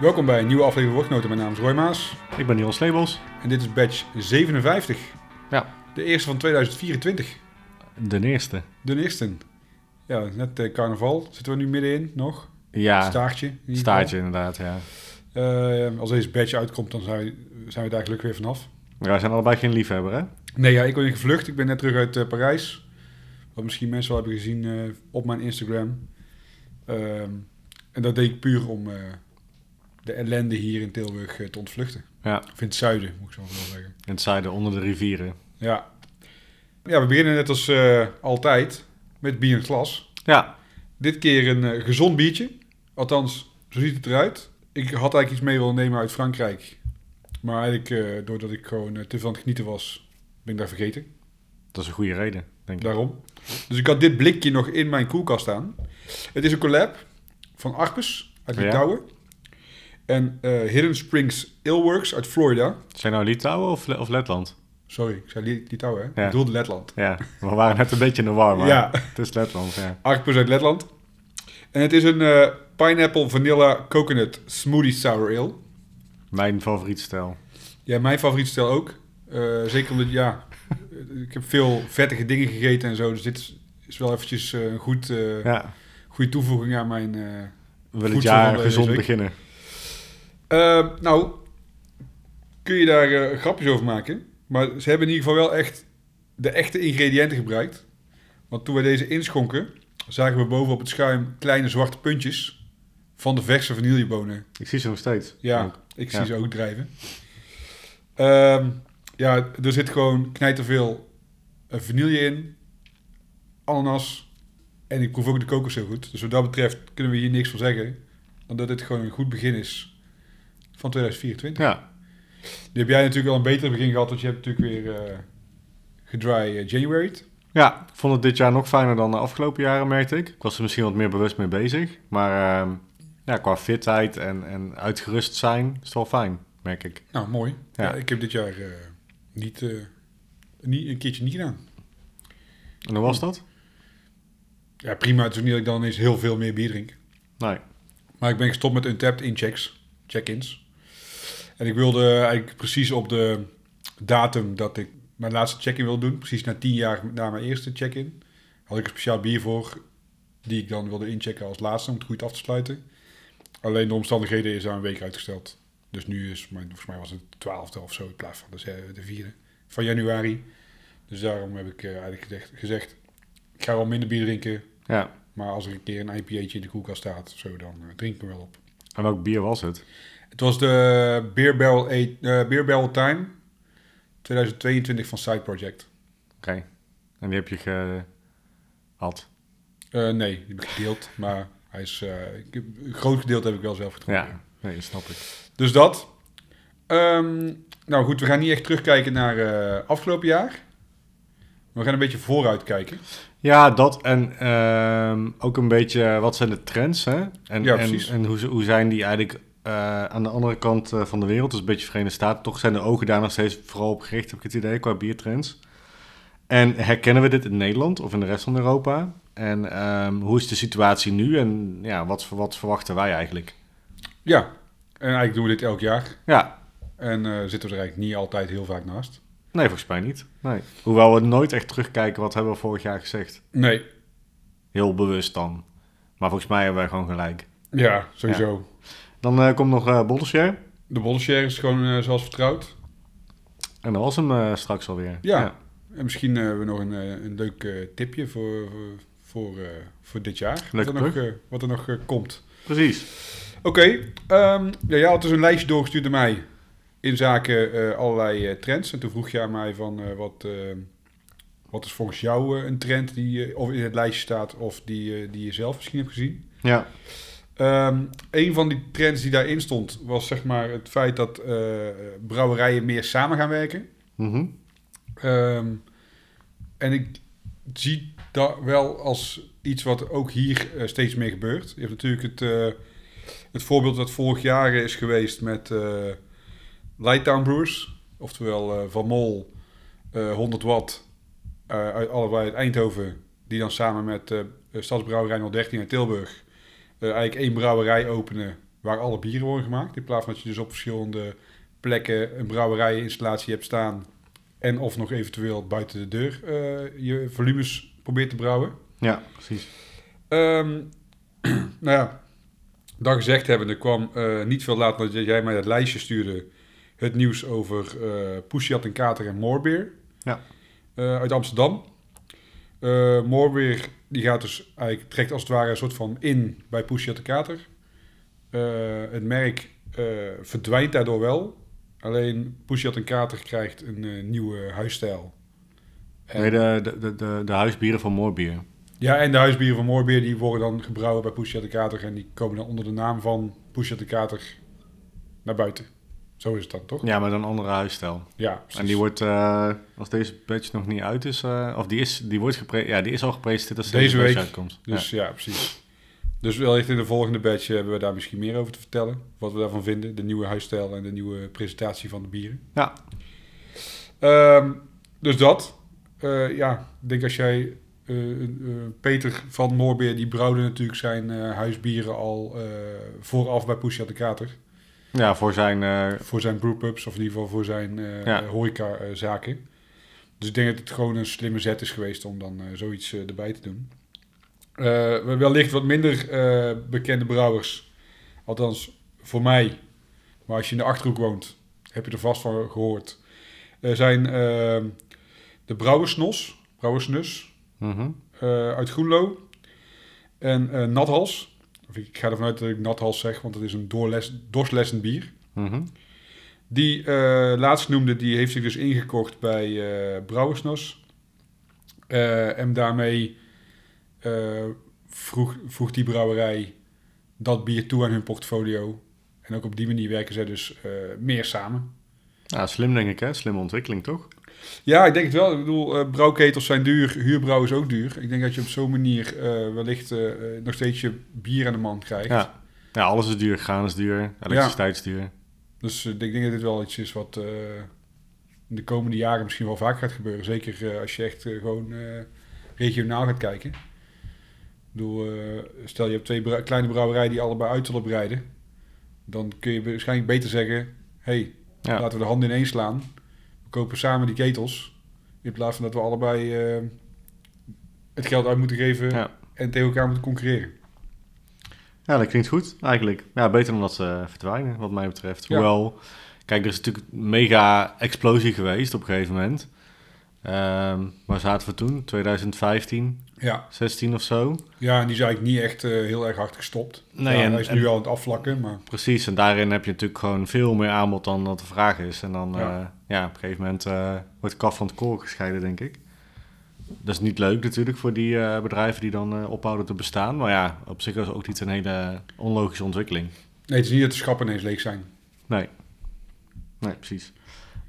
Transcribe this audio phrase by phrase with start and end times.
[0.00, 1.28] Welkom bij een nieuwe aflevering Woordnoten.
[1.28, 4.98] Mijn naam is Roy Maas Ik ben Niels Lebels, en dit is badge 57.
[5.50, 5.74] Ja.
[5.94, 7.36] De eerste van 2024.
[7.98, 8.62] de eerste.
[8.82, 9.30] De eerste.
[10.06, 11.28] Ja, net eh, carnaval.
[11.30, 12.50] Zitten we nu middenin nog?
[12.70, 13.52] Ja, Staartje.
[13.66, 14.78] in staartje inderdaad, ja.
[15.32, 17.34] Eh, als deze badge uitkomt, dan zijn we,
[17.68, 18.68] zijn we daar gelukkig weer vanaf.
[18.98, 20.22] Maar wij zijn allebei geen liefhebber, hè?
[20.54, 21.48] Nee, ja, ik ben gevlucht.
[21.48, 22.88] Ik ben net terug uit eh, Parijs.
[23.54, 26.08] Wat misschien mensen wel hebben gezien eh, op mijn Instagram.
[26.84, 27.30] Ehm,
[27.92, 28.94] en dat deed ik puur om eh,
[30.04, 32.04] de ellende hier in Tilburg eh, te ontvluchten.
[32.22, 33.94] Ja, Of in het zuiden, moet ik zo wel zeggen.
[34.04, 35.34] in het zuiden, onder de rivieren.
[35.56, 35.90] Ja.
[36.84, 38.84] Ja, we beginnen net als eh, altijd
[39.18, 40.12] met bier en glas.
[40.24, 40.56] Ja,
[40.96, 42.50] Dit keer een eh, gezond biertje.
[42.94, 44.50] Althans, zo ziet het eruit.
[44.72, 46.78] Ik had eigenlijk iets mee willen nemen uit Frankrijk.
[47.40, 50.08] Maar eigenlijk, doordat ik gewoon te veel aan het genieten was,
[50.42, 51.06] ben ik daar vergeten.
[51.72, 52.84] dat is een goede reden, denk ik.
[52.84, 53.20] Daarom.
[53.68, 55.74] Dus ik had dit blikje nog in mijn koelkast staan.
[56.32, 57.06] Het is een collab
[57.56, 58.96] van Arpus uit Ja.
[60.10, 62.74] En eh, Hidden Springs Aleworks uit Florida.
[62.94, 64.56] Zijn nou Litouwen of, of Letland?
[64.86, 66.20] Sorry, ik zei Li- Litouwen, hè?
[66.20, 66.26] Ja.
[66.26, 66.92] Ik bedoelde Letland.
[66.96, 68.90] Ja, we waren net een beetje in de war, maar Ja.
[68.92, 69.98] het is Letland, ja.
[70.02, 70.86] Arcus uit Letland.
[71.70, 75.52] En het is een eh, Pineapple Vanilla Coconut Smoothie Sour Ale.
[76.30, 77.36] Mijn favoriete stijl.
[77.84, 78.94] Ja, mijn favoriete stijl ook.
[79.30, 80.44] Eh, zeker omdat, ja,
[81.26, 83.10] ik heb veel vettige dingen gegeten en zo.
[83.10, 85.06] Dus dit is, is wel eventjes een goed,
[85.44, 85.72] Ja,
[86.08, 87.12] goede toevoeging aan mijn...
[87.12, 89.30] we willen het jaar gezond beginnen.
[90.50, 91.32] Eh, nou,
[92.62, 94.26] kun je daar eh, grapjes over maken.
[94.46, 95.84] Maar ze hebben in ieder geval wel echt
[96.34, 97.86] de echte ingrediënten gebruikt.
[98.48, 99.68] Want toen we deze inschonken,
[100.08, 102.68] zagen we boven op het schuim kleine zwarte puntjes
[103.16, 104.44] van de verse vanillebonen.
[104.58, 105.34] Ik zie ze nog steeds.
[105.40, 105.78] Ja, Ook.
[105.94, 106.88] ik zie ze ook drijven.
[108.14, 108.70] Ehm,
[109.16, 111.12] ja, er zit gewoon knijterveel
[111.70, 112.56] uh, vanille in,
[113.64, 114.32] ananas
[114.86, 116.10] en ik proef ook de kokos heel goed.
[116.10, 117.96] Dus wat dat betreft kunnen we hier niks van zeggen.
[118.46, 119.99] Dan dat dit gewoon een goed begin is
[120.80, 121.64] van 2024.
[121.64, 121.90] Ja,
[122.72, 125.18] Nu heb jij natuurlijk al een beter begin gehad, want je hebt natuurlijk weer eh
[126.04, 127.12] gedry eh, January.
[127.52, 130.28] ja, ik vond het dit jaar nog fijner dan de afgelopen jaren, merkte ik.
[130.28, 131.98] Ik was er misschien wat meer bewust mee bezig.
[132.08, 132.74] Maar ehm,
[133.24, 137.02] ja, qua fitheid en, en uitgerust zijn is het wel fijn, merk ik.
[137.12, 137.54] Nou, mooi.
[137.72, 137.84] Ja.
[137.84, 137.94] Ja.
[137.94, 138.66] ik heb dit jaar eh,
[139.32, 139.64] niet,
[140.60, 141.56] niet, een keertje niet gedaan.
[142.88, 143.42] En hoe was dat?
[144.76, 145.22] Ja, prima.
[145.22, 146.96] Het is ook niet dat ik dan ineens heel veel meer bier drink.
[147.38, 147.58] Nee.
[148.18, 150.59] Maar ik ben gestopt met untapped inchecks, check-ins.
[151.60, 153.44] En ik wilde eigenlijk precies op de
[154.02, 157.70] datum dat ik mijn laatste check-in wilde doen, precies na tien jaar na mijn eerste
[157.74, 158.22] check-in,
[158.64, 159.82] had ik een speciaal bier voor
[160.42, 162.82] die ik dan wilde inchecken als laatste om het goed af te sluiten.
[163.60, 165.58] Alleen de omstandigheden is daar een week uitgesteld.
[165.90, 168.48] Dus nu is, mijn, volgens mij was het de twaalfde of zo in plaats van
[168.50, 169.32] de, de vierde
[169.68, 170.44] van januari.
[171.08, 172.96] Dus daarom heb ik eh, eigenlijk gezegd, gezegd,
[173.56, 175.14] ik ga wel minder bier drinken, Ja.
[175.32, 178.14] maar als er een keer een IPA'tje in de koelkast staat, zo, dan eh, drink
[178.14, 178.56] ik me wel op.
[178.94, 179.84] En welk bier was het?
[180.30, 183.26] Het was de Beer Barrel, eight- eh, Beer Barrel Time
[184.22, 185.88] 2022 van Side Project.
[186.36, 186.64] Oké.
[187.20, 187.56] En die heb je
[188.96, 189.28] gehad?
[189.90, 192.10] Eh, nee, die heb ik gedeeld, maar hij is, eh,
[192.50, 194.24] een groot gedeelte heb ik wel zelf gedronken.
[194.26, 194.40] Ja.
[194.60, 195.16] Nee, dat snap ik.
[195.54, 196.08] Dus dat.
[196.86, 197.52] Ehm,
[197.86, 200.62] nou goed, we gaan niet echt terugkijken naar afgelopen jaar.
[201.72, 202.98] We gaan een beetje vooruit kijken.
[203.38, 207.24] Ja, dat en ehm, ook een beetje wat zijn de trends, hè?
[207.46, 208.08] En, Ja, en, precies.
[208.08, 209.40] en hoe, hoe zijn die eigenlijk
[209.70, 212.58] eh, aan de andere kant eh, van de wereld, dus een beetje Verenigde Staten, toch
[212.58, 215.58] zijn de ogen daar nog steeds vooral op gericht, heb ik het idee, qua biertrends.
[216.46, 219.12] En herkennen we dit in Nederland of in de rest van Europa?
[219.34, 223.54] En ehm, hoe is de situatie nu en ja, wat, wat verwachten wij eigenlijk?
[224.22, 224.40] Ja,
[224.98, 226.16] en eigenlijk doen we dit elk jaar.
[226.26, 226.58] Ja,
[226.96, 229.20] En eh, zitten we er eigenlijk niet altijd heel vaak naast.
[229.52, 230.24] nee, volgens mij niet.
[230.40, 230.60] Nee.
[230.82, 233.42] Hoewel we nooit echt terugkijken, wat hebben we vorig jaar gezegd?
[233.50, 233.82] Nee,
[234.70, 235.64] Heel bewust dan.
[236.18, 237.46] Maar volgens mij hebben wij gewoon gelijk.
[237.70, 238.68] ja, sowieso.
[239.20, 240.08] Dan eh, komt nog uh.
[240.86, 242.76] De bollenshare is gewoon eh, zoals vertrouwd.
[243.80, 245.18] En dat was hem straks alweer.
[245.22, 245.54] Ja.
[245.94, 246.92] En misschien hebben we nog een,
[247.24, 249.52] een leuk tipje voor, voor, voor,
[250.02, 250.68] voor dit jaar.
[250.72, 252.44] Wat er nog, eh, wat er nog komt.
[252.64, 253.04] precies.
[253.62, 253.82] Oké,
[254.26, 256.42] ehm, ja, jij had dus een lijstje doorgestuurd naar mij
[257.00, 258.92] in zaken allerlei trends.
[258.92, 260.46] En toen vroeg je aan mij van wat,
[261.70, 265.44] wat is volgens jou een trend die of in het lijstje staat of die, die
[265.44, 266.44] je zelf misschien hebt gezien.
[266.62, 266.86] Ja.
[267.60, 271.88] Ehm, een van die trends die daarin stond was zeg maar het feit dat eh,
[272.26, 273.88] brouwerijen meer samen gaan werken.
[274.14, 274.44] Mhm.
[275.14, 275.74] Ehm,
[276.78, 277.20] en ik
[277.72, 281.72] zie dat wel als iets wat ook hier eh, steeds meer gebeurt.
[281.74, 282.66] Je hebt natuurlijk het, eh,
[283.52, 285.70] het voorbeeld dat vorig jaar is geweest met
[286.98, 288.00] Lighttown Brewers.
[288.16, 289.52] Oftewel Van Mol,
[290.12, 291.08] eh 100 watt,
[291.66, 293.16] uit, allebei uit Eindhoven.
[293.48, 294.34] Die dan samen met
[294.72, 296.48] Stadsbrouwerij 013 uit Tilburg
[297.00, 299.96] eigenlijk één brouwerij openen waar alle bieren worden gemaakt.
[299.96, 301.36] In plaats van dat je dus op verschillende
[301.80, 304.06] plekken een brouwerijinstallatie hebt staan.
[304.58, 306.52] En of nog eventueel buiten de deur eh,
[306.98, 308.72] je volumes probeert te brouwen.
[308.98, 309.68] Ja, precies.
[310.28, 310.80] Ehm,
[311.78, 312.20] nou ja,
[312.98, 316.44] dat gezegd hebbende kwam eh, niet veel later dat jij mij dat lijstje stuurde.
[316.96, 319.92] Het nieuws over eh Pusjat en Kater en Moorbeer.
[320.18, 320.40] Ja.
[320.94, 321.84] Eh, uit Amsterdam.
[323.26, 327.16] Moorbeer die gaat dus eigenlijk trekt als het ware een soort van in bij Pusjat
[327.16, 327.68] en Kater.
[328.50, 328.60] Eh,
[329.10, 330.04] het merk eh,
[330.42, 331.56] verdwijnt daardoor wel.
[332.00, 335.34] Alleen Pusjat en Kater krijgt een nieuwe huisstijl.
[336.26, 338.62] En- Nee, de, de, de, de, de huisbieren van Moorbier.
[338.98, 342.04] Ja, en de huisbieren van Moorbeer die worden dan gebrouwen bij Pusha de Kater.
[342.04, 344.54] En die komen dan onder de naam van Pusha de Kater
[345.42, 345.84] naar buiten.
[346.40, 347.06] Zo is het dan, toch?
[347.06, 348.22] Ja, met een andere huisstijl.
[348.36, 348.80] Ja, precies.
[348.80, 352.20] En die wordt, eh, als deze batch nog niet uit is, eh, of die is,
[352.24, 354.36] die wordt gepre ja, die is al gepresenteerd als Deze batch week.
[354.36, 354.78] uitkomt.
[354.84, 355.30] Dus ja.
[355.30, 355.82] precies.
[356.40, 359.22] Dus wellicht in de volgende batch hebben we daar misschien meer over te vertellen.
[359.38, 360.14] Wat we daarvan vinden.
[360.14, 362.60] De nieuwe huisstijl en de nieuwe presentatie van de bieren.
[362.74, 362.92] Ja.
[364.18, 364.70] Ehm,
[365.18, 365.78] dus dat.
[366.18, 366.72] Eh, ja,
[367.02, 367.76] ik denk als jij...
[368.04, 368.48] eh, eh,
[369.00, 372.62] Peter van Moorbeer, die brouwde natuurlijk zijn eh, huisbieren al eh,
[373.20, 374.56] vooraf bij Pusha de Kater.
[375.12, 378.44] Ja, voor zijn, eh, voor zijn brewpubs, of in ieder geval voor zijn Ja.
[378.44, 379.68] horeca-zaken.
[380.38, 383.12] Dus ik denk dat het gewoon een slimme zet is geweest om dan eh, zoiets
[383.12, 383.90] erbij te doen.
[385.38, 386.26] Wellicht wat minder
[386.90, 387.92] bekende brouwers,
[388.44, 389.78] althans voor mij,
[390.44, 391.56] maar als je in de Achterhoek woont,
[391.92, 393.18] heb je er vast van gehoord,
[393.80, 394.32] Er zijn eh,
[395.64, 398.10] de Brouwersnos, Brouwersnus, mhm.
[398.76, 399.48] uit Groenlo.
[400.38, 401.58] En Nathals.
[401.90, 405.02] Of ik ga ervan uit dat ik Nathals zeg, want het is een doorles, dorslessend
[405.02, 405.32] bier.
[405.52, 405.82] Mhm.
[406.68, 409.66] Die eh laatst noemde, die heeft zich dus ingekocht bij
[410.14, 411.04] eh Brouwersnos.
[412.06, 413.36] Eh, en daarmee
[415.06, 416.74] vroeg, vroeg die brouwerij
[417.36, 419.02] dat bier toe aan hun portfolio.
[419.40, 420.76] En ook op die manier werken zij dus
[421.18, 421.94] meer samen.
[422.46, 423.32] Ja, slim denk ik, hè?
[423.32, 424.28] Slimme ontwikkeling, toch?
[424.84, 425.52] Ja, ik denk het wel.
[425.52, 428.18] Ik bedoel, eh, brouwketels zijn duur, huurbrouw is ook duur.
[428.20, 430.18] Ik denk dat je op zo'n manier eh, wellicht eh,
[430.64, 432.28] nog steeds je bier aan de man krijgt.
[432.28, 432.62] Ja.
[432.92, 433.58] Ja, alles is duur.
[433.58, 434.32] Gaan is duur.
[434.40, 435.30] Elektriciteit is duur.
[435.78, 437.40] Dus ik denk dat dit wel iets is wat
[438.68, 440.44] in de komende jaren misschien wel vaak gaat gebeuren.
[440.44, 441.94] Zeker als je echt gewoon
[442.74, 443.70] regionaal gaat kijken.
[443.70, 443.76] Ik
[444.92, 445.26] bedoel,
[445.84, 448.44] stel je hebt twee kleine brouwerijen die allebei uit willen breiden.
[449.24, 450.88] Dan kun je waarschijnlijk beter zeggen...
[451.18, 452.00] hey, Ja.
[452.00, 453.02] laten we de handen ineens slaan.
[453.70, 454.98] Kopen samen die ketels.
[455.42, 456.82] In plaats van dat we allebei eh,
[458.14, 459.10] het geld uit moeten geven...
[459.10, 459.30] Ja.
[459.54, 460.70] en tegen elkaar moeten concurreren.
[462.04, 463.24] Ja, dat klinkt goed, eigenlijk.
[463.34, 465.46] Ja, beter dan dat ze verdwijnen, wat mij betreft.
[465.46, 465.54] Ja.
[465.54, 465.98] Hoewel,
[466.44, 469.68] kijk, er is natuurlijk een mega explosie geweest op een gegeven moment.
[470.42, 472.04] Ehm waar zaten we toen?
[472.04, 473.66] 2015, Ja.
[473.70, 474.56] 16 of zo?
[474.78, 477.04] ja, en die is eigenlijk niet echt eh, heel erg hard gestopt.
[477.12, 478.78] Nee, Ja, en- hij is en- nu al aan het afvlakken, maar...
[478.84, 482.22] Precies, en daarin heb je natuurlijk gewoon veel meer aanbod dan dat de vraag is.
[482.22, 482.60] En dan, Ja.
[482.60, 484.10] ja, ja op een gegeven moment eh,
[484.40, 485.98] wordt de kaf van het koren gescheiden, denk ik.
[486.86, 490.36] Dat is niet leuk natuurlijk voor die eh, bedrijven die dan eh, ophouden te bestaan.
[490.36, 493.28] Maar ja, op zich is ook niet een hele onlogische ontwikkeling.
[493.66, 495.04] Nee, het is niet dat de schappen ineens leeg zijn.
[495.46, 495.68] Nee.
[496.78, 497.32] Nee, precies.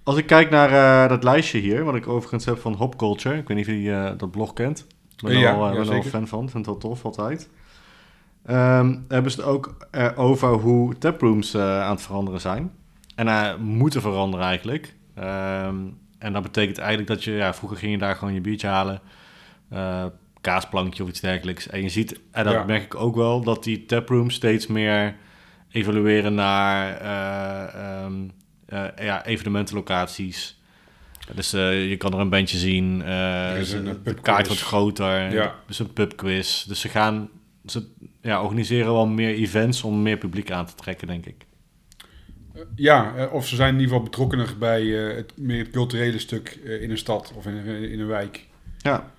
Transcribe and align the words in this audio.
Als 0.03 0.17
ik 0.17 0.25
kijk 0.25 0.49
naar 0.49 1.03
eh, 1.03 1.09
dat 1.09 1.23
lijstje 1.23 1.59
hier, 1.59 1.83
wat 1.83 1.95
ik 1.95 2.07
overigens 2.07 2.45
heb 2.45 2.57
van 2.59 2.73
Hop 2.73 2.97
Culture. 2.97 3.37
Ik 3.37 3.47
weet 3.47 3.57
niet 3.57 3.67
of 3.67 3.73
je 3.73 3.91
eh, 3.91 4.17
dat 4.17 4.31
blog 4.31 4.53
kent. 4.53 4.87
Ik 5.21 5.27
ben 5.27 5.37
Ja, 5.39 5.57
wel, 5.57 5.69
eh, 5.69 5.85
ja, 5.85 6.01
fan 6.01 6.27
van. 6.27 6.43
Ik 6.43 6.49
vind 6.49 6.65
het 6.65 6.65
wel 6.65 6.77
tof 6.77 7.05
altijd. 7.05 7.49
Ehm, 8.45 8.97
hebben 9.07 9.31
ze 9.31 9.37
het 9.39 9.49
ook 9.49 9.75
eh, 9.91 10.19
over 10.19 10.47
hoe 10.49 10.97
taprooms 10.97 11.53
eh, 11.53 11.81
aan 11.81 11.91
het 11.91 12.01
veranderen 12.01 12.41
zijn. 12.41 12.71
En 13.15 13.27
eh, 13.27 13.55
moeten 13.57 14.01
veranderen 14.01 14.45
eigenlijk. 14.45 14.95
Ehm, 15.15 15.75
en 16.17 16.33
dat 16.33 16.41
betekent 16.43 16.77
eigenlijk 16.77 17.07
dat 17.07 17.23
je... 17.23 17.31
Ja, 17.31 17.53
vroeger 17.53 17.77
ging 17.77 17.91
je 17.91 17.97
daar 17.97 18.15
gewoon 18.15 18.33
je 18.33 18.41
biertje 18.41 18.67
halen. 18.67 19.01
kaasplankje 20.41 21.03
of 21.03 21.09
iets 21.09 21.19
dergelijks. 21.19 21.67
En 21.69 21.81
je 21.81 21.89
ziet, 21.89 22.19
en 22.31 22.43
dat 22.43 22.53
Ja. 22.53 22.63
merk 22.63 22.83
ik 22.83 22.95
ook 22.95 23.15
wel, 23.15 23.41
dat 23.41 23.63
die 23.63 23.85
taprooms 23.85 24.33
steeds 24.35 24.67
meer 24.67 25.15
evalueren 25.71 26.33
naar 26.33 26.97
eh, 26.97 28.03
ehm, 28.03 28.13
eh, 28.65 29.05
ja, 29.05 29.25
evenementenlocaties. 29.25 30.60
Dus 31.35 31.53
eh, 31.53 31.89
je 31.89 31.97
kan 31.97 32.13
er 32.13 32.19
een 32.19 32.29
bandje 32.29 32.57
zien. 32.57 33.01
eh, 33.01 33.51
Er 33.51 33.57
is 33.57 33.71
een, 33.71 33.99
de- 34.03 34.13
kaart 34.13 34.47
wordt 34.47 34.61
groter. 34.61 35.31
Ja. 35.33 35.55
Dus 35.67 35.79
een 35.79 35.93
pubquiz. 35.93 36.63
Dus 36.63 36.79
ze 36.79 36.89
gaan... 36.89 37.29
Ze 37.65 37.87
ja, 38.21 38.43
organiseren 38.43 38.93
wel 38.93 39.07
meer 39.07 39.33
events 39.35 39.83
om 39.83 40.01
meer 40.01 40.17
publiek 40.17 40.51
aan 40.51 40.65
te 40.65 40.75
trekken, 40.75 41.07
denk 41.07 41.25
ik. 41.25 41.45
Ja, 42.75 43.15
eh, 43.15 43.33
of 43.33 43.47
ze 43.47 43.55
zijn 43.55 43.67
in 43.73 43.79
ieder 43.79 43.89
geval 43.91 44.03
betrokkener 44.09 44.55
bij 44.59 45.09
eh, 45.09 45.15
het, 45.15 45.33
meer 45.37 45.59
het 45.63 45.69
culturele 45.71 46.19
stuk 46.19 46.59
eh, 46.65 46.81
in 46.81 46.91
een 46.91 46.97
stad 46.97 47.33
of 47.35 47.45
in 47.45 47.53
een, 47.55 47.89
in 47.91 47.99
een 47.99 48.07
wijk. 48.07 48.47
Ja, 48.77 49.11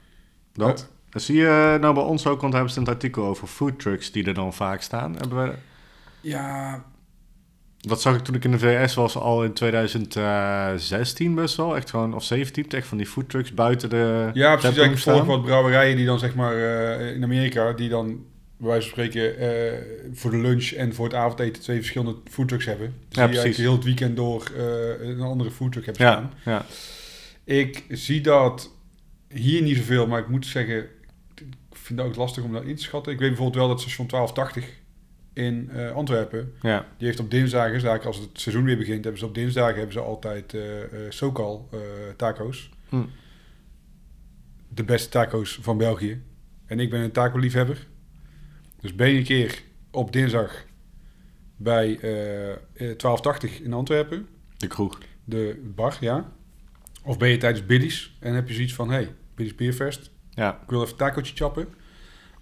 dat. 0.53 0.91
Dat 1.11 1.23
zie 1.23 1.37
je 1.37 1.79
nou 1.81 1.95
bij 1.95 2.03
ons 2.03 2.27
ook, 2.27 2.41
want 2.41 2.53
daar 2.53 2.63
hebben 2.63 2.71
ze 2.73 2.81
een 2.81 2.95
artikel 2.95 3.25
over 3.25 3.47
food 3.49 3.79
trucks 3.79 4.13
die 4.13 4.25
er 4.25 4.35
dan 4.35 4.53
vaak 4.55 4.81
staan. 4.83 5.17
Hebben 5.17 5.43
we, 5.49 5.55
Ja, 6.21 6.85
dat 7.89 8.01
zag 8.01 8.17
ik 8.17 8.23
toen 8.25 8.35
ik 8.35 8.45
in 8.45 8.51
de 8.51 8.59
VS 8.59 8.95
was 8.95 9.17
al 9.17 9.45
in 9.45 9.53
2016 9.53 11.35
best 11.35 11.57
wel. 11.57 11.77
Echt 11.77 11.91
gewoon, 11.91 12.15
of 12.15 12.25
17, 12.25 12.65
echt 12.69 12.87
van 12.87 12.97
die 12.99 13.07
food 13.07 13.29
trucks 13.29 13.55
buiten 13.55 13.91
de 13.91 14.31
ja 14.33 14.57
precies. 14.57 14.79
Ik 14.79 14.99
volg 14.99 15.25
wat 15.25 15.43
brouwerijen 15.43 15.97
die 15.97 16.07
dan 16.07 16.19
zeg 16.19 16.35
maar 16.35 16.57
eh, 16.57 17.15
in 17.15 17.23
Amerika, 17.25 17.73
die 17.73 17.89
dan 17.89 18.07
bij 18.57 18.71
wijze 18.71 18.89
van 18.89 18.91
spreken 18.99 19.39
eh, 19.39 19.79
voor 20.13 20.31
de 20.31 20.37
lunch 20.37 20.71
en 20.71 20.95
voor 20.95 21.05
het 21.05 21.15
avondeten 21.15 21.63
twee 21.63 21.77
verschillende 21.79 22.15
foodtrucks 22.31 22.65
hebben. 22.65 22.87
Dus 22.87 22.97
Ja, 22.97 23.27
die 23.27 23.39
eigenlijk 23.39 23.43
precies. 23.43 23.63
heel 23.65 23.73
het 23.75 23.85
weekend 23.85 24.17
door 24.17 24.51
eh, 24.57 25.09
een 25.09 25.21
andere 25.21 25.51
foodtruck 25.51 25.85
hebben 25.87 26.07
Ja, 26.07 26.13
staan. 26.13 26.33
ja. 26.45 26.65
Ik 27.45 27.85
zie 27.89 28.21
dat 28.21 28.71
hier 29.29 29.63
niet 29.63 29.77
zoveel, 29.77 30.07
maar 30.07 30.21
ik 30.21 30.29
moet 30.29 30.47
zeggen, 30.47 30.79
ik 31.35 31.47
vind 31.73 31.99
het 31.99 32.09
ook 32.09 32.17
lastig 32.17 32.45
om 32.45 32.53
dat 32.53 32.65
in 32.65 32.77
te 32.77 32.83
schatten. 32.83 33.13
Ik 33.13 33.19
weet 33.19 33.29
bijvoorbeeld 33.29 33.59
wel 33.59 33.69
dat 33.69 33.81
station 33.81 34.07
1280 34.07 34.81
in 35.33 35.71
eh, 35.71 35.95
Antwerpen, 35.95 36.53
ja. 36.63 36.87
die 36.97 37.07
heeft 37.07 37.21
op 37.21 37.31
dinsdagen, 37.31 38.05
als 38.05 38.19
het 38.19 38.29
seizoen 38.33 38.65
weer 38.65 38.77
begint, 38.77 39.03
hebben 39.03 39.21
ze 39.21 39.27
op 39.27 39.35
dinsdagen 39.35 39.77
hebben 39.77 39.93
ze 39.93 40.01
altijd 40.01 40.55
eh 40.55 40.83
eh 40.83 41.11
Sokal 41.11 41.69
taco's. 42.17 42.71
Hm. 42.89 43.05
De 44.69 44.85
beste 44.85 45.09
taco's 45.09 45.59
van 45.63 45.79
België. 45.79 46.23
En 46.67 46.81
ik 46.81 46.91
ben 46.91 47.01
een 47.01 47.13
taco-liefhebber. 47.13 47.87
Dus 48.81 48.95
ben 48.95 49.09
je 49.09 49.19
een 49.19 49.25
keer 49.25 49.63
op 49.91 50.13
dinsdag 50.13 50.65
bij 51.57 51.99
eh, 52.01 52.51
eh, 52.51 52.59
1280 52.75 53.61
in 53.61 53.73
Antwerpen. 53.73 54.29
De 54.57 54.67
kroeg. 54.67 54.99
De 55.25 55.73
bar, 55.75 55.97
ja. 56.01 56.33
Of 57.05 57.19
ben 57.19 57.29
je 57.29 57.37
tijdens 57.37 57.67
Biddies 57.67 58.17
en 58.21 58.35
heb 58.35 58.49
je 58.49 58.55
zoiets 58.55 58.75
van... 58.75 58.91
Hey, 58.91 59.15
Biddies 59.35 59.55
Beerfest, 59.55 60.11
Ja, 60.31 60.61
ik 60.63 60.71
wil 60.71 60.81
even 60.81 60.93
een 60.93 60.99
tacootje 60.99 61.37
chappen. 61.37 61.69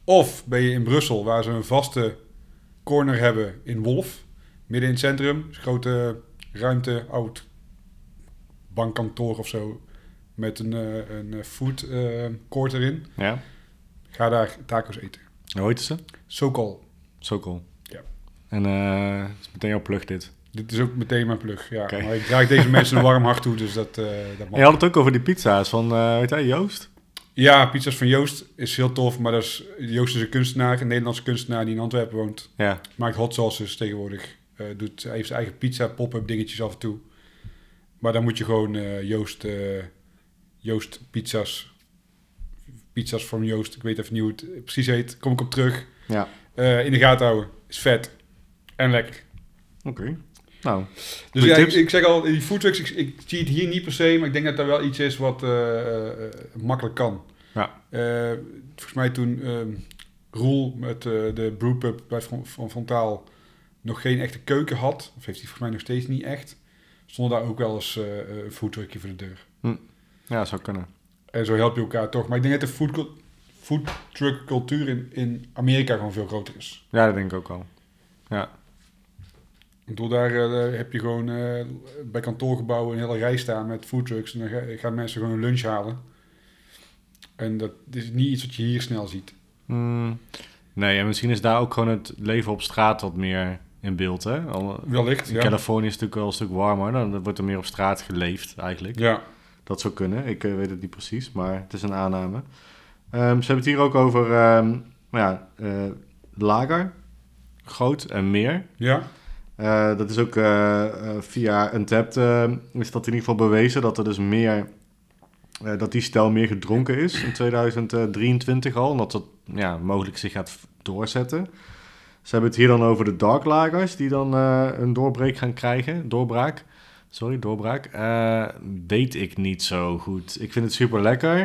Of 0.05 0.47
ben 0.47 0.61
je 0.63 0.71
in 0.71 0.83
Brussel, 0.83 1.25
waar 1.25 1.43
ze 1.43 1.51
een 1.51 1.65
vaste 1.65 2.17
corner 2.83 3.19
hebben 3.19 3.61
in 3.65 3.83
Wolf. 3.83 4.25
Midden 4.67 4.89
in 4.89 4.95
het 4.95 5.05
centrum. 5.05 5.45
Dus 5.49 5.59
grote 5.59 6.21
ruimte, 6.53 7.07
oud 7.11 7.49
bankkantoor 8.69 9.39
of 9.39 9.49
zo. 9.49 9.81
Met 10.35 10.59
een, 10.59 10.73
eh, 10.73 11.17
een 11.17 11.35
eh, 11.35 11.43
food 11.43 11.83
eh, 11.83 12.27
court 12.49 12.73
erin. 12.73 13.07
ja. 13.17 13.43
Ga 14.11 14.29
daar 14.29 14.57
tacos 14.67 14.99
eten. 14.99 15.21
Hoe 15.59 15.69
heet 15.69 15.81
ze? 15.81 15.97
Sokol. 16.27 16.85
Zo 17.19 17.41
cool. 17.41 17.63
Ja. 17.83 18.01
En 18.49 18.65
is 19.41 19.53
meteen 19.53 19.71
jouw 19.71 19.83
plug 19.83 20.05
dit. 20.05 20.33
Dit 20.51 20.73
is 20.73 20.79
ook 20.81 20.95
meteen 20.95 21.27
mijn 21.27 21.39
plug. 21.39 21.71
Ja. 21.71 21.89
Maar 21.91 22.15
ik 22.15 22.23
draag 22.23 22.49
deze 22.49 22.69
mensen 22.69 22.97
een 22.97 23.03
warm 23.03 23.25
hart 23.25 23.43
toe, 23.43 23.57
dus 23.57 23.73
dat, 23.73 23.95
dat 23.95 24.07
En 24.07 24.49
je 24.51 24.63
had 24.63 24.73
het 24.73 24.85
ook 24.85 24.97
over 24.97 25.13
die 25.13 25.21
pizza's 25.21 25.69
van, 25.69 25.93
eh 25.93 26.19
weet 26.19 26.31
je, 26.31 26.47
Joost? 26.47 26.90
Ja, 27.41 27.67
pizza's 27.67 27.97
van 27.97 28.07
Joost 28.07 28.45
is 28.57 28.77
heel 28.77 28.93
tof. 28.93 29.19
Maar 29.19 29.33
dat 29.33 29.43
is, 29.43 29.65
Joost 29.79 30.15
is 30.15 30.21
een 30.21 30.29
kunstenaar, 30.29 30.81
een 30.81 30.87
Nederlandse 30.87 31.23
kunstenaar 31.23 31.65
die 31.65 31.75
in 31.75 31.81
Antwerpen 31.81 32.17
woont. 32.17 32.51
Ja, 32.57 32.81
Maakt 32.95 33.17
hot 33.17 33.35
sauces 33.35 33.77
tegenwoordig. 33.77 34.37
Eh, 34.57 34.67
doet, 34.77 35.03
hij 35.03 35.15
heeft 35.15 35.27
zijn 35.27 35.39
eigen 35.39 35.59
pizza 35.59 35.87
pop-up 35.87 36.29
dingetjes 36.29 36.63
af 36.63 36.73
en 36.73 36.79
toe. 36.79 36.99
Maar 37.99 38.13
dan 38.13 38.23
moet 38.23 38.39
je 38.39 38.45
gewoon 38.45 38.77
eh, 38.77 39.03
Joost, 39.03 39.45
eh, 39.45 39.53
Joost 40.59 41.01
pizza's. 41.11 41.73
Pizza's 42.93 43.27
van 43.27 43.45
Joost. 43.45 43.75
Ik 43.75 43.83
weet 43.83 43.99
even 43.99 44.13
niet 44.13 44.23
hoe 44.23 44.31
het 44.31 44.65
precies 44.65 44.87
heet. 44.87 45.19
Kom 45.19 45.33
ik 45.33 45.41
op 45.41 45.51
terug. 45.51 45.87
ja. 46.07 46.29
In 46.57 46.93
de 46.93 46.99
gaten 46.99 47.27
houden. 47.27 47.51
Is 47.69 47.79
vet. 47.79 48.11
En 48.77 48.91
lekker. 48.91 49.23
Oké. 49.83 50.17
Nou, 50.63 50.85
Dus 51.33 51.45
ja, 51.45 51.57
ik, 51.57 51.91
zeg 51.91 52.05
al, 52.05 52.21
die 52.21 52.41
foodtrucks, 52.41 52.81
ik, 52.81 52.89
ik 52.89 53.21
zie 53.27 53.39
het 53.39 53.49
hier 53.49 53.69
niet 53.69 53.83
per 53.83 53.93
se, 53.93 54.17
maar 54.19 54.27
ik 54.27 54.33
denk 54.33 54.45
dat 54.45 54.57
dat 54.57 54.67
wel 54.67 54.85
iets 54.85 54.99
is 54.99 55.17
wat 55.17 55.43
makkelijk 56.57 56.95
kan. 56.95 57.23
Eh, 57.91 58.33
volgens 58.75 58.93
mij 58.95 59.11
toen 59.11 59.41
ehm 59.43 59.69
Roel 60.31 60.75
met 60.77 61.07
eh, 61.07 61.13
de 61.35 61.55
brewpub 61.59 62.01
bij 62.09 62.21
Van, 62.23 62.71
Fontaal 62.71 63.25
nog 63.81 64.01
geen 64.01 64.21
echte 64.21 64.39
keuken 64.41 64.77
had, 64.77 65.13
of 65.17 65.25
heeft 65.25 65.39
hij 65.39 65.49
volgens 65.49 65.59
mij 65.61 65.71
nog 65.71 65.81
steeds 65.81 66.07
niet 66.07 66.23
echt, 66.23 66.57
stond 67.07 67.31
daar 67.31 67.43
ook 67.43 67.59
wel 67.59 67.75
eens 67.75 67.97
eh, 67.97 68.45
een 68.45 68.53
foodtruckje 68.53 68.99
voor 68.99 69.09
de 69.09 69.17
deur. 69.17 69.47
ja, 70.27 70.45
zou 70.45 70.63
kunnen. 70.63 70.87
En 71.31 71.47
zo 71.47 71.55
help 71.55 71.75
je 71.75 71.81
elkaar 71.81 72.09
toch. 72.11 72.29
Maar 72.29 72.37
ik 72.37 72.43
denk 72.43 72.61
dat 72.61 72.69
de 72.69 72.75
food, 72.77 73.09
foodtruck 73.61 74.47
cultuur 74.47 74.89
in, 74.89 75.09
in 75.13 75.45
Amerika 75.53 75.97
gewoon 75.97 76.13
veel 76.13 76.27
groter 76.27 76.55
is. 76.57 76.87
Ja, 76.91 77.07
dat 77.07 77.15
denk 77.15 77.33
ik 77.33 77.39
ook 77.39 77.49
wel. 77.49 77.65
Ja, 78.29 78.43
Ik 79.81 79.87
bedoel, 79.87 80.09
daar 80.09 80.31
heb 80.73 80.93
je 80.93 80.99
gewoon 80.99 81.25
bij 82.05 82.21
kantoorgebouwen 82.21 82.97
een 82.99 83.03
hele 83.07 83.19
rij 83.19 83.37
staan 83.37 83.67
met 83.67 83.85
foodtrucks. 83.85 84.35
En 84.35 84.39
dan 84.41 84.49
ga- 84.49 84.77
gaan 84.77 84.95
mensen 84.95 85.21
gewoon 85.21 85.35
een 85.35 85.41
lunch 85.45 85.63
halen. 85.63 85.99
En 87.37 87.59
dat 87.59 87.71
is 87.91 88.11
niet 88.13 88.29
iets 88.29 88.47
wat 88.47 88.55
je 88.55 88.63
hier 88.63 88.83
snel 88.83 89.07
ziet. 89.07 89.35
Mm, 89.67 90.19
nee, 90.73 90.99
en 90.99 91.07
misschien 91.07 91.31
is 91.31 91.41
daar 91.41 91.61
ook 91.61 91.75
gewoon 91.75 91.89
het 91.89 92.13
leven 92.19 92.53
op 92.53 92.63
straat 92.63 93.01
wat 93.01 93.17
meer 93.17 93.59
in 93.81 93.97
beeld, 93.97 94.25
hè? 94.25 94.41
Al, 94.41 94.81
Wellicht, 94.87 95.29
in 95.29 95.35
ja. 95.35 95.41
Californië 95.41 95.87
is 95.87 95.93
het 95.93 96.01
natuurlijk 96.01 96.15
wel 96.15 96.27
een 96.27 96.33
stuk 96.33 96.51
warmer, 96.51 96.93
dan 96.93 97.23
wordt 97.23 97.39
er 97.39 97.45
meer 97.45 97.59
op 97.59 97.65
straat 97.65 98.01
geleefd 98.03 98.57
eigenlijk. 98.57 98.99
Ja, 98.99 99.23
Dat 99.65 99.81
zou 99.81 99.95
kunnen, 99.95 100.27
ik 100.27 100.45
eh, 100.45 100.55
weet 100.55 100.71
het 100.71 100.81
niet 100.81 100.91
precies, 100.91 101.33
maar 101.33 101.55
het 101.55 101.73
is 101.73 101.83
een 101.83 101.93
aanname. 101.95 102.43
Ehm, 103.11 103.41
ze 103.41 103.47
hebben 103.47 103.57
het 103.57 103.65
hier 103.65 103.79
ook 103.79 103.95
over, 103.95 104.25
ehm, 104.25 104.69
nou 104.69 104.79
ja, 105.11 105.49
eh, 105.57 105.91
lager, 106.35 106.93
groot 107.65 108.05
en 108.05 108.31
meer. 108.31 108.67
ja, 108.77 109.03
Eh, 109.57 109.97
dat 109.97 110.11
is 110.11 110.19
ook 110.19 110.33
via 111.25 111.75
Untapped 111.75 112.17
eh, 112.17 112.51
is 112.73 112.91
dat 112.91 113.07
in 113.07 113.13
ieder 113.13 113.29
geval 113.29 113.49
bewezen 113.49 113.83
dat 113.83 113.99
er 113.99 114.05
dus 114.05 114.19
meer 114.19 114.69
eh, 115.65 115.79
dat 115.79 115.93
die 115.93 116.01
stijl 116.01 116.31
meer 116.31 116.47
gedronken 116.47 116.99
is 116.99 117.23
in 117.23 117.33
2023 117.33 118.77
al, 118.77 118.91
en 118.91 118.97
dat 118.97 119.13
dat 119.13 119.25
ja, 119.55 119.77
mogelijk 119.77 120.19
zich 120.19 120.33
gaat 120.33 120.59
doorzetten. 120.83 121.47
Ze 122.23 122.31
hebben 122.31 122.51
het 122.51 122.59
hier 122.59 122.69
dan 122.69 122.83
over 122.83 123.05
de 123.05 123.17
dark 123.17 123.45
lagers 123.45 123.97
die 123.97 124.09
dan 124.09 124.35
eh, 124.35 124.69
een 124.79 124.93
doorbreek 124.93 125.37
gaan 125.37 125.53
krijgen, 125.53 126.09
doorbraak. 126.09 126.65
Sorry, 127.09 127.39
doorbraak. 127.39 127.87
Eh, 127.87 128.45
weet 128.87 129.15
ik 129.15 129.37
niet 129.37 129.63
zo 129.63 129.99
goed. 129.99 130.43
Ik 130.43 130.53
vind 130.53 130.65
het 130.65 130.75
super 130.75 131.03
lekker. 131.03 131.39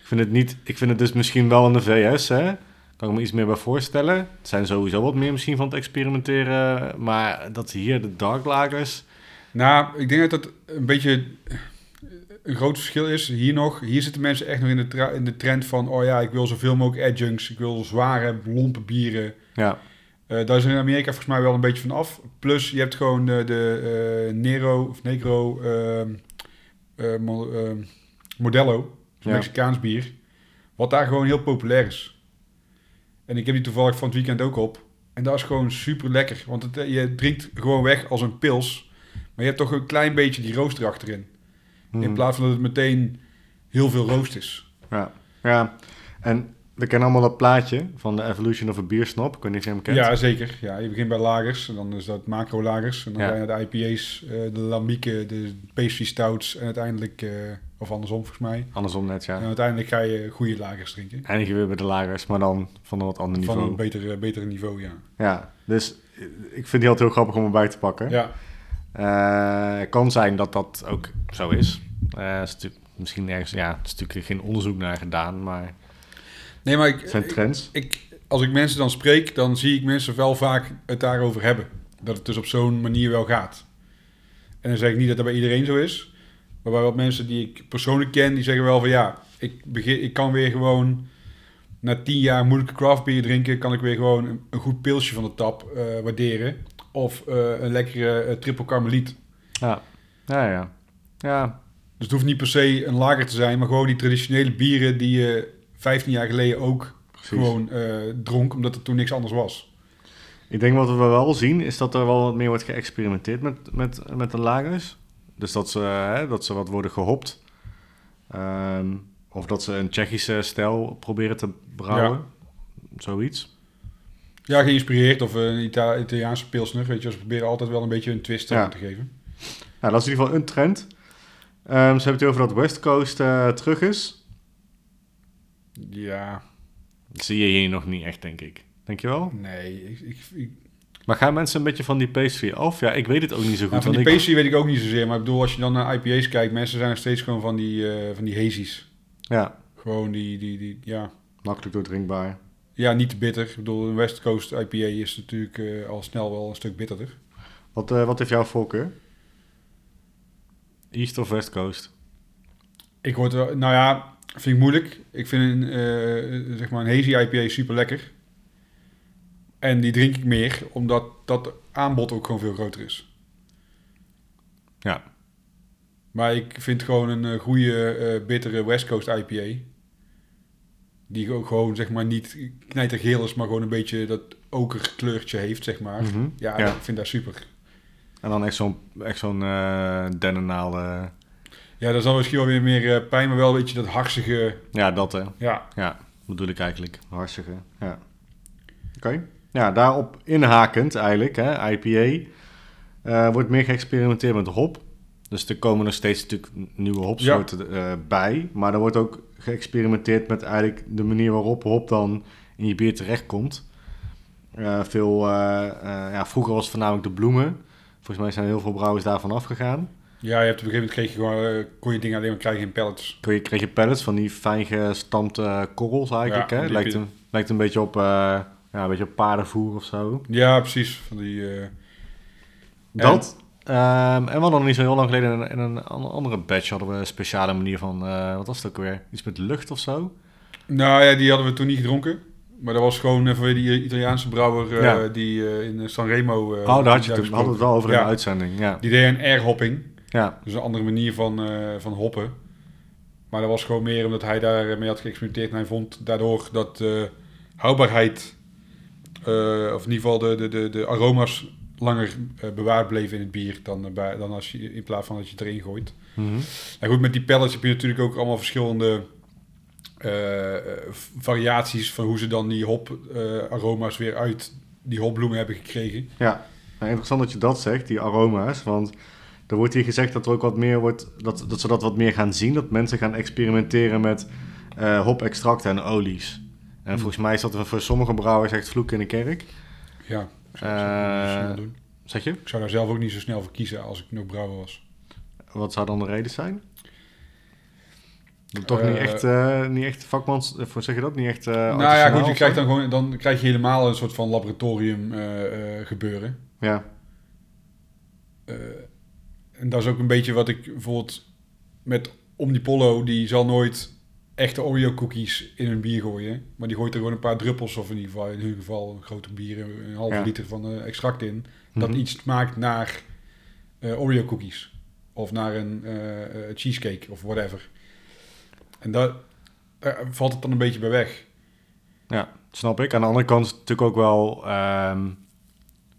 Ik 0.00 0.04
vind 0.04 0.20
het 0.20 0.30
niet. 0.30 0.56
Ik 0.64 0.78
vind 0.78 0.90
het 0.90 0.98
dus 0.98 1.12
misschien 1.12 1.48
wel 1.48 1.66
in 1.66 1.72
de 1.72 1.80
VS, 1.80 2.28
hè? 2.28 2.52
Kan 2.96 3.08
ik 3.08 3.14
me 3.14 3.20
iets 3.20 3.32
meer 3.32 3.46
bij 3.46 3.56
voorstellen. 3.56 4.16
Het 4.16 4.48
zijn 4.48 4.66
sowieso 4.66 5.02
wat 5.02 5.14
meer 5.14 5.32
misschien 5.32 5.56
van 5.56 5.66
het 5.66 5.74
experimenteren. 5.74 6.94
Maar 7.02 7.52
dat 7.52 7.70
hier 7.70 8.00
de 8.00 8.16
dark 8.16 8.44
lagers. 8.44 9.04
Nou, 9.50 10.00
ik 10.00 10.08
denk 10.08 10.30
dat 10.30 10.42
dat 10.42 10.52
een 10.66 10.86
beetje 10.86 11.24
een 12.42 12.54
groot 12.56 12.76
verschil 12.78 13.06
is. 13.08 13.28
Hier 13.28 13.52
nog, 13.52 13.80
hier 13.80 14.02
zitten 14.02 14.20
mensen 14.20 14.46
echt 14.46 14.60
nog 14.60 14.70
in 14.70 14.76
de, 14.76 14.88
tra- 14.88 15.10
in 15.10 15.24
de 15.24 15.36
trend 15.36 15.64
van... 15.64 15.88
oh 15.88 16.04
ja, 16.04 16.20
ik 16.20 16.30
wil 16.30 16.46
zoveel 16.46 16.76
mogelijk 16.76 17.10
adjuncts. 17.12 17.50
Ik 17.50 17.58
wil 17.58 17.84
zware, 17.84 18.38
lompe 18.44 18.80
bieren. 18.80 19.34
Ja, 19.54 19.78
Eh 20.26 20.46
daar 20.46 20.56
is 20.56 20.64
in 20.64 20.76
Amerika 20.76 21.04
volgens 21.04 21.26
mij 21.26 21.40
wel 21.42 21.54
een 21.54 21.60
beetje 21.60 21.82
van 21.88 21.96
af. 21.96 22.20
Plus, 22.38 22.70
je 22.70 22.78
hebt 22.78 22.94
gewoon 22.94 23.26
de, 23.26 23.42
de 23.46 24.26
eh, 24.28 24.34
Nero 24.34 24.84
of 24.84 25.02
Negro 25.02 25.60
eh, 26.96 27.16
mo- 27.20 27.50
ehm, 27.52 27.76
Modelo. 28.38 28.98
Ja. 29.20 29.32
Mexicaans 29.32 29.80
bier. 29.80 30.12
Wat 30.76 30.90
daar 30.90 31.06
gewoon 31.06 31.26
heel 31.26 31.42
populair 31.42 31.86
is. 31.86 32.22
En 33.26 33.36
ik 33.36 33.46
heb 33.46 33.54
die 33.54 33.64
toevallig 33.64 33.96
van 33.96 34.08
het 34.08 34.16
weekend 34.16 34.40
ook 34.40 34.56
op. 34.56 34.82
En 35.14 35.22
dat 35.22 35.34
is 35.34 35.42
gewoon 35.42 35.70
super 35.72 36.10
lekker. 36.10 36.42
Want 36.46 36.62
het, 36.62 36.76
eh, 36.76 36.88
je 36.94 37.14
drinkt 37.14 37.48
gewoon 37.54 37.82
weg 37.82 38.10
als 38.10 38.20
een 38.20 38.38
pils. 38.38 38.90
Maar 39.14 39.44
je 39.46 39.52
hebt 39.52 39.56
toch 39.56 39.72
een 39.72 39.86
klein 39.86 40.14
beetje 40.14 40.42
die 40.42 40.54
rooster 40.54 40.86
achterin. 40.86 41.26
In 41.92 41.98
Mhm. 41.98 42.12
plaats 42.14 42.36
van 42.36 42.44
dat 42.44 42.52
het 42.54 42.62
meteen 42.62 43.20
heel 43.68 43.90
veel 43.90 44.08
roost 44.08 44.36
is. 44.36 44.72
ja. 44.90 45.12
ja. 45.42 45.76
En 46.20 46.54
we 46.74 46.86
kennen 46.86 47.08
allemaal 47.08 47.28
dat 47.28 47.36
plaatje 47.36 47.86
van 47.96 48.16
de 48.16 48.22
Evolution 48.24 48.68
of 48.68 48.78
a 48.78 48.82
Beer 48.82 49.06
Snob. 49.06 49.36
Ik 49.36 49.42
weet 49.42 49.50
niet 49.52 49.60
of 49.60 49.66
je 49.66 49.70
hem 49.72 49.82
kent. 49.82 49.96
Ja, 49.96 50.14
zeker. 50.16 50.58
Ja, 50.60 50.78
je 50.78 50.88
begint 50.88 51.08
bij 51.08 51.18
lagers. 51.18 51.68
En 51.68 51.74
dan 51.74 51.92
is 51.94 52.04
dat 52.04 52.26
macro-lagers. 52.26 53.06
En 53.06 53.12
dan 53.12 53.22
Ja. 53.22 53.28
zijn 53.28 53.48
het 53.50 53.70
de 53.70 53.78
IPA's, 53.78 54.24
eh, 54.24 54.30
de 54.54 54.60
lambieken, 54.60 55.28
de 55.28 55.54
pastry 55.74 56.04
stouts. 56.04 56.56
En 56.56 56.64
uiteindelijk, 56.64 57.22
eh, 57.22 57.30
of 57.78 57.90
andersom 57.90 58.18
volgens 58.18 58.38
mij. 58.38 58.66
Andersom 58.72 59.06
net, 59.06 59.24
ja. 59.24 59.38
En 59.40 59.46
uiteindelijk 59.46 59.88
ga 59.88 59.98
je 59.98 60.28
goede 60.30 60.56
lagers 60.58 60.92
drinken. 60.92 61.24
Eindig 61.24 61.48
je 61.48 61.54
weer 61.54 61.66
bij 61.66 61.76
de 61.76 61.84
lagers, 61.84 62.26
maar 62.26 62.38
dan 62.38 62.68
van 62.82 63.00
een 63.00 63.06
wat 63.06 63.18
ander 63.18 63.42
Van 63.44 63.54
niveau. 63.54 63.70
een 63.70 63.76
beter, 63.76 64.18
betere 64.18 64.46
niveau, 64.46 64.82
ja. 64.82 64.92
Ja, 65.18 65.52
dus 65.64 65.94
ik 66.50 66.66
vind 66.66 66.82
die 66.82 66.90
altijd 66.90 66.98
heel 66.98 67.10
grappig 67.10 67.34
om 67.34 67.44
erbij 67.44 67.68
te 67.68 67.78
pakken. 67.78 68.10
Ja, 68.10 68.30
kan 69.90 70.10
zijn 70.10 70.36
dat 70.36 70.52
dat 70.52 70.84
ook 70.86 71.08
zo 71.30 71.48
is. 71.48 71.80
Eh, 72.10 72.42
is 72.42 72.56
misschien 72.96 73.30
ergens, 73.30 73.50
ja, 73.50 73.68
er 73.68 73.78
is 73.84 73.96
natuurlijk 73.96 74.26
geen 74.26 74.40
onderzoek 74.40 74.78
naar 74.78 74.96
gedaan, 74.96 75.42
maar 75.42 75.74
nee, 76.62 76.76
maar 76.76 76.88
ik, 76.88 77.08
zijn 77.08 77.26
trends. 77.26 77.68
ik, 77.72 77.98
als 78.26 78.42
ik 78.42 78.52
mensen 78.52 78.78
dan 78.78 78.90
spreek, 78.90 79.34
dan 79.34 79.56
zie 79.56 79.76
ik 79.76 79.84
mensen 79.84 80.16
wel 80.16 80.34
vaak 80.34 80.72
het 80.86 81.00
daarover 81.00 81.42
hebben. 81.42 81.66
Dat 82.02 82.16
het 82.16 82.26
dus 82.26 82.36
op 82.36 82.46
zo'n 82.46 82.80
manier 82.80 83.10
wel 83.10 83.24
gaat. 83.24 83.64
En 84.60 84.70
dan 84.70 84.78
zeg 84.78 84.90
ik 84.90 84.98
niet 84.98 85.08
dat 85.08 85.16
dat 85.16 85.26
bij 85.26 85.34
iedereen 85.34 85.64
zo 85.64 85.76
is. 85.76 86.12
Maar 86.62 86.72
bij 86.72 86.82
wat 86.82 86.96
mensen 86.96 87.26
die 87.26 87.48
ik 87.48 87.68
persoonlijk 87.68 88.12
ken, 88.12 88.34
die 88.34 88.42
zeggen 88.42 88.64
wel 88.64 88.80
van 88.80 88.88
ja, 88.88 89.18
ik, 89.38 89.64
begin, 89.64 90.02
ik 90.02 90.12
kan 90.12 90.32
weer 90.32 90.50
gewoon 90.50 91.06
na 91.80 92.02
tien 92.02 92.20
jaar 92.20 92.46
moeilijke 92.46 92.74
craft 92.74 93.04
beer 93.04 93.22
drinken, 93.22 93.58
kan 93.58 93.72
ik 93.72 93.80
weer 93.80 93.94
gewoon 93.94 94.26
een, 94.26 94.40
een 94.50 94.58
goed 94.58 94.82
pilsje 94.82 95.14
van 95.14 95.24
de 95.24 95.34
tap 95.34 95.70
eh, 95.76 96.00
waarderen. 96.02 96.56
Of 96.98 97.22
eh, 97.26 97.60
een 97.60 97.72
lekkere 97.72 98.20
eh, 98.20 98.36
triple 98.36 98.64
karmeliet. 98.64 99.14
Ja, 99.52 99.82
ja, 100.26 100.50
ja. 100.50 100.72
Ja, 101.18 101.60
Dus 101.96 102.06
het 102.06 102.10
hoeft 102.10 102.24
niet 102.24 102.36
per 102.36 102.46
se 102.46 102.86
een 102.86 102.94
lager 102.94 103.26
te 103.26 103.34
zijn, 103.34 103.58
maar 103.58 103.68
gewoon 103.68 103.86
die 103.86 103.96
traditionele 103.96 104.54
bieren 104.54 104.98
die 104.98 105.20
je 105.20 105.54
15 105.76 106.12
jaar 106.12 106.26
geleden 106.26 106.60
ook 106.60 106.94
precies. 107.10 107.28
gewoon 107.28 107.70
eh, 107.70 108.14
dronk, 108.22 108.54
omdat 108.54 108.74
er 108.74 108.82
toen 108.82 108.96
niks 108.96 109.12
anders 109.12 109.32
was. 109.32 109.72
Ik 110.48 110.60
denk 110.60 110.76
wat 110.76 110.88
we 110.88 110.94
wel 110.94 111.34
zien, 111.34 111.60
is 111.60 111.76
dat 111.76 111.94
er 111.94 112.06
wel 112.06 112.22
wat 112.22 112.34
meer 112.34 112.48
wordt 112.48 112.62
geëxperimenteerd 112.62 113.42
met, 113.42 113.74
met, 113.74 114.16
met 114.16 114.30
de 114.30 114.38
lagers. 114.38 114.96
Dus 115.34 115.52
dat 115.52 115.70
ze, 115.70 115.78
hè, 115.80 116.28
dat 116.28 116.44
ze 116.44 116.54
wat 116.54 116.68
worden 116.68 116.90
gehopt. 116.90 117.42
Ehm, 118.30 118.96
of 119.28 119.46
dat 119.46 119.62
ze 119.62 119.72
een 119.74 119.88
Tsjechische 119.88 120.42
stijl 120.42 120.96
proberen 121.00 121.36
te 121.36 121.48
brouwen. 121.76 122.24
Zoiets. 122.96 123.57
Ja, 124.48 124.62
geïnspireerd 124.62 125.22
of 125.22 125.34
een 125.34 125.58
Ita- 125.58 125.98
Italiaanse 125.98 126.48
pilsner, 126.48 126.84
weet 126.84 127.02
je, 127.02 127.10
ze 127.10 127.16
proberen 127.18 127.46
altijd 127.48 127.70
wel 127.70 127.82
een 127.82 127.88
beetje 127.88 128.10
een 128.10 128.20
twist 128.20 128.48
Ja. 128.48 128.62
aan 128.64 128.70
te 128.70 128.78
geven. 128.78 129.10
Nou, 129.80 129.92
dat 129.92 130.00
is 130.02 130.06
in 130.06 130.10
ieder 130.12 130.24
geval 130.26 130.40
een 130.40 130.46
trend. 130.46 130.86
Ehm, 131.66 131.98
ze 131.98 132.08
hebben 132.08 132.12
het 132.12 132.24
over 132.24 132.40
dat 132.40 132.52
West 132.52 132.80
Coast 132.80 133.20
eh, 133.20 133.48
terug 133.48 133.80
is. 133.80 134.26
Ja, 135.90 136.42
Dat 137.12 137.24
zie 137.24 137.38
je 137.38 137.58
hier 137.58 137.68
nog 137.68 137.86
niet 137.86 138.04
echt, 138.04 138.22
denk 138.22 138.40
ik. 138.40 138.64
Denk 138.84 139.00
je 139.00 139.06
wel? 139.08 139.32
nee, 139.34 139.84
ik, 139.90 140.00
ik, 140.00 140.16
ik- 140.34 140.50
Maar 141.04 141.16
gaan 141.16 141.34
mensen 141.34 141.58
een 141.58 141.64
beetje 141.64 141.84
van 141.84 141.98
die 141.98 142.08
pastry 142.08 142.50
af? 142.52 142.80
Ja, 142.80 142.92
ik 142.92 143.06
weet 143.06 143.22
het 143.22 143.32
ook 143.32 143.42
niet 143.44 143.56
zo 143.58 143.62
goed. 143.62 143.70
nou, 143.70 143.82
van 143.82 143.92
die 143.92 144.00
ik- 144.00 144.06
pastry 144.14 144.34
weet 144.34 144.44
ik 144.44 144.54
ook 144.54 144.66
niet 144.66 144.78
zozeer, 144.80 145.06
maar 145.06 145.16
ik 145.18 145.24
bedoel, 145.24 145.40
als 145.40 145.54
je 145.54 145.60
dan 145.60 145.72
naar 145.72 145.94
IPA's 145.94 146.28
kijkt, 146.28 146.52
mensen 146.52 146.76
zijn 146.78 146.90
nog 146.90 146.98
steeds 146.98 147.20
gewoon 147.22 147.40
van 147.40 147.56
die, 147.56 147.92
eh 147.92 148.14
van 148.14 148.24
die 148.24 148.34
hazies. 148.44 148.90
Ja, 149.20 149.58
Gewoon 149.76 150.12
die, 150.12 150.38
die, 150.38 150.58
die, 150.58 150.78
ja. 150.84 151.10
makkelijk 151.42 151.72
doordrinkbaar. 151.74 152.38
Ja, 152.78 152.92
niet 152.92 153.08
te 153.08 153.16
bitter. 153.16 153.48
Ik 153.48 153.56
bedoel, 153.56 153.88
een 153.88 153.94
West 153.94 154.20
Coast 154.20 154.52
IPA 154.52 154.76
is 154.76 155.16
natuurlijk 155.16 155.58
eh, 155.58 155.88
al 155.88 156.02
snel 156.02 156.30
wel 156.30 156.48
een 156.48 156.54
stuk 156.54 156.76
bitterder. 156.76 157.16
Wat, 157.72 157.90
eh, 157.90 158.04
wat 158.04 158.18
heeft 158.18 158.30
jouw 158.30 158.44
voorkeur? 158.44 158.92
East 160.90 161.18
of 161.18 161.28
West 161.28 161.50
Coast? 161.50 161.92
Ik 163.00 163.16
word 163.16 163.32
wel, 163.32 163.56
nou 163.56 163.72
ja, 163.72 164.16
vind 164.26 164.54
ik 164.54 164.60
moeilijk. 164.62 165.00
Ik 165.10 165.26
vind 165.26 165.42
een, 165.42 165.62
eh, 165.62 166.56
zeg 166.56 166.70
maar 166.70 166.86
een 166.86 166.94
hazy 166.94 167.16
IPA 167.16 167.48
super 167.48 167.74
lekker. 167.74 168.12
En 169.58 169.80
die 169.80 169.92
drink 169.92 170.16
ik 170.16 170.24
meer, 170.24 170.62
omdat 170.72 171.04
dat 171.24 171.52
aanbod 171.72 172.12
ook 172.12 172.26
gewoon 172.26 172.40
veel 172.40 172.54
groter 172.54 172.80
is. 172.80 173.12
Ja. 174.78 175.02
Maar 176.10 176.34
ik 176.34 176.54
vind 176.58 176.82
gewoon 176.82 177.08
een 177.08 177.38
goede, 177.38 177.94
eh, 177.94 178.26
bittere 178.26 178.64
West 178.64 178.86
Coast 178.86 179.08
IPA. 179.08 179.58
Die 181.10 181.32
ook 181.32 181.46
gewoon, 181.46 181.76
zeg 181.76 181.90
maar, 181.90 182.04
niet 182.04 182.36
knijtergeel 182.68 183.24
is, 183.24 183.34
maar 183.34 183.46
gewoon 183.46 183.62
een 183.62 183.68
beetje 183.68 184.06
dat 184.06 184.20
okerkleurtje 184.48 185.38
heeft, 185.38 185.64
zeg 185.64 185.80
maar. 185.80 186.02
Mhm. 186.02 186.26
Ja, 186.36 186.58
Ja. 186.58 186.66
ik 186.66 186.82
vind 186.82 186.96
dat 186.96 187.06
super. 187.06 187.46
En 188.20 188.30
dan 188.30 188.44
echt 188.44 188.54
zo'n 188.54 188.76
echt 189.04 189.18
zo'n 189.18 189.42
eh, 189.42 190.06
Ja, 191.78 191.86
dat 191.88 191.94
is 191.94 192.04
dan 192.04 192.16
misschien 192.16 192.38
wel 192.38 192.46
weer 192.46 192.62
meer 192.62 192.94
eh, 192.94 193.08
pijn, 193.08 193.28
maar 193.28 193.36
wel 193.36 193.48
een 193.54 193.60
beetje 193.60 193.74
dat 193.74 193.86
harsige... 193.86 194.56
ja, 194.72 194.90
dat 194.90 195.12
hè. 195.12 195.22
Ja, 195.36 195.66
Ja, 195.74 195.96
bedoel 196.26 196.48
ik 196.48 196.58
eigenlijk. 196.58 196.98
Hartstikke. 197.08 197.50
Ja. 197.80 197.98
Oké. 198.96 199.22
Ja, 199.50 199.70
daarop 199.72 200.16
inhakend 200.24 200.94
eigenlijk, 200.94 201.36
hè, 201.36 201.70
IPA. 201.70 202.26
eh, 203.02 203.32
wordt 203.32 203.48
meer 203.48 203.64
geëxperimenteerd 203.64 204.34
met 204.34 204.46
hop. 204.46 204.78
Dus 205.28 205.48
er 205.48 205.58
komen 205.58 205.84
nog 205.84 205.94
steeds 205.94 206.22
natuurlijk 206.22 206.52
nieuwe 206.74 207.04
hopsoorten 207.04 207.72
eh, 207.72 207.92
bij. 208.08 208.48
Maar 208.52 208.72
er 208.72 208.78
wordt 208.78 208.96
ook 208.96 209.22
geëxperimenteerd 209.38 210.28
met 210.28 210.42
eigenlijk 210.42 210.84
de 210.86 211.04
manier 211.04 211.32
waarop 211.32 211.62
hop 211.62 211.88
dan 211.88 212.24
in 212.56 212.66
je 212.66 212.74
bier 212.74 212.94
terechtkomt. 212.94 213.66
Eh, 214.54 214.84
veel, 214.84 215.26
eh, 215.26 215.32
ja, 216.12 216.26
vroeger 216.26 216.52
was 216.52 216.62
het 216.62 216.70
voornamelijk 216.70 217.06
de 217.06 217.12
bloemen. 217.12 217.56
Volgens 217.94 218.18
mij 218.18 218.30
zijn 218.30 218.46
heel 218.46 218.60
veel 218.60 218.72
brouwers 218.72 219.04
daarvan 219.04 219.30
afgegaan. 219.30 219.88
ja 220.18 220.40
je 220.40 220.46
hebt 220.46 220.60
op 220.60 220.66
een 220.66 220.72
gegeven 220.72 220.74
moment 220.74 220.92
kreeg 220.92 221.08
je 221.08 221.14
gewoon, 221.14 221.64
kon 221.78 221.92
je 221.92 221.98
dingen 221.98 222.16
alleen 222.16 222.30
maar 222.30 222.38
krijgen 222.38 222.62
in 222.62 222.72
pellets. 222.72 223.18
Kreeg 223.20 223.36
je, 223.36 223.42
kreeg 223.42 223.60
je 223.60 223.68
pellets 223.68 224.02
van 224.02 224.14
die 224.14 224.30
fijn 224.30 224.66
gestampte 224.66 225.68
korrels 225.74 226.10
eigenlijk. 226.10 226.50
Ja, 226.50 226.56
hè? 226.56 226.66
Lijkt, 226.66 226.94
een, 226.94 227.08
lijkt 227.30 227.48
een 227.48 227.56
beetje 227.56 227.80
op, 227.80 227.94
ja, 227.94 228.46
een 228.72 228.88
beetje 228.88 229.04
op 229.04 229.14
paardenvoer 229.14 229.74
of 229.74 229.84
zo. 229.84 230.22
Ja, 230.28 230.60
precies. 230.60 230.96
Van 230.96 231.16
die, 231.16 231.42
Dat. 232.92 233.36
En 233.74 234.24
we 234.24 234.30
hadden 234.30 234.50
nog 234.50 234.64
niet 234.64 234.74
zo 234.74 234.80
heel 234.82 234.94
lang 234.94 235.08
geleden 235.10 235.32
in, 235.42 235.48
in 235.50 235.58
een 235.58 235.82
an- 235.84 236.10
andere 236.10 236.38
batch 236.38 236.68
hadden 236.70 236.88
we 236.88 236.94
een 236.94 237.06
speciale 237.06 237.52
manier 237.52 237.78
van, 237.78 238.06
eh, 238.06 238.36
wat 238.36 238.46
was 238.46 238.56
het 238.62 238.66
ook 238.66 238.76
weer? 238.76 239.02
Iets 239.12 239.22
met 239.22 239.38
lucht 239.38 239.70
of 239.70 239.78
zo? 239.78 240.12
Nou 240.66 241.04
ja, 241.04 241.14
die 241.14 241.28
hadden 241.28 241.46
we 241.46 241.52
toen 241.52 241.66
niet 241.66 241.76
gedronken. 241.76 242.18
Maar 242.60 242.74
dat 242.74 242.82
was 242.82 242.98
gewoon 242.98 243.26
uh, 243.26 243.34
vanwege 243.34 243.54
die 243.54 243.84
Italiaanse 243.84 244.28
brouwer 244.28 244.78
eh, 244.80 245.12
die 245.12 245.48
eh, 245.48 245.62
in 245.64 245.88
Sanremo... 245.88 246.54
eh, 246.54 246.60
oh, 246.76 246.84
daar 246.84 246.94
had 246.94 247.04
je 247.04 247.12
toen, 247.12 247.24
hadden 247.24 247.44
we 247.44 247.50
het 247.50 247.60
wel 247.60 247.74
over 247.74 247.88
in 247.90 247.94
Ja. 247.96 248.02
de 248.02 248.08
uitzending. 248.08 248.58
Ja, 248.58 248.78
Die 248.80 248.90
deed 248.90 249.04
een 249.14 249.20
air-hopping. 249.20 249.78
ja, 250.06 250.38
Dus 250.44 250.52
een 250.54 250.60
andere 250.60 250.84
manier 250.84 251.14
van, 251.14 251.42
eh, 251.42 251.56
van 251.78 251.92
hoppen. 251.92 252.30
Maar 253.30 253.40
dat 253.40 253.50
was 253.50 253.64
gewoon 253.64 253.82
meer 253.82 254.04
omdat 254.04 254.22
hij 254.22 254.38
daarmee 254.38 254.88
had 254.88 255.00
geëxperimenteerd. 255.00 255.50
En 255.50 255.56
hij 255.56 255.64
vond 255.66 256.06
daardoor 256.06 256.48
dat 256.52 256.76
de 256.76 257.10
houdbaarheid, 257.56 258.34
eh, 259.24 259.72
of 259.74 259.84
in 259.86 259.92
ieder 259.92 260.10
geval 260.10 260.18
de, 260.18 260.34
de, 260.34 260.48
de, 260.48 260.68
de 260.68 260.86
aroma's, 260.86 261.46
langer 261.78 262.16
eh, 262.40 262.50
bewaard 262.50 262.88
bleven 262.88 263.16
in 263.16 263.22
het 263.22 263.30
bier 263.32 263.60
dan, 263.62 263.86
eh, 263.86 263.92
bij, 263.92 264.16
dan 264.16 264.30
als 264.32 264.52
je, 264.52 264.74
in 264.74 264.82
plaats 264.82 265.06
van 265.06 265.16
dat 265.16 265.24
je 265.24 265.30
het 265.30 265.40
erin 265.40 265.60
gooit. 265.62 265.92
En 266.80 266.88
goed, 266.88 267.00
met 267.00 267.12
die 267.12 267.22
pellets 267.22 267.52
heb 267.52 267.62
je 267.62 267.68
natuurlijk 267.68 268.00
ook 268.00 268.16
allemaal 268.16 268.36
verschillende 268.36 269.02
eh, 269.98 270.54
variaties 271.18 271.92
van 271.92 272.04
hoe 272.04 272.18
ze 272.18 272.26
dan 272.26 272.48
die 272.48 272.64
hop 272.64 272.98
eh, 273.14 273.20
aroma's 273.50 273.96
weer 273.96 274.16
uit 274.16 274.52
die 274.82 275.00
hopbloemen 275.00 275.36
hebben 275.36 275.56
gekregen. 275.56 276.08
ja. 276.18 276.46
Nou, 276.78 276.90
interessant 276.90 277.20
dat 277.20 277.32
je 277.32 277.38
dat 277.38 277.60
zegt, 277.60 277.86
die 277.86 278.00
aroma's. 278.00 278.62
Want 278.62 278.92
er 279.46 279.56
wordt 279.56 279.74
hier 279.74 279.84
gezegd 279.84 280.12
dat 280.12 280.26
er 280.26 280.32
ook 280.32 280.42
wat 280.42 280.56
meer 280.56 280.78
wordt, 280.80 281.10
dat, 281.16 281.44
dat 281.48 281.60
ze 281.60 281.68
dat 281.68 281.82
wat 281.82 281.96
meer 281.96 282.12
gaan 282.12 282.34
zien. 282.34 282.54
Dat 282.54 282.70
mensen 282.70 282.98
gaan 282.98 283.14
experimenteren 283.14 284.00
met 284.00 284.26
eh 284.76 285.04
hop-extracten 285.04 285.70
en 285.70 285.80
olies. 285.82 286.40
En 286.82 286.92
Hmm. 286.92 286.98
volgens 286.98 287.16
mij 287.22 287.34
is 287.34 287.40
dat 287.40 287.56
voor 287.68 287.80
sommige 287.80 288.14
brouwers 288.14 288.52
echt 288.52 288.68
vloek 288.68 288.92
in 288.92 288.98
de 288.98 289.06
kerk. 289.06 289.44
Ja, 290.06 290.28
Eh, 290.62 291.56
doen. 291.56 291.76
Zeg 292.04 292.24
je? 292.24 292.30
ik 292.30 292.48
zou 292.48 292.62
daar 292.62 292.70
zelf 292.70 292.88
ook 292.88 292.98
niet 292.98 293.12
zo 293.12 293.18
snel 293.20 293.42
voor 293.42 293.52
kiezen 293.52 293.82
als 293.82 294.00
ik 294.02 294.06
nog 294.10 294.26
brouwer 294.26 294.56
was. 294.56 294.86
Wat 295.52 295.72
zou 295.72 295.86
dan 295.86 295.98
de 295.98 296.04
reden 296.04 296.30
zijn? 296.30 296.62
Toch 298.66 298.80
Eh, 298.80 298.88
niet 298.88 298.96
echt, 298.96 299.24
eh, 299.24 299.66
niet 299.68 299.84
echt 299.84 300.04
vakmans, 300.04 300.56
eh, 300.56 300.66
voor 300.66 300.82
zeg 300.82 300.94
je 300.94 301.00
dat? 301.00 301.14
Niet 301.14 301.26
echt. 301.26 301.46
eh 301.46 301.54
nou 301.54 301.82
ja, 301.82 302.10
goed, 302.10 302.26
je 302.26 302.32
krijgt 302.32 302.54
dan 302.54 302.64
gewoon, 302.64 302.90
dan 302.90 303.16
krijg 303.16 303.40
je 303.40 303.46
helemaal 303.46 303.88
een 303.88 303.94
soort 303.94 304.14
van 304.14 304.28
laboratorium 304.28 305.12
eh, 305.12 305.78
eh, 305.80 305.86
gebeuren. 305.86 306.38
Ja, 306.60 306.84
Eh, 308.44 308.54
en 309.52 309.68
dat 309.68 309.80
is 309.82 309.86
ook 309.88 309.98
een 309.98 310.06
beetje 310.06 310.32
wat 310.32 310.48
ik 310.48 310.62
bijvoorbeeld 310.72 311.24
met 311.82 312.10
Omnipollo, 312.36 313.02
die 313.04 313.26
zal 313.28 313.44
nooit 313.44 313.92
echte 314.38 314.62
Oreo 314.62 314.94
cookies 314.94 315.52
in 315.56 315.70
een 315.70 315.80
bier 315.80 316.00
gooien. 316.02 316.46
Maar 316.56 316.68
die 316.68 316.76
gooit 316.76 316.92
er 316.92 316.98
gewoon 316.98 317.14
een 317.14 317.20
paar 317.20 317.36
druppels, 317.36 317.76
of 317.76 317.90
in 317.90 317.96
ieder 317.96 318.10
geval 318.10 318.30
in 318.30 318.40
hun 318.40 318.54
geval 318.54 318.94
een 318.96 319.02
grote 319.02 319.32
bier, 319.32 319.58
een 319.60 319.94
halve 319.96 320.14
Ja. 320.14 320.22
liter 320.22 320.46
van 320.46 320.64
eh, 320.64 320.86
extract 320.86 321.22
in. 321.22 321.44
Dat 321.74 321.88
Mhm. 321.88 321.98
iets 321.98 322.24
maakt 322.24 322.56
naar 322.56 323.02
eh, 323.78 324.00
Oreo 324.00 324.24
cookies. 324.24 324.72
Of 325.12 325.32
naar 325.32 325.54
een 325.56 325.84
eh, 325.84 325.96
cheesecake 326.54 327.10
of 327.10 327.22
whatever. 327.22 327.68
En 328.78 328.90
daar 328.92 329.10
valt 330.10 330.32
het 330.32 330.42
dan 330.42 330.50
een 330.50 330.58
beetje 330.58 330.78
bij 330.80 330.90
weg. 330.90 331.24
ja, 332.08 332.32
snap 332.50 332.80
ik. 332.80 332.94
Aan 332.94 333.00
de 333.00 333.06
andere 333.06 333.24
kant 333.24 333.44
is 333.44 333.50
het 333.50 333.58
natuurlijk 333.60 333.88
ook 333.88 333.96
wel 333.96 334.46
ehm, 334.46 335.08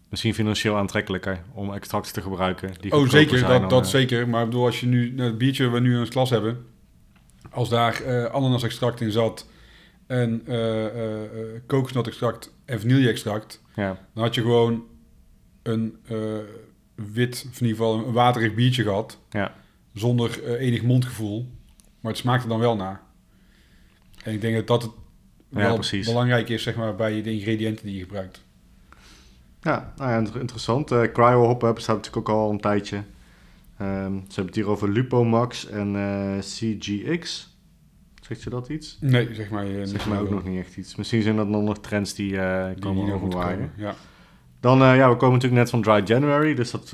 misschien 0.10 0.34
financieel 0.34 0.78
aantrekkelijker 0.78 1.42
om 1.54 1.74
extracten 1.74 2.14
te 2.14 2.22
gebruiken. 2.22 2.72
Die 2.80 2.92
Oh, 2.92 3.10
zeker, 3.10 3.40
dat, 3.40 3.48
dan, 3.60 3.70
dat 3.70 3.90
zeker. 3.90 4.30
Maar 4.30 4.42
ik 4.44 4.50
bedoel, 4.50 4.66
als 4.66 4.80
je 4.80 4.86
nu 4.86 5.22
het 5.22 5.38
biertje 5.38 5.70
we 5.70 5.80
nu 5.80 5.94
in 5.94 6.00
het 6.00 6.10
glas 6.12 6.30
hebben, 6.30 6.66
als 7.50 7.70
daar 7.70 8.02
eh 8.02 8.26
ananas-extract 8.26 9.02
in 9.02 9.12
zat 9.12 9.48
en 10.08 10.42
eh 10.46 10.86
eh, 10.86 11.24
eh, 11.24 11.30
kokosnot-extract 11.68 12.54
en 12.66 12.80
vanille-extract, 12.80 13.62
Ja, 13.76 13.98
dan 14.14 14.24
had 14.24 14.36
je 14.36 14.42
gewoon 14.42 14.84
een 15.64 15.98
eh, 16.08 16.18
wit, 16.96 17.46
of 17.52 17.60
in 17.62 17.68
ieder 17.68 17.78
geval 17.84 18.06
een 18.08 18.14
waterig 18.14 18.54
biertje 18.54 18.84
gehad, 18.84 19.20
ja, 19.30 19.54
zonder 19.94 20.56
enig 20.58 20.84
mondgevoel. 20.84 21.48
Maar 22.00 22.12
het 22.12 22.22
smaakte 22.22 22.48
dan 22.48 22.60
wel 22.60 22.76
na. 22.76 23.02
En 24.24 24.34
ik 24.34 24.42
denk 24.42 24.56
dat 24.56 24.68
dat 24.68 24.82
het 24.84 24.92
Ja, 25.50 25.58
wel 25.60 25.74
precies. 25.76 26.08
belangrijk 26.08 26.50
is, 26.50 26.64
zeg 26.64 26.76
maar, 26.76 26.96
bij 26.96 27.22
de 27.22 27.32
ingrediënten 27.32 27.86
die 27.86 27.96
je 27.96 28.02
gebruikt. 28.02 28.44
ja, 29.62 29.94
nou 29.98 30.12
ja 30.12 30.18
inter- 30.18 30.40
interessant. 30.40 30.92
Eh 30.92 31.02
Cryo 31.14 31.46
Hop 31.46 31.60
bestaat 31.76 31.96
natuurlijk 31.96 32.30
ook 32.30 32.36
al 32.36 32.50
een 32.52 32.60
tijdje. 32.60 33.04
Ehm, 33.80 34.14
ze 34.14 34.26
hebben 34.26 34.46
het 34.46 34.56
hier 34.56 34.68
over 34.68 34.90
Lupomax 34.90 35.68
en 35.70 35.96
eh, 35.96 36.38
CGX. 36.40 37.54
Zegt 38.22 38.44
je 38.44 38.50
dat 38.50 38.70
iets? 38.70 38.98
Nee, 39.02 39.34
zeg 39.34 39.50
maar. 39.50 39.66
eh, 39.66 39.82
Zeg 39.84 40.08
mij 40.08 40.20
ook 40.20 40.30
nog 40.30 40.44
niet 40.44 40.60
echt 40.60 40.78
iets. 40.78 40.96
Misschien 40.96 41.22
zijn 41.22 41.36
dat 41.36 41.52
dan 41.52 41.64
nog 41.64 41.80
trends 41.80 42.14
die 42.14 42.32
die 42.32 42.80
komen 42.80 43.06
nog 43.06 43.16
overwaaien. 43.16 43.72
Ja. 43.78 43.96
Dan, 44.60 44.82
eh, 44.82 44.96
ja, 44.96 45.10
we 45.10 45.16
komen 45.16 45.34
natuurlijk 45.36 45.62
net 45.62 45.70
van 45.70 45.82
Dry 45.82 46.02
January. 46.06 46.54
Dus 46.56 46.72
dat, 46.72 46.90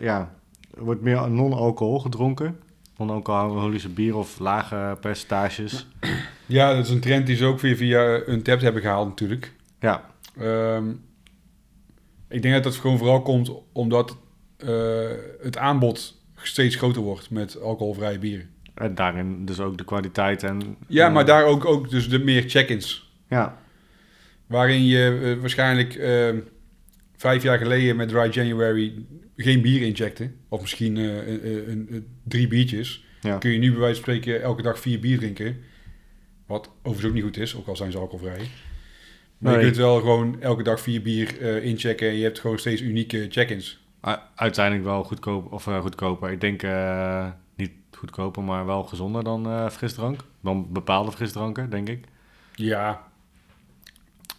ja, 0.00 0.34
wordt 0.78 1.00
meer 1.00 1.30
non-alcohol 1.30 1.98
gedronken. 2.00 2.58
Non-alcoholische 2.96 3.88
bier 3.88 4.16
of 4.16 4.38
lage 4.38 4.96
percentages. 5.00 5.86
Ja, 6.46 6.74
dat 6.74 6.84
is 6.84 6.90
een 6.90 7.00
trend 7.00 7.26
die 7.26 7.36
ze 7.36 7.44
ook 7.44 7.60
weer 7.60 7.76
via 7.76 8.22
Untapped 8.26 8.62
hebben 8.62 8.82
gehaald 8.82 9.08
natuurlijk. 9.08 9.52
Ja, 9.80 10.04
Ehm, 10.38 10.90
ik 12.28 12.42
denk 12.42 12.54
dat 12.54 12.62
dat 12.62 12.74
gewoon 12.76 12.98
vooral 12.98 13.22
komt 13.22 13.50
omdat 13.72 14.16
het 15.42 15.56
aanbod 15.56 16.17
steeds 16.46 16.76
groter 16.76 17.02
wordt 17.02 17.30
met 17.30 17.60
alcoholvrije 17.60 18.18
bieren. 18.18 18.48
en 18.74 18.94
daarin 18.94 19.44
dus 19.44 19.60
ook 19.60 19.78
de 19.78 19.84
kwaliteit 19.84 20.42
en... 20.42 20.76
Ja, 20.86 21.06
eh, 21.06 21.12
maar 21.12 21.24
daar 21.26 21.44
ook, 21.44 21.64
ook 21.64 21.90
dus 21.90 22.08
de 22.08 22.18
meer 22.18 22.44
check-ins. 22.48 23.10
Ja, 23.28 23.58
Waarin 24.46 24.84
je 24.86 25.20
eh, 25.34 25.40
waarschijnlijk 25.40 25.94
ehm, 25.94 26.38
vijf 27.16 27.42
jaar 27.42 27.58
geleden 27.58 27.96
met 27.96 28.08
Dry 28.08 28.28
January 28.30 28.94
geen 29.36 29.60
bier 29.62 29.82
injecte. 29.82 30.30
Of 30.48 30.60
misschien 30.60 30.96
eh, 30.96 32.00
drie 32.24 32.48
biertjes. 32.48 33.04
ja. 33.20 33.38
Kun 33.38 33.50
je 33.50 33.58
nu 33.58 33.70
bij 33.70 33.80
wijze 33.80 34.02
van 34.02 34.12
spreken 34.14 34.42
elke 34.42 34.62
dag 34.62 34.80
vier 34.80 35.00
bier 35.00 35.18
drinken. 35.18 35.56
Wat 36.46 36.70
overigens 36.78 37.06
ook 37.06 37.14
niet 37.14 37.22
goed 37.24 37.36
is, 37.36 37.56
ook 37.56 37.66
al 37.66 37.76
zijn 37.76 37.92
ze 37.92 37.98
alcoholvrij. 37.98 38.48
Maar 39.38 39.52
Nee. 39.52 39.60
je 39.60 39.64
kunt 39.66 39.76
wel 39.76 39.98
gewoon 39.98 40.40
elke 40.42 40.62
dag 40.62 40.80
vier 40.80 41.02
bier 41.02 41.62
inchecken 41.62 42.08
en 42.08 42.16
je 42.16 42.22
hebt 42.22 42.40
gewoon 42.40 42.58
steeds 42.58 42.80
unieke 42.82 43.26
check-ins. 43.30 43.86
Uiteindelijk 44.34 44.86
wel 44.86 45.04
goedkoop, 45.04 45.52
of, 45.52 45.66
eh, 45.66 45.80
goedkoper. 45.80 46.30
Ik 46.30 46.40
denk 46.40 46.62
eh, 46.62 47.26
niet 47.56 47.70
goedkoper, 47.92 48.42
maar 48.42 48.66
wel 48.66 48.82
gezonder 48.82 49.24
dan 49.24 49.46
eh, 49.46 49.68
frisdrank. 49.68 50.20
Dan 50.40 50.72
bepaalde 50.72 51.12
frisdranken, 51.12 51.70
denk 51.70 51.88
ik. 51.88 52.04
Ja, 52.54 53.06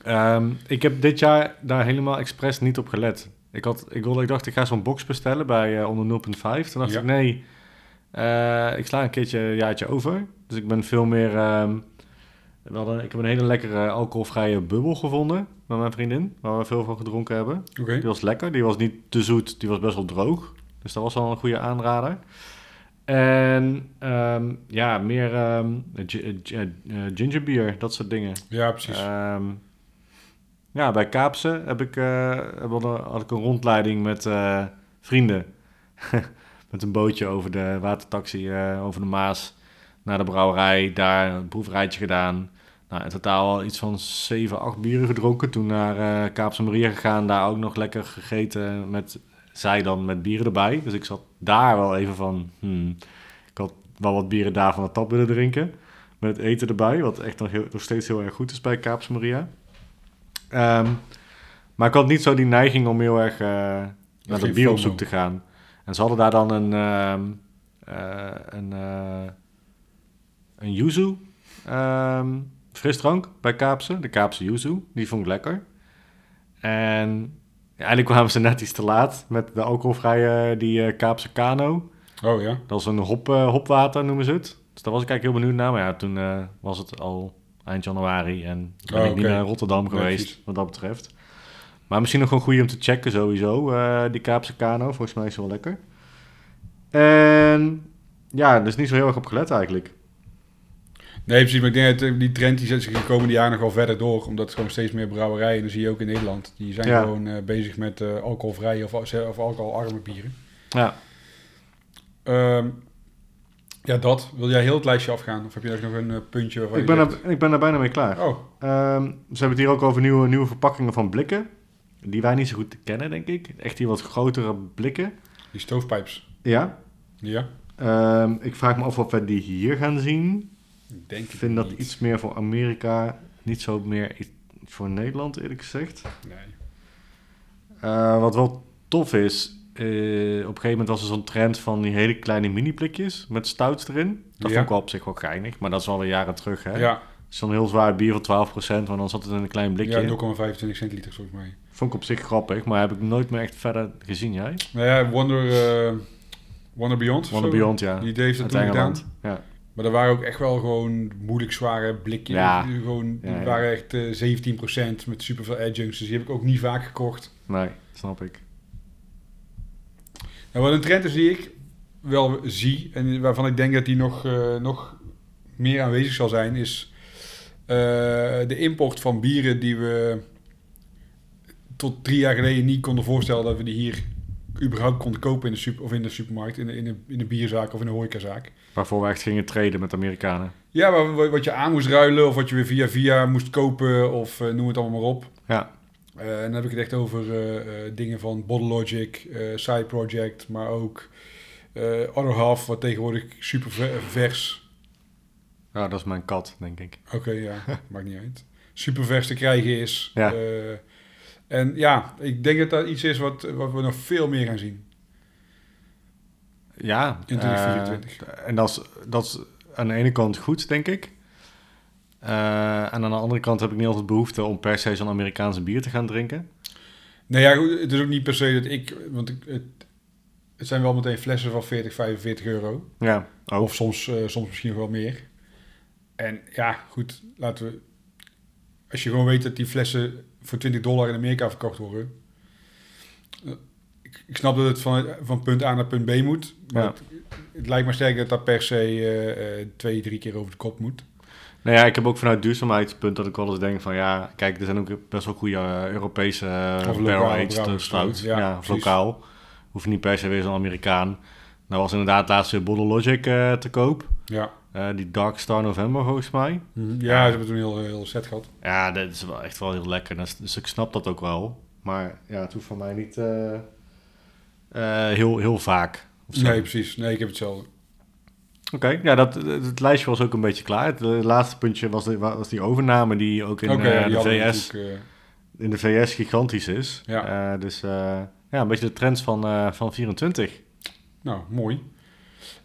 Ehm, 0.04 0.50
ik 0.68 0.82
heb 0.82 1.02
dit 1.02 1.20
jaar 1.20 1.56
daar 1.62 1.86
helemaal 1.86 2.18
expres 2.20 2.60
niet 2.60 2.78
op 2.78 2.88
gelet. 2.88 3.30
Ik, 3.52 3.64
had, 3.64 3.86
ik, 3.90 4.04
wilde, 4.04 4.22
ik 4.22 4.28
dacht, 4.28 4.46
ik 4.46 4.54
ga 4.54 4.66
zo'n 4.66 4.84
box 4.84 5.06
bestellen 5.06 5.46
bij 5.48 5.84
onder 5.84 6.06
0.5. 6.06 6.72
Toen 6.72 6.82
dacht 6.82 6.94
Ja. 6.94 7.00
ik, 7.00 7.06
nee, 7.06 7.30
ik 8.78 8.86
sla 8.88 9.04
een 9.04 9.10
keertje 9.10 9.40
een 9.40 9.56
jaartje 9.56 9.88
over. 9.88 10.26
Dus 10.48 10.58
ik 10.58 10.68
ben 10.68 10.84
veel 10.84 11.06
meer 11.06 11.38
ehm, 11.38 11.78
we 12.62 12.78
hadden, 12.78 13.04
ik 13.04 13.12
heb 13.12 13.22
een 13.22 13.28
hele 13.28 13.44
lekkere 13.44 13.90
alcoholvrije 13.90 14.62
bubbel 14.62 14.96
gevonden 14.96 15.48
met 15.70 15.78
mijn 15.78 15.92
vriendin, 15.92 16.36
waar 16.42 16.58
we 16.58 16.66
veel 16.66 16.84
van 16.84 16.98
gedronken 16.98 17.36
hebben. 17.36 17.64
Die 18.00 18.08
was 18.10 18.22
lekker, 18.22 18.52
die 18.52 18.64
was 18.64 18.78
niet 18.78 18.94
te 19.10 19.24
zoet, 19.24 19.60
die 19.60 19.70
was 19.70 19.80
best 19.80 19.96
wel 19.96 20.06
droog. 20.06 20.54
Dus 20.82 20.94
dat 20.94 21.04
was 21.04 21.14
wel 21.14 21.32
een 21.32 21.38
goede 21.38 21.60
aanrader. 21.60 22.18
En 23.06 23.90
ehm, 24.00 24.54
ja, 24.68 24.98
meer 24.98 25.34
ehm, 25.36 25.68
gi- 26.06 26.40
gi- 26.44 26.56
eh, 26.56 26.98
gingerbeer, 27.16 27.76
dat 27.80 27.94
soort 27.94 28.10
dingen. 28.10 28.34
Ja, 28.50 28.72
precies. 28.72 28.98
Ehm, 29.00 29.44
ja, 30.72 30.92
bij 30.92 31.10
Kaapse 31.10 31.62
heb 31.66 31.82
ik, 31.82 31.96
eh, 31.96 32.40
had 33.04 33.22
ik 33.22 33.32
een 33.32 33.42
rondleiding 33.42 34.04
met 34.04 34.26
eh, 34.26 34.64
vrienden. 35.02 35.46
met 36.72 36.82
een 36.84 36.92
bootje 36.92 37.26
over 37.28 37.52
de 37.52 37.78
watertaxi 37.82 38.50
eh, 38.50 38.86
over 38.86 39.02
de 39.02 39.08
Maas 39.08 39.56
naar 40.04 40.18
de 40.18 40.24
brouwerij. 40.24 40.94
Daar 40.94 41.32
een 41.32 41.48
proefrijtje 41.48 42.00
gedaan. 42.00 42.50
Nou, 42.90 43.04
in 43.04 43.10
totaal 43.10 43.48
al 43.48 43.64
iets 43.64 43.80
van 43.80 44.00
7, 44.00 44.60
8 44.60 44.78
bieren 44.78 45.08
gedronken. 45.08 45.50
Toen 45.50 45.66
naar 45.66 46.26
eh, 46.26 46.34
Kaapse 46.34 46.64
Maria 46.64 46.90
gegaan. 46.90 47.28
Daar 47.28 47.50
ook 47.50 47.58
nog 47.58 47.76
lekker 47.76 48.04
gegeten 48.04 48.90
met 48.90 49.20
zij 49.52 49.82
dan 49.82 50.06
met 50.06 50.22
bieren 50.22 50.46
erbij. 50.46 50.82
Dus 50.84 50.94
ik 50.94 51.06
zat 51.06 51.22
daar 51.38 51.78
wel 51.78 51.98
even 51.98 52.16
van... 52.16 52.50
Hmm, 52.60 52.96
ik 53.52 53.58
had 53.58 53.74
wel 53.98 54.14
wat 54.14 54.30
bieren 54.30 54.54
daar 54.54 54.74
van 54.74 54.84
de 54.84 54.92
tap 54.92 55.12
willen 55.12 55.28
drinken. 55.28 55.74
Met 56.20 56.38
eten 56.38 56.68
erbij. 56.68 57.02
Wat 57.02 57.20
echt 57.20 57.40
nog, 57.40 57.52
heel, 57.52 57.66
nog 57.72 57.82
steeds 57.82 58.08
heel 58.08 58.22
erg 58.22 58.34
goed 58.34 58.52
is 58.52 58.62
bij 58.62 58.78
Kaapse 58.78 59.14
Maria. 59.14 59.50
Ehm, 60.50 60.88
maar 61.76 61.88
ik 61.88 61.94
had 61.94 62.08
niet 62.08 62.24
zo 62.24 62.34
die 62.34 62.46
neiging 62.46 62.88
om 62.88 63.02
heel 63.02 63.20
erg 63.20 63.40
eh, 63.40 63.48
naar 64.28 64.40
de 64.40 64.52
bier 64.54 64.70
op 64.70 64.80
zoek 64.80 64.98
te 64.98 65.06
gaan. 65.06 65.44
En 65.86 65.96
ze 65.96 66.02
hadden 66.02 66.20
daar 66.20 66.32
dan 66.32 66.52
een, 66.52 66.74
eh 66.74 67.14
een, 68.50 68.74
eh 68.74 69.28
een 70.56 70.74
yuzu 70.74 71.18
ehm, 71.66 72.38
frisdrank 72.80 73.30
bij 73.42 73.56
Kaapse. 73.56 74.00
De 74.00 74.08
Kaapse 74.08 74.44
yuzu. 74.44 74.84
Die 74.94 75.08
vond 75.08 75.22
ik 75.22 75.28
lekker. 75.28 75.64
En 76.60 77.40
eigenlijk 77.78 78.10
kwamen 78.10 78.32
ze 78.32 78.40
net 78.40 78.62
iets 78.62 78.72
te 78.72 78.84
laat 78.84 79.26
met 79.28 79.52
de 79.56 79.62
alcoholvrije, 79.62 80.58
die 80.58 80.86
eh, 80.86 80.98
Kaapse 80.98 81.32
Kano. 81.32 81.90
oh 82.24 82.42
ja. 82.42 82.58
Dat 82.68 82.80
is 82.80 82.86
een 82.86 82.98
hop, 82.98 83.30
eh, 83.30 83.50
hopwater, 83.50 84.04
noemen 84.06 84.26
ze 84.26 84.32
het. 84.32 84.58
Dus 84.74 84.82
daar 84.82 84.94
was 84.94 85.04
ik 85.04 85.10
eigenlijk 85.10 85.24
heel 85.24 85.34
benieuwd 85.34 85.64
naar. 85.64 85.72
Maar 85.72 85.82
ja, 85.82 85.94
toen 85.94 86.18
eh, 86.18 86.44
was 86.60 86.78
het 86.78 87.00
al 87.00 87.34
eind 87.66 87.84
januari 87.84 88.44
en 88.44 88.76
ben 88.86 89.00
Oh, 89.00 89.06
ik 89.06 89.16
niet 89.16 89.26
oké. 89.26 89.34
naar 89.34 89.44
Rotterdam 89.44 89.90
geweest, 89.90 90.40
wat 90.46 90.56
dat 90.56 90.66
betreft. 90.66 91.14
Maar 91.88 92.00
misschien 92.00 92.22
nog 92.22 92.32
een 92.32 92.40
goede 92.40 92.62
om 92.62 92.68
te 92.68 92.76
checken 92.80 93.12
sowieso, 93.12 93.74
die 94.10 94.22
Kaapse 94.22 94.56
Kano. 94.56 94.86
Volgens 94.86 95.14
mij 95.14 95.26
is 95.26 95.34
ze 95.34 95.40
wel 95.42 95.50
lekker. 95.50 95.80
En 96.90 97.92
ja, 98.30 98.60
dus 98.60 98.76
niet 98.76 98.88
zo 98.88 98.96
heel 98.96 99.08
erg 99.08 99.16
op 99.18 99.26
gelet 99.26 99.52
eigenlijk. 99.52 99.94
Nee, 101.30 101.42
precies. 101.42 101.60
Maar 101.60 101.68
ik 101.68 101.74
denk 101.74 102.00
dat 102.00 102.10
eh, 102.10 102.20
die 102.20 102.32
trend 102.32 102.58
die 102.58 102.68
zet 102.68 102.84
zich 102.84 102.94
de 102.94 103.04
komende 103.04 103.34
jaren 103.34 103.52
nog 103.52 103.60
wel 103.60 103.72
verder 103.72 103.98
door. 103.98 104.26
Omdat 104.26 104.48
er 104.50 104.56
gewoon 104.56 104.70
steeds 104.70 104.92
meer 104.92 105.08
brouwerijen, 105.08 105.56
en 105.58 105.62
dat 105.64 105.72
zie 105.72 105.82
je 105.82 105.90
ook 105.90 106.02
in 106.02 106.08
Nederland, 106.08 106.54
die 106.58 106.74
zijn 106.74 106.88
Ja. 106.88 107.02
gewoon 107.02 107.28
eh, 107.28 107.44
bezig 107.44 107.78
met 107.78 108.02
eh, 108.02 108.22
alcoholvrije 108.22 108.84
of, 108.84 108.94
of 108.94 109.40
alcoholarme 109.40 110.00
bieren. 110.00 110.34
Ja, 110.70 110.96
Ehm, 112.24 112.68
ja, 113.84 113.98
dat. 113.98 114.32
Wil 114.38 114.50
jij 114.50 114.62
heel 114.62 114.76
het 114.76 114.86
lijstje 114.86 115.12
afgaan? 115.12 115.46
Of 115.46 115.54
heb 115.54 115.64
je 115.64 115.78
nog 115.82 115.94
een 115.94 116.12
eh, 116.12 116.18
puntje 116.30 116.68
ik 116.74 116.86
ben, 116.86 116.98
er, 116.98 117.20
ik 117.30 117.40
ben 117.40 117.52
er 117.52 117.60
bijna 117.60 117.78
mee 117.78 117.90
klaar. 117.90 118.28
Oh, 118.28 118.38
Ehm, 118.60 119.04
ze 119.06 119.12
hebben 119.40 119.50
het 119.50 119.58
hier 119.58 119.68
ook 119.68 119.82
over 119.82 120.02
nieuwe, 120.02 120.28
nieuwe 120.28 120.46
verpakkingen 120.46 120.94
van 120.94 121.10
blikken. 121.10 121.50
Die 122.02 122.22
wij 122.22 122.36
niet 122.36 122.48
zo 122.48 122.56
goed 122.56 122.78
kennen, 122.84 123.10
denk 123.10 123.28
ik. 123.28 123.50
Echt 123.58 123.78
die 123.78 123.88
wat 123.88 124.02
grotere 124.02 124.56
blikken. 124.76 125.14
die 125.52 125.62
stoofpipes. 125.62 126.30
Ja. 126.44 126.78
Ja. 127.16 127.48
Ehm, 127.76 128.36
ik 128.42 128.56
vraag 128.56 128.78
me 128.78 128.84
af 128.84 129.00
of 129.00 129.12
we 129.12 129.26
die 129.26 129.42
hier 129.42 129.76
gaan 129.78 130.00
zien. 130.00 130.50
Ik 130.94 131.10
denk 131.10 131.24
Ik 131.24 131.30
het 131.30 131.40
vind 131.40 131.56
dat 131.56 131.70
niet. 131.70 131.80
iets 131.80 132.00
meer 132.00 132.20
voor 132.20 132.36
Amerika, 132.36 133.20
niet 133.44 133.62
zo 133.62 133.80
meer 133.80 134.16
voor 134.66 134.90
Nederland 134.90 135.40
eerlijk 135.40 135.62
gezegd. 135.62 136.02
Nee. 136.28 136.38
Eh, 137.82 138.20
wat 138.20 138.36
wel 138.36 138.66
tof 138.88 139.14
is, 139.14 139.58
eh, 139.74 139.84
op 139.84 139.86
een 139.86 140.44
gegeven 140.46 140.70
moment 140.70 140.88
was 140.88 141.02
er 141.02 141.08
zo'n 141.08 141.24
trend 141.24 141.60
van 141.60 141.82
die 141.82 141.94
hele 141.94 142.16
kleine 142.20 142.48
mini-blikjes 142.50 143.26
met 143.30 143.48
stouts 143.48 143.88
erin. 143.88 144.24
Dat 144.38 144.50
Ja. 144.50 144.54
vond 144.56 144.64
ik 144.64 144.70
wel 144.70 144.78
op 144.82 144.90
zich 144.90 145.06
wel 145.06 145.14
geinig, 145.14 145.60
maar 145.60 145.70
dat 145.70 145.82
is 145.82 145.88
alweer 145.88 146.10
jaren 146.10 146.36
terug. 146.36 146.64
Hè? 146.64 146.78
Ja, 146.78 147.02
Zo'n 147.30 147.52
heel 147.52 147.68
zwaar 147.68 147.96
bier 147.96 148.12
van 148.12 148.22
12%, 148.22 148.88
maar 148.88 148.98
dan 148.98 149.10
zat 149.10 149.24
het 149.24 149.32
in 149.32 149.38
een 149.38 149.48
klein 149.48 149.74
blikje. 149.74 150.00
ja 150.00 150.08
0,25 150.08 150.76
centiliter 150.78 151.14
volgens 151.14 151.36
mij. 151.38 151.56
Vond 151.72 151.92
ik 151.94 151.98
op 151.98 152.04
zich 152.04 152.20
grappig, 152.20 152.66
maar 152.66 152.80
heb 152.80 152.92
ik 152.92 153.02
nooit 153.02 153.30
meer 153.30 153.42
echt 153.42 153.56
verder 153.56 153.92
gezien, 154.06 154.34
jij? 154.34 154.54
Nou 154.74 154.86
ja, 154.88 155.10
Wonder, 155.10 155.52
eh, 155.88 155.94
Wonder 156.74 156.98
Beyond. 156.98 157.30
Wonder 157.30 157.52
zo. 157.52 157.58
Beyond, 157.58 157.80
ja. 157.80 158.00
Die 158.00 158.14
heeft 158.16 158.42
Uit 158.42 158.50
toen 158.52 158.62
gedaan. 158.66 158.96
Ja. 159.22 159.44
Maar 159.80 159.88
er 159.88 159.94
waren 159.94 160.12
ook 160.12 160.22
echt 160.22 160.40
wel 160.40 160.60
gewoon 160.60 161.12
moeilijk 161.22 161.52
zware 161.52 161.96
blikjes. 161.96 162.36
Ja. 162.38 162.64
Die, 162.64 162.80
gewoon, 162.80 163.20
die 163.22 163.32
Ja, 163.32 163.38
ja. 163.38 163.44
waren 163.44 163.72
echt 163.72 163.94
eh 163.94 164.38
17% 165.04 165.08
met 165.08 165.24
superveel 165.24 165.56
adjuncts. 165.56 165.98
Dus 165.98 166.08
die 166.08 166.18
heb 166.18 166.22
ik 166.22 166.30
ook 166.30 166.44
niet 166.44 166.60
vaak 166.60 166.84
gekocht. 166.84 167.36
Nee, 167.46 167.70
snap 167.94 168.22
ik. 168.22 168.42
Nou, 170.52 170.66
wat 170.66 170.74
een 170.74 170.82
trend 170.82 171.04
is 171.04 171.14
die 171.14 171.30
ik 171.30 171.52
wel 172.02 172.40
zie 172.44 172.90
en 172.94 173.22
waarvan 173.22 173.46
ik 173.46 173.58
denk 173.58 173.74
dat 173.74 173.86
die 173.86 173.96
nog, 173.96 174.26
eh, 174.26 174.56
nog 174.56 174.98
meer 175.56 175.82
aanwezig 175.82 176.14
zal 176.14 176.30
zijn, 176.30 176.56
is 176.56 176.94
eh, 177.66 177.76
de 178.48 178.58
import 178.58 179.00
van 179.00 179.20
bieren 179.20 179.60
die 179.60 179.78
we 179.78 180.22
tot 181.76 182.04
drie 182.04 182.20
jaar 182.20 182.36
geleden 182.36 182.66
niet 182.66 182.82
konden 182.82 183.04
voorstellen 183.04 183.44
dat 183.44 183.58
we 183.58 183.64
die 183.64 183.74
hier 183.74 184.04
überhaupt 184.62 184.98
konden 184.98 185.22
kopen 185.22 185.48
in 185.48 185.54
de, 185.54 185.60
super, 185.60 185.84
of 185.84 185.94
in 185.94 186.02
de 186.02 186.10
supermarkt, 186.10 186.58
in 186.58 186.68
de, 186.68 186.76
in, 186.76 186.84
de, 186.84 186.96
in 187.08 187.18
de 187.18 187.26
bierzaak 187.26 187.74
of 187.74 187.80
in 187.80 187.86
de 187.86 187.92
horecazaak. 187.92 188.52
Waarvoor 188.80 189.02
we 189.02 189.08
echt 189.08 189.22
gingen 189.22 189.46
traden 189.46 189.80
met 189.80 189.94
Amerikanen. 189.94 190.52
Ja, 190.70 190.90
maar 190.90 191.16
wa- 191.16 191.30
wat 191.30 191.44
je 191.44 191.52
aan 191.52 191.72
moest 191.72 191.88
ruilen 191.88 192.28
of 192.28 192.36
wat 192.36 192.50
je 192.50 192.56
weer 192.56 192.66
via 192.66 192.88
via 192.88 193.26
moest 193.26 193.50
kopen 193.50 194.12
of 194.12 194.42
eh, 194.42 194.48
noem 194.50 194.68
het 194.68 194.78
allemaal 194.78 195.00
maar 195.00 195.10
op. 195.10 195.26
Ja, 195.48 195.72
Eh, 196.18 196.36
en 196.38 196.42
dan 196.44 196.54
heb 196.54 196.64
ik 196.64 196.70
het 196.70 196.80
echt 196.80 196.94
over 196.94 197.40
eh, 197.40 197.92
dingen 197.96 198.20
van 198.20 198.46
Bottle 198.46 198.68
Logic, 198.68 199.28
Side 199.56 199.86
Project, 199.86 200.48
maar 200.50 200.68
ook 200.68 201.10
eh 201.74 201.84
Other 202.14 202.34
Half, 202.34 202.66
wat 202.66 202.82
tegenwoordig 202.82 203.24
super 203.40 203.72
ver- 203.72 204.02
vers. 204.02 204.70
ja, 205.74 205.88
dat 205.88 206.00
is 206.00 206.06
mijn 206.06 206.26
kat, 206.26 206.56
denk 206.60 206.80
ik. 206.80 206.98
Oké, 207.14 207.32
ja, 207.32 207.64
maakt 207.88 208.06
niet 208.06 208.18
uit. 208.18 208.46
Super 208.74 209.06
vers 209.06 209.28
te 209.28 209.34
krijgen 209.34 209.78
is. 209.80 210.12
Ja. 210.14 210.34
En 211.48 211.72
ja, 211.76 212.14
ik 212.20 212.44
denk 212.44 212.60
dat 212.60 212.70
dat 212.70 212.88
iets 212.88 213.04
is 213.04 213.18
wat, 213.18 213.42
wat 213.54 213.72
we 213.72 213.82
nog 213.82 213.96
veel 213.96 214.28
meer 214.28 214.46
gaan 214.46 214.58
zien. 214.58 214.86
Ja. 216.82 217.20
In 217.26 217.38
2024. 217.40 218.18
eh, 218.28 218.48
en 218.48 218.56
dat 218.56 218.70
is, 218.70 218.82
dat 219.08 219.24
is 219.26 219.40
aan 219.76 219.88
de 219.88 219.94
ene 219.94 220.12
kant 220.12 220.38
goed, 220.38 220.68
denk 220.68 220.88
ik. 220.88 221.12
Eh, 222.20 222.94
en 222.94 223.04
aan 223.04 223.10
de 223.10 223.16
andere 223.16 223.42
kant 223.42 223.60
heb 223.60 223.72
ik 223.72 223.78
niet 223.78 223.88
altijd 223.88 224.06
behoefte 224.06 224.44
om 224.44 224.60
per 224.60 224.78
se 224.78 224.96
zo'n 224.96 225.08
Amerikaanse 225.08 225.62
bier 225.62 225.82
te 225.82 225.90
gaan 225.90 226.08
drinken. 226.08 226.50
Nou 227.26 227.44
ja, 227.44 227.56
goed, 227.56 227.80
het 227.80 227.92
is 227.92 228.02
ook 228.02 228.08
niet 228.08 228.24
per 228.24 228.34
se 228.34 228.60
dat 228.62 228.72
ik, 228.72 228.96
want 229.10 229.30
ik, 229.30 229.44
het, 229.46 229.64
het 230.56 230.68
zijn 230.68 230.82
wel 230.82 230.94
meteen 230.94 231.18
flessen 231.18 231.52
van 231.52 231.64
40, 231.64 231.94
45 231.94 232.46
euro. 232.46 232.90
Ja. 233.00 233.28
Of 233.46 233.76
soms, 233.76 234.08
eh, 234.08 234.28
soms 234.28 234.48
misschien 234.48 234.70
nog 234.70 234.78
wel 234.78 234.90
meer. 234.90 235.28
En 236.16 236.42
ja, 236.56 236.74
goed, 236.90 237.24
laten 237.38 237.66
we. 237.66 237.80
Als 238.90 239.04
je 239.04 239.10
gewoon 239.10 239.26
weet 239.26 239.44
dat 239.44 239.56
die 239.56 239.66
flessen 239.66 240.26
voor 240.42 240.58
20 240.58 240.82
dollar 240.82 241.10
in 241.10 241.16
Amerika 241.16 241.50
verkocht 241.50 241.78
worden. 241.78 242.12
Ik, 244.30 244.38
snap 244.38 244.56
dat 244.56 244.66
het 244.68 244.82
van, 244.82 245.06
van 245.22 245.44
punt 245.44 245.64
A 245.64 245.74
naar 245.74 245.86
punt 245.86 246.06
B 246.06 246.24
moet. 246.24 246.56
Maar 246.74 246.84
Ja. 246.84 246.90
het, 246.90 247.02
het 247.54 247.68
lijkt 247.68 247.88
me 247.88 247.94
sterk 247.94 248.18
dat 248.18 248.30
dat 248.30 248.44
per 248.44 248.62
se 248.62 248.76
eh, 248.76 249.60
eh, 249.62 249.68
twee, 249.76 250.02
drie 250.02 250.20
keer 250.20 250.38
over 250.38 250.52
de 250.52 250.58
kop 250.58 250.80
moet. 250.80 251.04
Nou 251.62 251.78
ja, 251.78 251.86
ik 251.86 251.96
heb 251.96 252.08
ook 252.08 252.18
vanuit 252.18 252.42
duurzaamheidspunt 252.42 253.16
dat 253.16 253.26
ik 253.28 253.36
wel 253.36 253.50
eens 253.50 253.60
denk 253.60 253.82
van 253.82 253.96
ja, 253.96 254.32
kijk, 254.36 254.60
er 254.60 254.66
zijn 254.66 254.80
ook 254.80 254.90
best 255.10 255.26
wel 255.26 255.34
goede 255.34 255.56
eh, 255.56 255.90
Europese 255.92 256.46
barrel-aged 257.04 257.82
stout. 257.82 258.20
ja, 258.20 258.60
lokaal. 258.68 259.24
Hoef 259.72 259.84
je 259.84 259.90
niet 259.90 260.00
per 260.02 260.18
se 260.18 260.28
weer 260.28 260.42
zo'n 260.44 260.54
Amerikaan. 260.54 261.18
Nou 261.68 261.82
was 261.82 261.92
inderdaad 261.92 262.30
laatst 262.30 262.52
weer 262.52 262.64
Bottle 262.64 262.86
Logic 262.86 263.22
te 263.60 263.68
koop. 263.72 264.08
Ja, 264.26 264.52
die 264.94 265.12
Dark 265.12 265.38
Star 265.40 265.62
November 265.64 266.04
volgens 266.04 266.32
mij. 266.32 266.62
ja 267.00 267.24
ze 267.24 267.30
hebben 267.30 267.48
toen 267.48 267.56
heel, 267.56 267.78
heel 267.80 268.06
set 268.06 268.28
gehad. 268.28 268.50
Ja, 268.62 268.92
dat 268.92 269.12
is 269.12 269.26
wel 269.26 269.44
echt 269.44 269.58
wel 269.60 269.72
heel 269.72 269.88
lekker. 269.88 270.18
Dus, 270.18 270.38
dus 270.38 270.58
ik 270.58 270.68
snap 270.68 270.94
dat 270.94 271.08
ook 271.08 271.20
wel. 271.20 271.64
Maar 271.82 272.20
ja, 272.26 272.42
het 272.42 272.54
hoeft 272.54 272.66
voor 272.66 272.78
mij 272.78 272.94
niet 272.94 273.18
heel, 274.72 275.38
heel 275.38 275.58
vaak. 275.58 276.08
Nee, 276.42 276.60
precies. 276.62 276.98
Nee, 276.98 277.14
ik 277.14 277.20
heb 277.20 277.28
hetzelfde. 277.28 277.66
Oké, 278.74 279.00
ja, 279.04 279.16
dat, 279.16 279.34
het, 279.34 279.66
het 279.66 279.80
lijstje 279.80 280.10
was 280.10 280.22
ook 280.22 280.34
een 280.34 280.42
beetje 280.42 280.64
klaar. 280.64 280.86
Het 280.86 281.02
eh, 281.02 281.22
laatste 281.22 281.58
puntje 281.58 281.90
was, 281.90 282.04
de, 282.04 282.18
was 282.18 282.50
die 282.50 282.62
overname 282.62 283.16
die 283.16 283.44
ook 283.44 283.62
in 283.62 283.70
eh, 283.70 284.06
die 284.06 284.16
de 284.16 284.22
VS 284.22 284.72
eh, 284.72 284.82
in 285.58 285.70
de 285.70 285.78
VS 285.78 286.14
gigantisch 286.14 286.68
is. 286.68 287.02
Ja. 287.06 287.54
Eh, 287.54 287.60
dus 287.60 287.84
eh, 287.84 288.22
ja, 288.52 288.62
een 288.62 288.68
beetje 288.68 288.86
de 288.86 288.94
trends 288.94 289.22
van, 289.22 289.46
eh, 289.46 289.72
van 289.72 289.94
24. 289.94 290.62
nou, 291.22 291.42
mooi. 291.50 291.84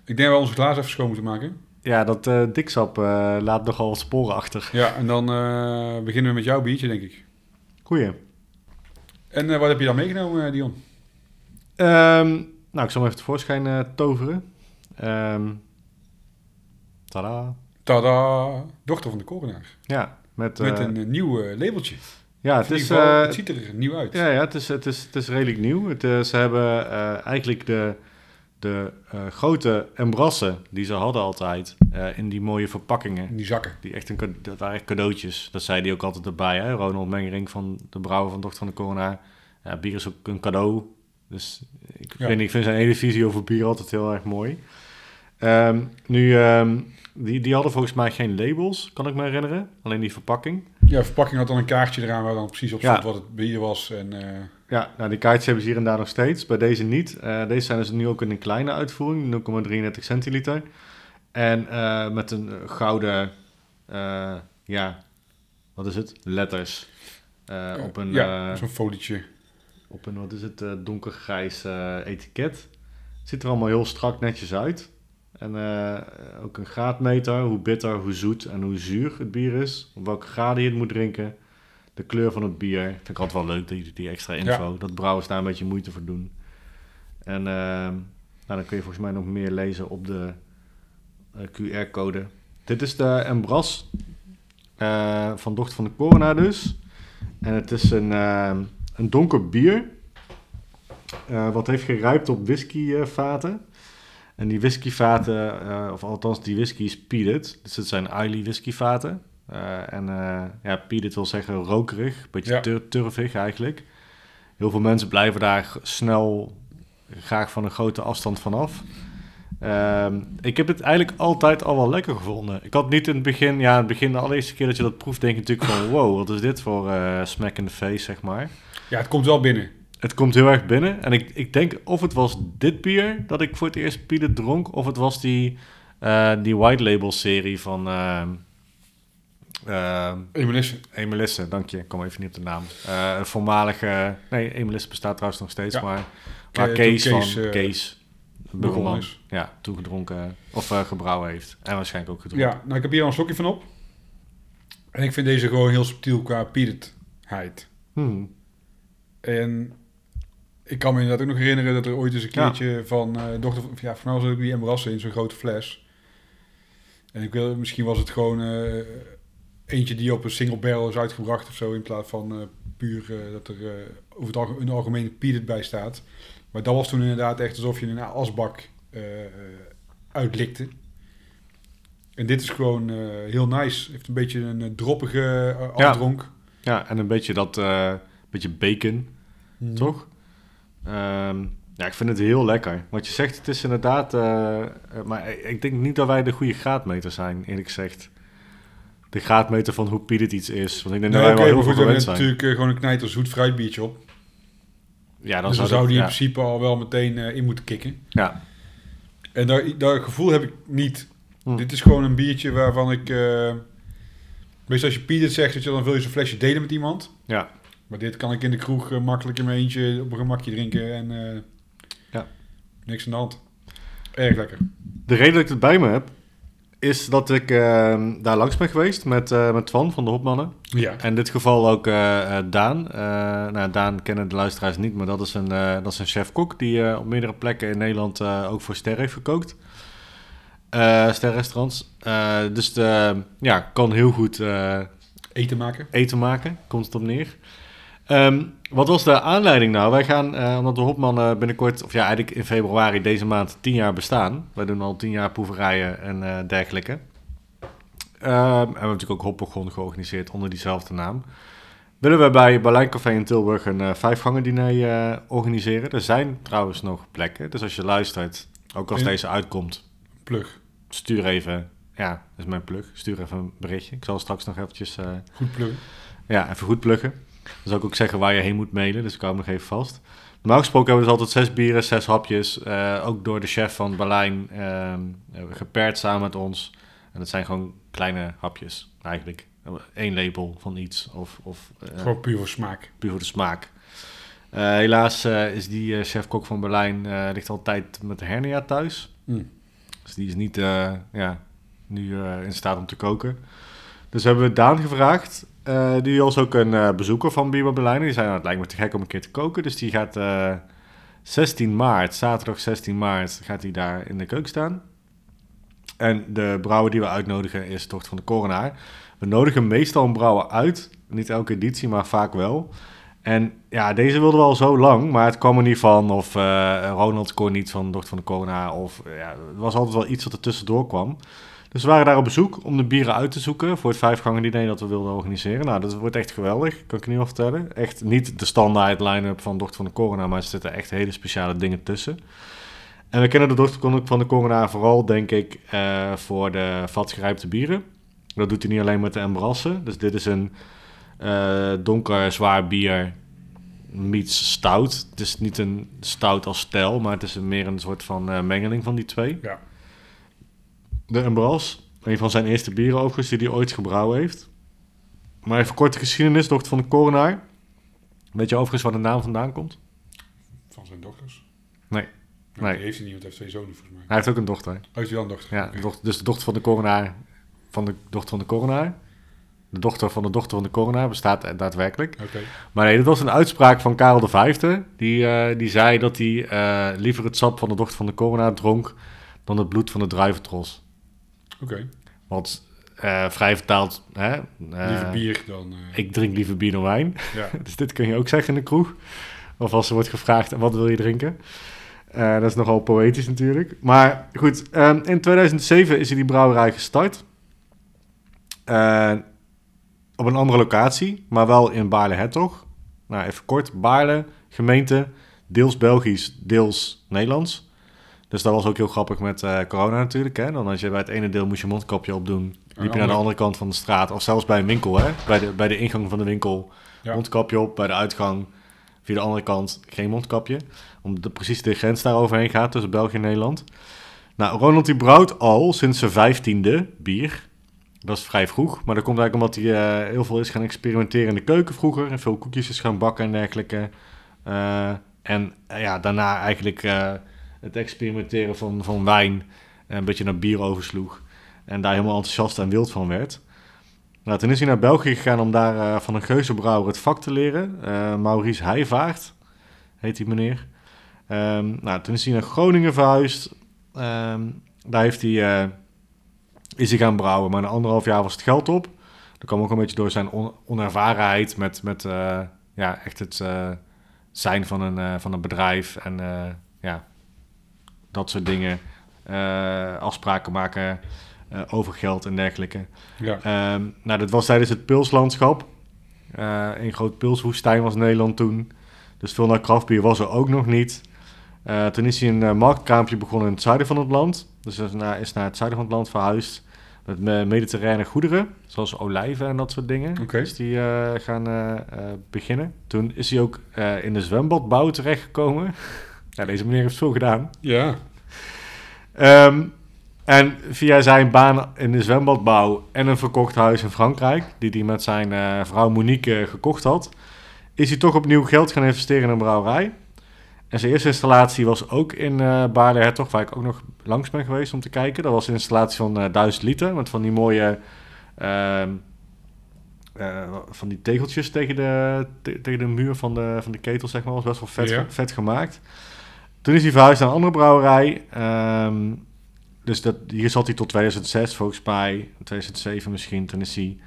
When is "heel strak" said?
73.69-74.21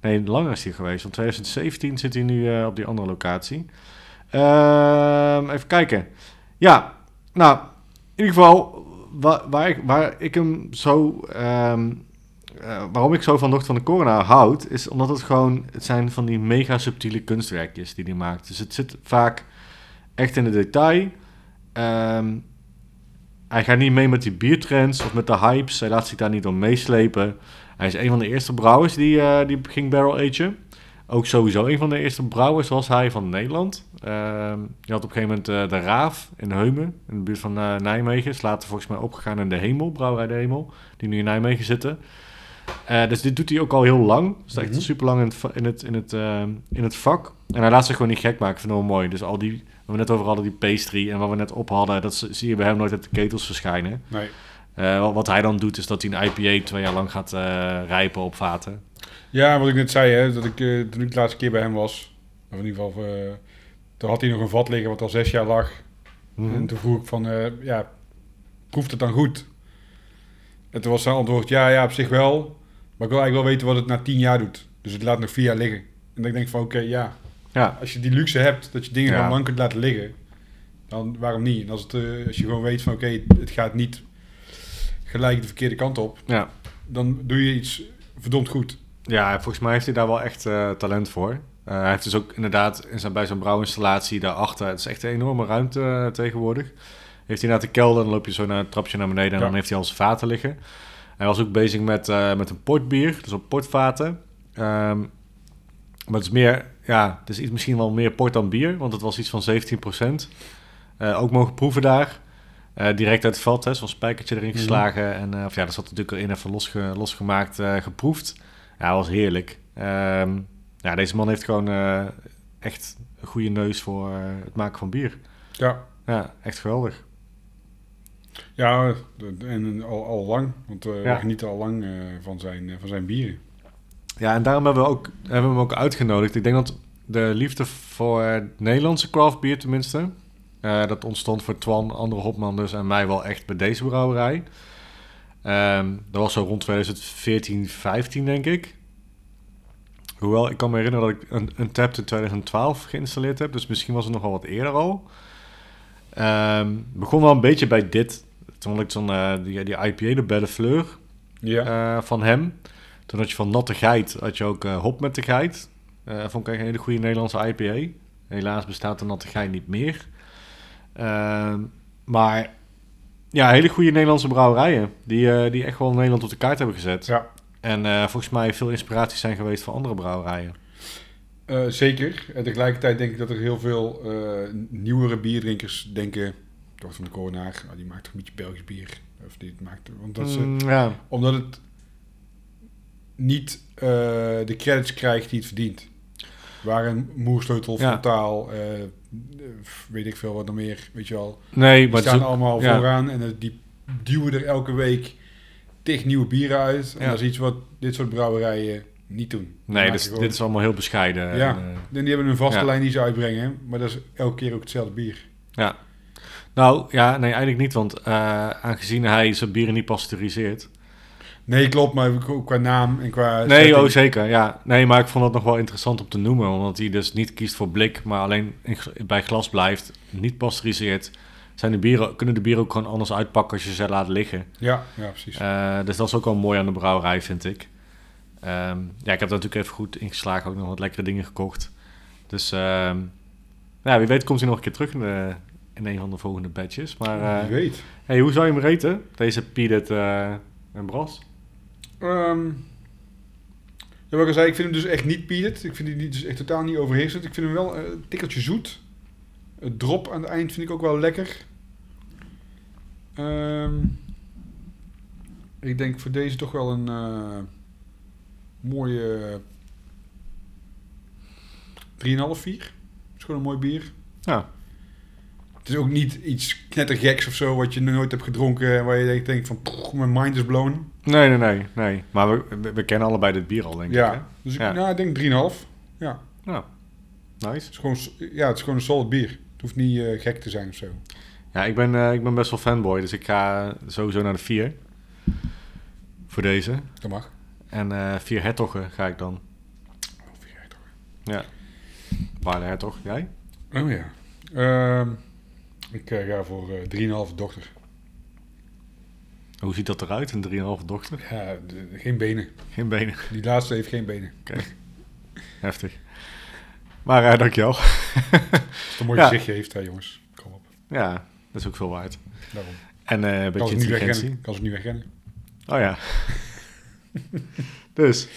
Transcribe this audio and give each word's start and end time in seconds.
Nee, 0.00 0.24
langer 0.24 0.52
is 0.52 0.64
hij 0.64 0.72
geweest. 0.72 1.02
Want 1.02 1.14
2017 1.14 1.98
zit 1.98 2.14
hij 2.14 2.22
nu 2.22 2.54
eh, 2.54 2.66
op 2.66 2.76
die 2.76 2.84
andere 2.84 3.08
locatie. 3.08 3.66
Ehm, 4.30 5.50
even 5.50 5.66
kijken. 5.66 6.06
Ja, 6.58 6.94
nou, 7.32 7.58
in 8.14 8.24
ieder 8.24 8.34
geval... 8.34 8.86
Waar, 9.12 9.40
waar, 9.50 9.68
ik, 9.68 9.80
waar 9.84 10.14
ik 10.18 10.34
hem 10.34 10.68
zo... 10.70 11.20
ehm, 11.32 11.92
eh, 12.60 12.84
waarom 12.92 13.14
ik 13.14 13.22
zo 13.22 13.38
van 13.38 13.50
Dochter 13.50 13.66
van 13.66 13.76
de 13.76 13.82
Corona 13.82 14.22
houd... 14.22 14.70
is 14.70 14.88
omdat 14.88 15.08
het 15.08 15.22
gewoon... 15.22 15.66
Het 15.72 15.84
zijn 15.84 16.10
van 16.10 16.24
die 16.24 16.38
mega 16.38 16.78
subtiele 16.78 17.20
kunstwerkjes 17.20 17.94
die 17.94 18.04
hij 18.04 18.14
maakt. 18.14 18.48
Dus 18.48 18.58
het 18.58 18.74
zit 18.74 18.96
vaak 19.02 19.44
echt 20.14 20.36
in 20.36 20.44
de 20.44 20.50
detail... 20.50 21.08
Ehm, 21.78 22.26
hij 23.48 23.64
gaat 23.64 23.78
niet 23.78 23.92
mee 23.92 24.08
met 24.08 24.22
die 24.22 24.32
biertrends 24.32 25.04
of 25.04 25.14
met 25.14 25.26
de 25.26 25.38
hypes. 25.38 25.80
Hij 25.80 25.88
laat 25.88 26.06
zich 26.08 26.18
daar 26.18 26.30
niet 26.30 26.42
door 26.42 26.54
meeslepen. 26.54 27.36
Hij 27.76 27.86
is 27.86 27.94
een 27.94 28.08
van 28.08 28.18
de 28.18 28.28
eerste 28.28 28.54
brouwers 28.54 28.94
die, 28.94 29.20
eh, 29.20 29.46
die 29.46 29.58
ging 29.62 29.90
barrel 29.90 30.18
agen. 30.18 30.56
Ook 31.06 31.26
sowieso 31.26 31.66
een 31.66 31.78
van 31.78 31.88
de 31.88 31.98
eerste 31.98 32.24
brouwers 32.26 32.68
was 32.68 32.88
hij 32.88 33.10
van 33.10 33.28
Nederland. 33.28 33.88
Ehm, 34.02 34.58
je 34.80 34.92
had 34.92 35.04
op 35.04 35.10
een 35.10 35.16
gegeven 35.16 35.28
moment 35.28 35.48
eh, 35.48 35.68
de 35.68 35.84
Raaf 35.84 36.30
in 36.36 36.50
Heumen, 36.52 36.94
in 37.08 37.16
de 37.16 37.22
buurt 37.22 37.38
van 37.38 37.58
eh, 37.58 37.76
Nijmegen. 37.76 38.30
Is 38.30 38.42
later 38.42 38.68
volgens 38.68 38.88
mij 38.88 38.98
opgegaan 38.98 39.38
in 39.40 39.48
de 39.48 39.56
Hemel, 39.56 39.90
Brouwerij 39.90 40.26
de 40.26 40.34
Hemel, 40.34 40.72
die 40.96 41.08
nu 41.08 41.18
in 41.18 41.24
Nijmegen 41.24 41.64
zitten. 41.64 41.98
Dus 43.08 43.20
dit 43.22 43.36
doet 43.36 43.48
hij 43.48 43.60
ook 43.60 43.72
al 43.72 43.82
heel 43.82 43.98
lang. 43.98 44.36
Dus 44.44 44.56
echt 44.56 44.70
Mhm. 44.70 44.80
super 44.80 45.06
lang 45.06 45.20
in 45.20 45.26
het, 45.26 45.54
in, 45.54 45.64
het, 45.64 45.82
in, 45.82 45.94
het, 45.94 46.12
in 46.70 46.82
het 46.82 46.96
vak. 46.96 47.34
En 47.54 47.60
hij 47.60 47.70
laat 47.70 47.86
zich 47.86 47.96
gewoon 47.96 48.10
niet 48.10 48.20
gek 48.20 48.38
maken. 48.38 48.54
Ik 48.54 48.60
vind 48.60 48.72
het 48.72 48.80
wel 48.82 48.90
mooi. 48.90 49.08
Dus 49.08 49.22
al 49.22 49.38
die, 49.38 49.64
we 49.94 49.96
net 49.96 50.10
over 50.10 50.26
hadden, 50.26 50.44
die 50.44 50.52
pastry 50.52 51.10
en 51.10 51.18
wat 51.18 51.30
we 51.30 51.36
net 51.36 51.52
op 51.52 51.68
hadden, 51.68 52.02
dat 52.02 52.28
zie 52.30 52.48
je 52.48 52.56
bij 52.56 52.66
hem 52.66 52.76
nooit 52.76 52.92
uit 52.92 53.02
de 53.02 53.08
ketels 53.12 53.46
verschijnen. 53.46 54.02
Nee. 54.08 54.28
Eh, 54.74 55.12
wat, 55.12 55.26
hij 55.26 55.42
dan 55.42 55.56
doet, 55.56 55.78
is 55.78 55.86
dat 55.86 56.02
hij 56.02 56.12
een 56.12 56.24
IPA 56.24 56.64
twee 56.64 56.82
jaar 56.82 56.92
lang 56.92 57.10
gaat 57.10 57.32
eh, 57.32 57.40
rijpen 57.86 58.22
op 58.22 58.34
vaten. 58.34 58.82
Ja, 59.30 59.58
wat 59.58 59.68
ik 59.68 59.74
net 59.74 59.90
zei, 59.90 60.12
hè, 60.12 60.32
dat 60.32 60.44
ik 60.44 60.60
eh, 60.60 60.80
toen 60.80 61.02
ik 61.02 61.10
de 61.10 61.18
laatste 61.18 61.36
keer 61.36 61.50
bij 61.50 61.60
hem 61.60 61.72
was, 61.72 62.16
of 62.50 62.58
in 62.58 62.66
ieder 62.66 62.84
geval, 62.84 63.04
toen 63.96 64.10
had 64.10 64.20
hij 64.20 64.30
nog 64.30 64.40
een 64.40 64.48
vat 64.48 64.68
liggen 64.68 64.90
wat 64.90 65.02
al 65.02 65.08
zes 65.08 65.30
jaar 65.30 65.46
lag. 65.46 65.70
Mhm. 66.34 66.54
En 66.54 66.66
toen 66.66 66.78
vroeg 66.78 67.00
ik 67.00 67.06
van, 67.06 67.52
ja, 67.62 67.90
proeft 68.70 68.90
het 68.90 69.00
dan 69.00 69.12
goed? 69.12 69.38
En 69.38 69.44
En 70.70 70.80
toen 70.80 70.92
was 70.92 71.02
zijn 71.02 71.14
antwoord, 71.14 71.48
ja, 71.48 71.68
ja, 71.68 71.84
op 71.84 71.92
zich 71.92 72.08
wel. 72.08 72.56
Maar 72.96 73.06
ik 73.06 73.12
wil 73.12 73.22
eigenlijk 73.22 73.32
wel 73.32 73.44
weten 73.44 73.66
wat 73.66 73.76
het 73.76 73.86
na 73.86 73.98
tien 73.98 74.18
jaar 74.18 74.38
doet. 74.38 74.68
Dus 74.80 74.92
het 74.92 75.02
laat 75.02 75.18
nog 75.18 75.30
vier 75.30 75.44
jaar 75.44 75.56
liggen. 75.56 75.78
En 76.14 76.22
dan 76.22 76.32
denk 76.32 76.44
ik 76.44 76.48
van, 76.48 76.60
oké, 76.60 76.78
ja. 76.78 77.16
Ja, 77.52 77.76
Als 77.80 77.92
je 77.92 78.00
die 78.00 78.10
luxe 78.10 78.38
hebt, 78.38 78.68
dat 78.72 78.86
je 78.86 78.92
dingen 78.92 79.10
Ja. 79.10 79.16
gewoon 79.16 79.30
lang 79.32 79.44
kunt 79.44 79.58
laten 79.58 79.78
liggen. 79.78 80.14
Dan 80.88 81.16
waarom 81.18 81.42
niet? 81.42 81.62
En 81.64 81.70
als, 81.70 81.82
het, 81.82 81.94
eh, 81.94 82.26
als 82.26 82.36
je 82.36 82.44
gewoon 82.44 82.62
weet 82.62 82.82
van, 82.82 82.92
oké, 82.92 83.20
het 83.40 83.50
gaat 83.50 83.74
niet 83.74 84.02
gelijk 85.04 85.40
de 85.40 85.46
verkeerde 85.46 85.74
kant 85.74 85.98
op. 85.98 86.18
ja. 86.26 86.48
Dan 86.86 87.20
doe 87.22 87.44
je 87.44 87.54
iets 87.54 87.82
verdomd 88.18 88.48
goed. 88.48 88.78
Ja, 89.02 89.32
volgens 89.34 89.58
mij 89.58 89.72
heeft 89.72 89.84
hij 89.84 89.94
daar 89.94 90.06
wel 90.06 90.22
echt 90.22 90.46
eh, 90.46 90.70
talent 90.70 91.08
voor. 91.08 91.40
Eh, 91.64 91.80
hij 91.80 91.90
heeft 91.90 92.04
dus 92.04 92.14
ook 92.14 92.32
inderdaad 92.32 92.86
in 92.90 93.00
zijn, 93.00 93.12
bij 93.12 93.26
zijn 93.26 93.38
brouwinstallatie 93.38 94.20
daarachter... 94.20 94.66
Het 94.66 94.78
is 94.78 94.86
echt 94.86 95.02
een 95.02 95.10
enorme 95.10 95.44
ruimte 95.46 96.10
tegenwoordig. 96.12 96.72
Heeft 97.26 97.40
hij 97.40 97.50
naar 97.50 97.60
de 97.60 97.66
kelder, 97.68 98.02
dan 98.02 98.12
loop 98.12 98.26
je 98.26 98.32
zo 98.32 98.46
naar 98.46 98.58
een 98.58 98.68
trapje 98.68 98.98
naar 98.98 99.08
beneden... 99.08 99.32
en 99.32 99.38
Ja. 99.38 99.44
dan 99.44 99.54
heeft 99.54 99.68
hij 99.68 99.78
al 99.78 99.84
zijn 99.84 99.96
vaten 99.96 100.28
liggen. 100.28 100.58
Hij 101.16 101.26
was 101.26 101.38
ook 101.40 101.52
bezig 101.52 101.80
met, 101.80 102.06
met 102.36 102.50
een 102.50 102.62
portbier, 102.62 103.18
dus 103.22 103.32
op 103.32 103.48
portvaten. 103.48 104.20
Ehm, 104.54 104.98
maar 104.98 106.14
het 106.18 106.22
is 106.22 106.30
meer... 106.30 106.64
Ja, 106.88 107.16
het 107.20 107.28
is 107.28 107.38
iets, 107.38 107.50
misschien 107.50 107.76
wel 107.76 107.90
meer 107.90 108.10
port 108.10 108.32
dan 108.32 108.48
bier... 108.48 108.76
want 108.76 108.92
het 108.92 109.02
was 109.02 109.18
iets 109.18 109.28
van 109.30 109.42
17% 109.42 110.28
Eh, 110.96 111.22
ook 111.22 111.30
mogen 111.30 111.54
proeven 111.54 111.82
daar. 111.82 112.20
Eh, 112.74 112.96
direct 112.96 113.24
uit 113.24 113.34
het 113.34 113.42
vat, 113.42 113.64
hè, 113.64 113.74
zo'n 113.74 113.88
spijkertje 113.88 114.36
erin 114.36 114.48
Mhm. 114.48 114.58
geslagen. 114.58 115.14
En 115.14 115.34
uh, 115.34 115.44
of 115.44 115.54
ja, 115.54 115.64
dat 115.64 115.74
zat 115.74 115.84
natuurlijk 115.84 116.10
erin 116.16 116.30
even 116.30 116.50
losge, 116.50 116.92
losgemaakt, 116.96 117.58
geproefd. 117.62 118.40
Ja, 118.78 118.94
was 118.94 119.08
heerlijk. 119.08 119.58
Um, 119.78 120.46
ja, 120.76 120.94
deze 120.94 121.16
man 121.16 121.28
heeft 121.28 121.44
gewoon 121.44 121.68
echt 122.58 122.96
een 123.20 123.26
goede 123.26 123.48
neus 123.48 123.82
voor 123.82 124.10
het 124.44 124.56
maken 124.56 124.78
van 124.78 124.90
bier. 124.90 125.18
Ja. 125.52 125.84
Ja, 126.06 126.34
echt 126.42 126.58
geweldig. 126.58 127.04
Ja, 128.54 128.94
en 129.38 129.82
al, 129.82 130.04
al 130.04 130.24
lang. 130.26 130.52
Want 130.66 130.84
we 130.84 131.00
Ja. 131.04 131.16
genieten 131.18 131.48
al 131.48 131.56
lang 131.56 131.84
van, 132.22 132.40
zijn, 132.40 132.76
van 132.80 132.88
zijn 132.88 133.06
bieren. 133.06 133.38
Ja, 134.18 134.34
en 134.34 134.42
daarom 134.42 134.64
hebben 134.64 134.82
we, 134.82 134.88
ook, 134.88 135.08
hebben 135.22 135.42
we 135.42 135.56
hem 135.56 135.58
ook 135.58 135.74
uitgenodigd. 135.74 136.34
Ik 136.34 136.44
denk 136.44 136.54
dat 136.54 136.76
de 137.04 137.32
liefde 137.34 137.66
voor 137.66 138.22
het 138.22 138.60
Nederlandse 138.60 139.10
craft 139.10 139.40
bier 139.40 139.58
tenminste... 139.58 140.10
Uh, 140.60 140.86
dat 140.86 141.04
ontstond 141.04 141.42
voor 141.42 141.58
Twan, 141.58 141.90
andere 141.90 142.22
Hopman 142.22 142.56
dus 142.56 142.72
en 142.72 142.86
mij 142.86 143.06
wel 143.06 143.24
echt 143.24 143.46
bij 143.46 143.56
deze 143.56 143.84
brouwerij. 143.84 144.42
Um, 145.44 146.04
dat 146.10 146.22
was 146.22 146.32
zo 146.32 146.42
rond 146.42 146.60
2014, 146.60 147.68
15 147.68 148.24
denk 148.24 148.46
ik. 148.46 148.74
Hoewel, 150.18 150.50
ik 150.50 150.56
kan 150.56 150.70
me 150.70 150.76
herinneren 150.76 151.08
dat 151.08 151.22
ik 151.22 151.30
een, 151.30 151.50
een 151.56 151.72
tap 151.72 151.96
in 151.96 152.04
2012 152.04 152.84
geïnstalleerd 152.84 153.38
heb. 153.38 153.52
Dus 153.52 153.66
misschien 153.66 153.94
was 153.94 154.04
het 154.04 154.12
nog 154.12 154.22
wel 154.22 154.30
wat 154.30 154.44
eerder 154.44 154.72
al. 154.72 155.02
Um, 156.18 156.86
begon 156.92 157.22
wel 157.22 157.30
een 157.30 157.40
beetje 157.40 157.66
bij 157.66 157.88
dit. 157.88 158.24
Toen 158.58 158.72
had 158.72 158.80
ik 158.80 158.90
zo'n 158.90 159.10
uh, 159.10 159.34
die, 159.44 159.64
die 159.64 159.76
IPA, 159.76 160.14
de 160.14 160.22
Belle 160.22 160.46
Fleur, 160.46 160.86
ja. 161.40 161.96
uh, 161.96 162.02
van 162.02 162.22
hem. 162.22 162.60
Toen 163.08 163.18
had 163.18 163.30
je 163.30 163.36
van 163.36 163.50
Natte 163.50 163.74
Geit, 163.74 164.16
had 164.20 164.36
je 164.36 164.44
ook 164.44 164.64
uh, 164.64 164.76
Hop 164.76 165.00
met 165.00 165.14
de 165.14 165.22
Geit. 165.22 165.70
Uh, 166.04 166.28
vond 166.28 166.48
ik 166.48 166.54
een 166.54 166.60
hele 166.60 166.78
goede 166.78 166.98
Nederlandse 166.98 167.46
IPA. 167.46 167.92
Helaas 168.26 168.66
bestaat 168.66 168.98
de 168.98 169.04
Natte 169.04 169.28
Geit 169.28 169.50
niet 169.50 169.68
meer. 169.68 170.06
Uh, 170.96 171.54
maar 172.04 172.54
ja, 173.30 173.50
hele 173.50 173.68
goede 173.68 173.90
Nederlandse 173.90 174.28
brouwerijen. 174.28 174.92
Die, 175.04 175.26
uh, 175.26 175.50
die 175.50 175.64
echt 175.64 175.78
wel 175.78 175.92
Nederland 175.92 176.22
op 176.22 176.30
de 176.30 176.36
kaart 176.36 176.58
hebben 176.58 176.76
gezet. 176.76 177.06
Ja. 177.06 177.26
En 177.60 178.08
volgens 178.10 178.32
mij 178.32 178.54
veel 178.54 178.70
inspiraties 178.70 179.20
zijn 179.20 179.36
geweest 179.36 179.62
voor 179.62 179.74
andere 179.74 179.94
brouwerijen. 179.94 180.54
Zeker. 181.68 182.26
En 182.34 182.44
tegelijkertijd 182.44 182.98
denk 182.98 183.10
ik 183.10 183.18
dat 183.18 183.30
er 183.30 183.38
heel 183.38 183.58
veel 183.58 184.02
nieuwere 184.70 185.16
bierdrinkers 185.16 185.90
denken... 185.94 186.34
Toch 186.74 186.94
van 186.94 187.04
de 187.04 187.10
Coronaar, 187.10 187.62
oh, 187.70 187.76
die 187.76 187.86
maakt 187.86 188.04
toch 188.04 188.12
een 188.12 188.18
beetje 188.18 188.34
Belgisch 188.34 188.64
bier. 188.64 189.00
Of 189.26 189.36
die 189.36 189.54
maakt, 189.62 189.90
want 190.00 190.14
dat 190.14 190.30
ze, 190.30 190.38
mm, 190.38 190.60
ja. 190.60 190.92
Omdat 191.08 191.34
het 191.34 191.60
niet 193.18 193.60
uh, 193.74 193.80
de 194.44 194.54
credits 194.56 194.94
krijgt 194.94 195.30
die 195.30 195.38
het 195.38 195.46
verdient. 195.48 195.86
Waar 196.62 196.86
een 196.86 197.10
moersleutel, 197.14 197.78
Ja. 197.78 197.88
frontaal, 197.88 198.50
uh, 198.52 198.58
weet 199.90 200.06
ik 200.06 200.16
veel 200.16 200.32
wat 200.34 200.46
nog 200.46 200.54
meer, 200.54 200.90
weet 200.92 201.08
je 201.08 201.14
wel. 201.14 201.40
Nee, 201.50 201.80
Die 201.82 201.92
maar 201.92 202.00
staan 202.00 202.18
ook- 202.20 202.26
allemaal 202.26 202.62
ja. 202.62 202.74
vooraan 202.76 203.10
en 203.10 203.36
die 203.38 203.60
duwen 204.02 204.32
er 204.34 204.44
elke 204.44 204.72
week 204.72 205.14
tig 205.82 206.04
nieuwe 206.04 206.26
bieren 206.26 206.58
uit. 206.58 206.94
En 206.98 207.04
Ja. 207.04 207.10
dat 207.10 207.20
is 207.20 207.26
iets 207.26 207.38
wat 207.38 207.54
dit 207.78 207.94
soort 207.94 208.08
brouwerijen 208.08 208.82
niet 209.06 209.30
doen. 209.30 209.54
Nee, 209.64 209.76
maken 209.76 209.92
dus, 209.92 210.10
dit 210.18 210.32
is 210.32 210.40
allemaal 210.40 210.60
heel 210.60 210.72
bescheiden. 210.72 211.36
Ja. 211.36 211.48
En, 211.56 211.62
eh, 211.92 211.98
En 211.98 212.04
die 212.04 212.08
hebben 212.14 212.26
een 212.26 212.36
vaste 212.36 212.64
lijn 212.64 212.80
die 212.80 212.90
ze 212.90 213.00
uitbrengen, 213.00 213.58
maar 213.66 213.78
dat 213.78 213.88
is 213.90 213.98
elke 214.14 214.34
keer 214.36 214.54
ook 214.54 214.60
hetzelfde 214.60 214.92
bier. 214.92 215.26
ja. 215.50 215.76
Nou, 216.54 216.86
ja, 216.90 217.10
nee, 217.16 217.30
eigenlijk 217.30 217.60
niet, 217.60 217.72
want 217.72 217.98
eh, 218.00 218.50
aangezien 218.50 219.04
hij 219.04 219.32
zijn 219.32 219.52
bieren 219.52 219.74
niet 219.74 219.84
pasteuriseert. 219.84 220.68
Nee, 221.48 221.68
klopt, 221.68 221.94
maar 221.94 222.10
ook 222.28 222.46
qua 222.46 222.56
naam 222.56 223.00
en 223.00 223.10
qua... 223.10 223.44
Nee, 223.44 223.48
setting. 223.58 223.76
oh 223.76 223.88
zeker, 223.88 224.24
ja. 224.24 224.60
Nee, 224.64 224.86
maar 224.86 225.00
ik 225.00 225.06
vond 225.06 225.24
het 225.24 225.32
nog 225.32 225.42
wel 225.42 225.58
interessant 225.58 226.00
om 226.00 226.08
te 226.08 226.18
noemen, 226.18 226.48
omdat 226.48 226.78
hij 226.78 226.90
dus 226.90 227.12
niet 227.12 227.34
kiest 227.34 227.54
voor 227.54 227.68
blik, 227.68 228.02
maar 228.04 228.20
alleen 228.20 228.54
in, 228.62 228.76
bij 229.06 229.22
glas 229.22 229.48
blijft, 229.48 229.92
niet 230.10 230.38
pasteuriseert. 230.38 231.10
Zijn 231.54 231.72
de 231.72 231.78
bieren, 231.78 232.16
kunnen 232.16 232.34
de 232.34 232.40
bieren 232.40 232.62
ook 232.62 232.72
gewoon 232.72 232.90
anders 232.90 233.12
uitpakken 233.12 233.56
als 233.56 233.66
je 233.66 233.74
ze 233.74 233.88
laat 233.88 234.08
liggen. 234.08 234.44
Ja, 234.58 234.82
ja, 234.94 235.08
precies. 235.08 235.36
Eh, 235.36 235.78
dus 235.84 235.96
dat 235.96 236.06
is 236.06 236.14
ook 236.14 236.24
wel 236.24 236.34
mooi 236.34 236.58
aan 236.58 236.66
de 236.66 236.72
brouwerij, 236.72 237.22
vind 237.22 237.44
ik. 237.44 237.68
Ehm, 238.40 238.78
ja, 239.02 239.12
ik 239.12 239.20
heb 239.20 239.28
daar 239.28 239.38
natuurlijk 239.38 239.54
even 239.54 239.74
goed 239.74 239.96
ingeslagen, 239.96 240.50
ook 240.50 240.56
nog 240.56 240.68
wat 240.68 240.78
lekkere 240.78 241.02
dingen 241.02 241.24
gekocht. 241.24 241.72
Dus 242.26 242.52
ehm, 242.52 242.98
ja, 243.84 243.98
wie 243.98 244.06
weet 244.06 244.24
komt 244.24 244.40
hij 244.40 244.48
nog 244.48 244.58
een 244.58 244.64
keer 244.64 244.72
terug 244.72 244.92
in, 244.92 245.00
de, 245.00 245.34
in 245.74 245.86
een 245.86 245.98
van 245.98 246.10
de 246.10 246.18
volgende 246.18 246.48
batches. 246.48 246.96
Maar 246.96 247.20
eh, 247.20 247.48
Wie 247.48 247.56
weet. 247.56 247.82
hey, 248.04 248.20
hoe 248.20 248.32
zou 248.32 248.46
je 248.46 248.52
hem 248.52 248.60
reten, 248.60 249.02
deze 249.14 249.44
Piedet 249.44 249.90
eh 249.90 250.32
en 250.72 250.86
Bras? 250.86 251.26
Ehm, 251.98 252.46
ja, 253.78 254.16
wat 254.16 254.20
ik 254.20 254.26
al 254.26 254.32
zei, 254.32 254.48
ik 254.48 254.54
vind 254.54 254.68
hem 254.68 254.82
dus 254.82 254.90
echt 254.90 255.04
niet 255.04 255.26
peated. 255.26 255.64
Ik 255.64 255.74
vind 255.74 255.98
die 255.98 256.08
dus 256.08 256.24
echt 256.24 256.36
totaal 256.36 256.62
niet 256.62 256.76
overheersend. 256.76 257.24
Ik 257.24 257.34
vind 257.34 257.46
hem 257.46 257.54
wel 257.54 257.76
eh, 257.76 257.90
een 257.90 258.04
tikkeltje 258.08 258.40
zoet. 258.40 258.80
Het 259.58 259.78
drop 259.78 260.08
aan 260.08 260.22
het 260.22 260.30
eind 260.30 260.52
vind 260.52 260.66
ik 260.66 260.72
ook 260.74 260.80
wel 260.80 260.98
lekker. 260.98 261.44
Ehm, 263.14 263.74
ik 265.60 265.78
denk 265.78 266.00
voor 266.00 266.10
deze 266.10 266.36
toch 266.36 266.52
wel 266.52 266.70
een 266.70 266.88
eh, 266.88 267.38
mooie 268.60 269.40
3,5, 271.96 272.40
4. 272.40 272.72
is 273.16 273.24
gewoon 273.24 273.36
een 273.36 273.46
mooi 273.46 273.58
bier. 273.58 273.92
Ja, 274.20 274.50
Het 275.68 275.76
is 275.76 275.82
ook 275.82 275.90
niet 275.90 276.14
iets 276.14 276.66
knettergeks 276.68 277.26
of 277.26 277.32
zo 277.34 277.56
wat 277.56 277.74
je 277.74 277.80
nooit 277.80 278.10
hebt 278.10 278.22
gedronken 278.22 278.78
en 278.78 278.84
waar 278.84 278.96
je 278.96 279.22
denkt, 279.22 279.46
van, 279.46 279.62
"Poeh, 279.62 279.92
mijn 279.92 280.12
mind 280.12 280.36
is 280.36 280.44
blown. 280.44 280.90
nee, 281.02 281.28
nee, 281.28 281.38
nee. 281.38 281.66
nee. 281.74 282.04
Maar 282.10 282.30
we, 282.30 282.56
we, 282.60 282.72
we 282.72 282.84
kennen 282.84 283.08
allebei 283.08 283.32
dit 283.32 283.46
bier 283.46 283.64
al, 283.64 283.76
denk 283.76 283.90
ik. 283.90 283.96
hè? 283.96 284.02
Ja, 284.02 284.26
dus 284.42 284.54
ik, 284.54 284.60
Ja. 284.60 284.72
nou, 284.72 284.90
ik 284.90 284.96
denk 284.96 285.18
3,5. 285.52 285.66
Ja. 285.98 286.18
Nou, 286.44 286.64
nice. 287.38 287.52
Het 287.54 287.68
is 287.70 287.76
gewoon, 287.78 287.96
ja, 288.32 288.46
het 288.46 288.56
is 288.56 288.62
gewoon 288.62 288.78
een 288.78 288.84
solid 288.84 289.08
bier. 289.08 289.28
Het 289.28 289.60
hoeft 289.60 289.76
niet 289.76 289.98
eh, 289.98 290.20
gek 290.20 290.40
te 290.40 290.50
zijn 290.50 290.68
of 290.68 290.74
zo. 290.74 290.86
Ja, 291.52 291.64
ik 291.64 291.74
ben, 291.74 291.94
eh, 291.94 292.12
ik 292.12 292.22
ben 292.22 292.34
best 292.34 292.50
wel 292.50 292.58
fanboy, 292.58 293.00
dus 293.00 293.12
ik 293.12 293.24
ga 293.24 293.74
sowieso 293.86 294.22
naar 294.22 294.32
de 294.32 294.38
vier. 294.38 294.72
Voor 296.26 296.42
deze. 296.42 296.74
Dat 297.00 297.10
mag. 297.10 297.30
En 297.68 297.92
eh 297.92 298.14
vier 298.18 298.42
hertoggen 298.42 298.90
ga 298.90 299.06
ik 299.06 299.18
dan. 299.18 299.40
Oh, 300.20 300.26
vier 300.38 300.66
toch. 300.68 300.78
Ja. 301.34 301.44
Waar 302.42 302.60
de 302.60 302.66
hertog? 302.66 302.98
Jij? 303.02 303.28
Oh 303.72 303.90
ja. 303.90 304.04
Ehm, 304.54 305.08
ik 305.90 306.10
eh, 306.10 306.26
ga 306.26 306.44
voor 306.44 306.70
eh 306.72 307.26
3,5 307.28 307.34
dochter. 307.34 307.70
Hoe 309.58 309.74
ziet 309.74 309.86
dat 309.86 310.02
eruit, 310.02 310.32
een 310.32 310.78
3,5 310.80 310.84
dochter? 310.84 311.26
Ja, 311.30 311.56
de- 311.66 311.88
geen 311.98 312.18
benen. 312.18 312.48
Geen 312.72 312.88
benen. 312.88 313.14
Die 313.30 313.44
laatste 313.44 313.74
heeft 313.74 313.88
geen 313.88 314.04
benen. 314.04 314.32
Heftig. 315.60 315.96
Maar 317.02 317.32
uh, 317.32 317.38
dankjewel. 317.38 317.74
Het 317.80 319.00
een 319.00 319.06
mooi 319.06 319.18
Ja. 319.20 319.26
gezichtje 319.28 319.52
heeft, 319.52 319.72
hè 319.72 319.80
jongens. 319.80 320.20
Kom 320.42 320.52
op. 320.52 320.62
Ja, 320.90 321.12
dat 321.52 321.60
is 321.60 321.66
ook 321.66 321.76
veel 321.76 321.88
waard. 321.88 322.18
Daarom. 322.52 322.74
En 323.04 323.24
eh, 323.24 323.44
een 323.44 323.52
beetje 323.52 323.74
intelligentie. 323.74 324.36
Kan 324.36 324.54
ze 324.54 324.62
nu 324.62 324.70
wegrennen. 324.70 325.04
Oh 325.66 325.78
ja. 325.78 325.98
dus, 327.92 328.28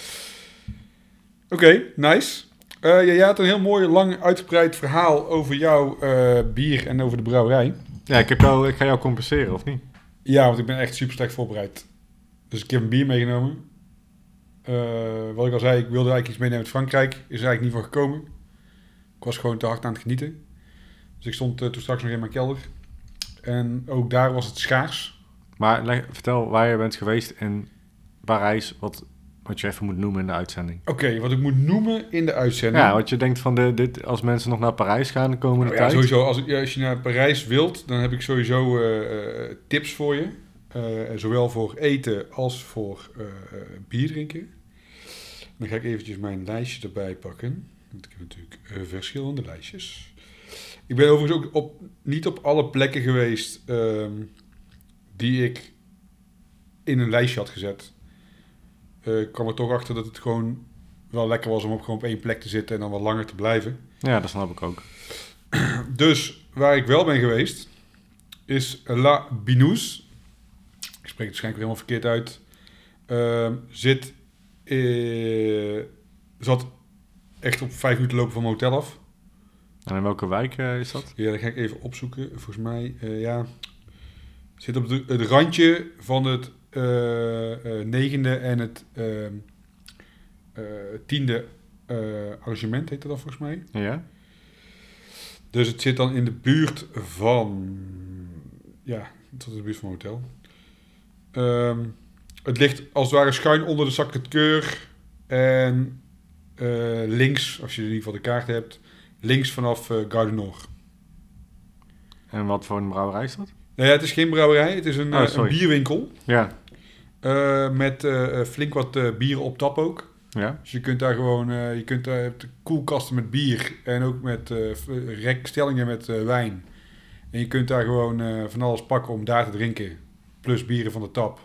Oké, 1.49 1.82
nice. 1.95 2.43
Eh, 2.82 2.89
ja, 2.89 3.13
jij 3.13 3.25
had 3.25 3.39
een 3.39 3.45
heel 3.45 3.59
mooi, 3.59 3.88
lang, 3.88 4.21
uitgebreid 4.21 4.75
verhaal 4.75 5.27
over 5.27 5.55
jouw 5.55 5.99
eh, 5.99 6.39
bier 6.53 6.88
en 6.88 7.01
over 7.01 7.17
de 7.17 7.23
brouwerij. 7.23 7.73
ja, 8.03 8.17
ik, 8.17 8.29
heb 8.29 8.41
jou, 8.41 8.67
ik 8.67 8.75
ga 8.75 8.86
jou 8.86 8.99
compenseren, 8.99 9.53
of 9.53 9.65
niet? 9.65 9.82
Ja, 10.23 10.45
want 10.45 10.57
ik 10.57 10.65
ben 10.65 10.77
echt 10.79 10.95
super 10.95 11.13
slecht 11.13 11.34
voorbereid. 11.34 11.86
Dus 12.47 12.63
ik 12.63 12.71
heb 12.71 12.82
een 12.82 12.89
bier 12.89 13.05
meegenomen. 13.05 13.69
Eh, 14.61 15.32
wat 15.36 15.47
ik 15.47 15.53
al 15.53 15.59
zei, 15.59 15.79
ik 15.79 15.89
wilde 15.89 16.09
eigenlijk 16.09 16.27
iets 16.27 16.38
meenemen 16.38 16.57
uit 16.57 16.69
Frankrijk. 16.69 17.13
Is 17.13 17.41
er 17.41 17.47
eigenlijk 17.47 17.61
niet 17.61 17.71
van 17.71 17.84
gekomen. 17.84 18.19
Ik 19.17 19.23
was 19.23 19.38
gewoon 19.38 19.57
te 19.57 19.65
hard 19.65 19.86
aan 19.86 19.93
het 19.93 20.01
genieten. 20.01 20.45
Dus 21.17 21.25
ik 21.25 21.34
stond 21.34 21.57
toen 21.57 21.82
straks 21.82 22.03
nog 22.03 22.11
in 22.11 22.19
mijn 22.19 22.32
kelder. 22.32 22.57
En 23.41 23.84
ook 23.88 24.09
daar 24.09 24.34
was 24.34 24.45
het 24.45 24.57
schaars. 24.57 25.25
Maar 25.57 26.05
vertel 26.11 26.49
waar 26.49 26.69
je 26.69 26.77
bent 26.77 26.95
geweest 26.95 27.34
in 27.39 27.67
Parijs, 28.25 28.77
wat, 28.79 29.05
wat 29.52 29.60
je 29.60 29.68
even 29.68 29.86
moet 29.86 29.97
noemen 29.97 30.20
in 30.20 30.28
de 30.28 30.34
uitzending. 30.34 30.80
Oké, 30.86 31.20
wat 31.20 31.32
ik 31.32 31.39
moet 31.39 31.58
noemen 31.58 32.12
in 32.12 32.26
de 32.26 32.34
uitzending. 32.34 32.84
Ja, 32.84 32.93
wat 32.93 33.10
je 33.10 33.18
denkt 33.18 33.39
van 33.39 33.56
de, 33.56 33.74
dit, 33.74 34.06
als 34.06 34.22
mensen 34.22 34.49
nog 34.49 34.60
naar 34.60 34.74
Parijs 34.74 35.12
gaan 35.12 35.32
de 35.32 35.38
komende 35.38 35.66
Nou 35.66 35.76
ja, 35.76 35.82
tijd. 35.82 35.91
sowieso, 35.91 36.24
als, 36.24 36.41
ja, 36.45 36.60
als 36.60 36.74
je 36.74 36.80
naar 36.80 36.99
Parijs 36.99 37.47
wilt, 37.47 37.88
dan 37.88 37.99
heb 37.99 38.12
ik 38.12 38.22
sowieso 38.22 38.80
eh, 38.80 39.49
eh, 39.49 39.56
tips 39.68 39.93
voor 39.93 40.16
je. 40.16 40.28
Eh, 40.68 40.82
zowel 41.16 41.49
voor 41.49 41.76
eten 41.76 42.32
als 42.32 42.64
voor 42.64 43.10
bier 43.88 44.08
drinken. 44.08 44.49
Dan 45.58 45.68
ga 45.68 45.76
ik 45.76 45.84
eventjes 45.84 46.18
mijn 46.18 46.45
lijstje 46.45 46.88
erbij 46.88 47.16
pakken. 47.16 47.68
Want 47.91 48.06
ik 48.06 48.12
heb 48.12 48.20
natuurlijk 48.20 48.89
verschillende 48.89 49.41
lijstjes. 49.41 50.14
Ik 50.86 50.95
ben 50.95 51.10
overigens 51.10 51.45
ook 51.45 51.56
op, 51.56 51.82
niet 52.02 52.28
op 52.28 52.39
alle 52.41 52.66
plekken 52.66 53.02
geweest 53.02 53.62
ehm, 53.66 54.12
die 55.16 55.43
ik 55.43 55.72
in 56.84 56.99
een 56.99 57.10
lijstje 57.10 57.39
had 57.39 57.49
gezet. 57.49 57.91
Ik 59.04 59.32
kwam 59.32 59.47
er 59.47 59.54
toch 59.54 59.72
achter 59.72 59.95
dat 59.95 60.06
het 60.06 60.20
gewoon 60.20 60.66
wel 61.10 61.28
lekker 61.28 61.52
was 61.52 61.64
om 61.64 61.72
op 61.72 61.82
gewoon 61.82 61.95
op 61.95 62.04
één 62.04 62.20
plek 62.20 62.41
te 62.41 62.49
zitten 62.49 62.76
en 62.76 62.82
dan 62.82 62.91
wat 62.91 63.02
langer 63.02 63.26
te 63.26 63.36
blijven. 63.36 63.80
Ja, 63.99 64.20
dat 64.20 64.30
snap 64.30 64.52
ik 64.52 64.62
ook. 64.62 64.82
Dus 65.95 66.45
waar 66.54 66.78
ik 66.78 66.86
wel 66.86 67.04
ben 67.04 67.20
geweest 67.20 67.70
is 68.45 68.82
La 68.86 69.28
Binous. 69.43 70.10
Ik 70.80 71.08
spreek 71.08 71.28
het 71.30 71.41
waarschijnlijk 71.41 71.64
helemaal 71.64 71.76
verkeerd 71.76 72.06
uit. 72.06 72.39
Ehm, 73.06 73.56
zit, 73.70 74.14
eh, 74.64 75.84
zat 76.39 76.66
echt 77.39 77.62
op 77.62 77.72
vijf 77.72 77.95
minuten 77.95 78.18
lopen 78.18 78.34
van 78.34 78.41
mijn 78.41 78.54
hotel 78.54 78.78
af. 78.78 78.99
En 79.84 79.95
in 79.95 80.04
welke 80.04 80.28
wijk 80.28 80.58
eh, 80.58 80.80
is 80.80 80.91
dat? 80.91 81.14
Ja, 81.16 81.32
dat 81.32 81.39
ga 81.39 81.47
ik 81.47 81.56
even 81.56 81.82
opzoeken. 81.82 82.30
Volgens 82.30 82.58
mij, 82.58 82.95
ja. 83.02 83.45
Zit 84.58 84.76
op 84.76 84.89
het 84.89 85.22
randje 85.22 85.91
van 85.99 86.26
het 86.26 86.52
negende 87.86 88.36
en 88.36 88.59
het 88.59 88.86
eh, 90.53 90.63
tiende 91.05 91.45
eh, 91.86 91.97
arrangement, 92.39 92.89
heet 92.89 93.01
dat 93.01 93.19
volgens 93.19 93.38
mij. 93.38 93.63
Ja? 93.72 94.03
Dus 95.49 95.67
het 95.67 95.82
zit 95.82 95.97
dan 95.97 96.15
in 96.15 96.26
de 96.26 96.32
buurt 96.32 96.86
van. 96.93 97.78
Ja, 98.84 99.11
tot 99.38 99.53
de 99.53 99.61
buurt 99.61 99.78
van 99.78 99.89
mijn 99.89 100.01
hotel. 100.01 100.22
Ehm, 101.32 101.80
het 102.43 102.57
ligt 102.57 102.84
als 102.93 103.05
het 103.11 103.19
ware 103.19 103.32
schuin 103.32 103.63
onder 103.63 103.86
de 103.86 103.91
Sacré-Cœur. 103.91 104.89
En 105.28 106.01
eh, 106.55 107.01
links, 107.07 107.61
als 107.61 107.76
je 107.76 107.82
in 107.82 107.88
ieder 107.88 108.03
geval 108.03 108.22
de 108.22 108.28
kaart 108.30 108.47
hebt, 108.47 108.80
links 109.19 109.51
vanaf 109.51 109.89
eh 109.89 109.97
Gare 110.09 110.30
du 110.30 110.36
Nord. 110.36 110.67
En 112.30 112.45
wat 112.45 112.65
voor 112.65 112.78
een 112.78 112.89
brouwerij 112.89 113.24
is 113.24 113.36
dat? 113.36 113.51
Nou 113.76 113.89
ja, 113.89 113.95
het 113.95 114.03
is 114.03 114.11
geen 114.11 114.30
brouwerij, 114.30 114.76
het 114.76 114.86
is 114.86 114.97
een, 114.97 115.13
Oh, 115.13 115.22
eh, 115.22 115.34
een 115.34 115.47
bierwinkel. 115.47 116.11
Ja. 116.24 116.59
Eh, 117.22 117.69
met 117.69 118.03
eh, 118.03 118.39
eh, 118.39 118.45
flink 118.45 118.74
wat 118.74 119.17
bieren 119.17 119.43
op 119.43 119.57
tap 119.57 119.78
ook. 119.78 120.13
Ja? 120.30 120.59
Dus 120.61 120.72
je 120.72 120.80
kunt 120.80 120.99
daar 120.99 121.13
gewoon, 121.13 121.51
je 121.78 121.84
kunt 121.84 122.03
daar 122.03 122.32
koelkasten 122.63 123.15
met 123.15 123.30
bier 123.30 123.72
en 123.84 124.03
ook 124.03 124.22
met 124.22 124.53
rekstellingen 125.07 125.88
met 125.88 126.05
wijn. 126.05 126.65
En 127.32 127.39
je 127.39 127.47
kunt 127.47 127.67
daar 127.67 127.84
gewoon 127.84 128.49
van 128.49 128.61
alles 128.61 128.86
pakken 128.86 129.13
om 129.13 129.26
daar 129.26 129.45
te 129.45 129.51
drinken. 129.51 129.97
Plus 130.41 130.65
bieren 130.65 130.91
van 130.91 131.01
de 131.01 131.11
tap. 131.11 131.39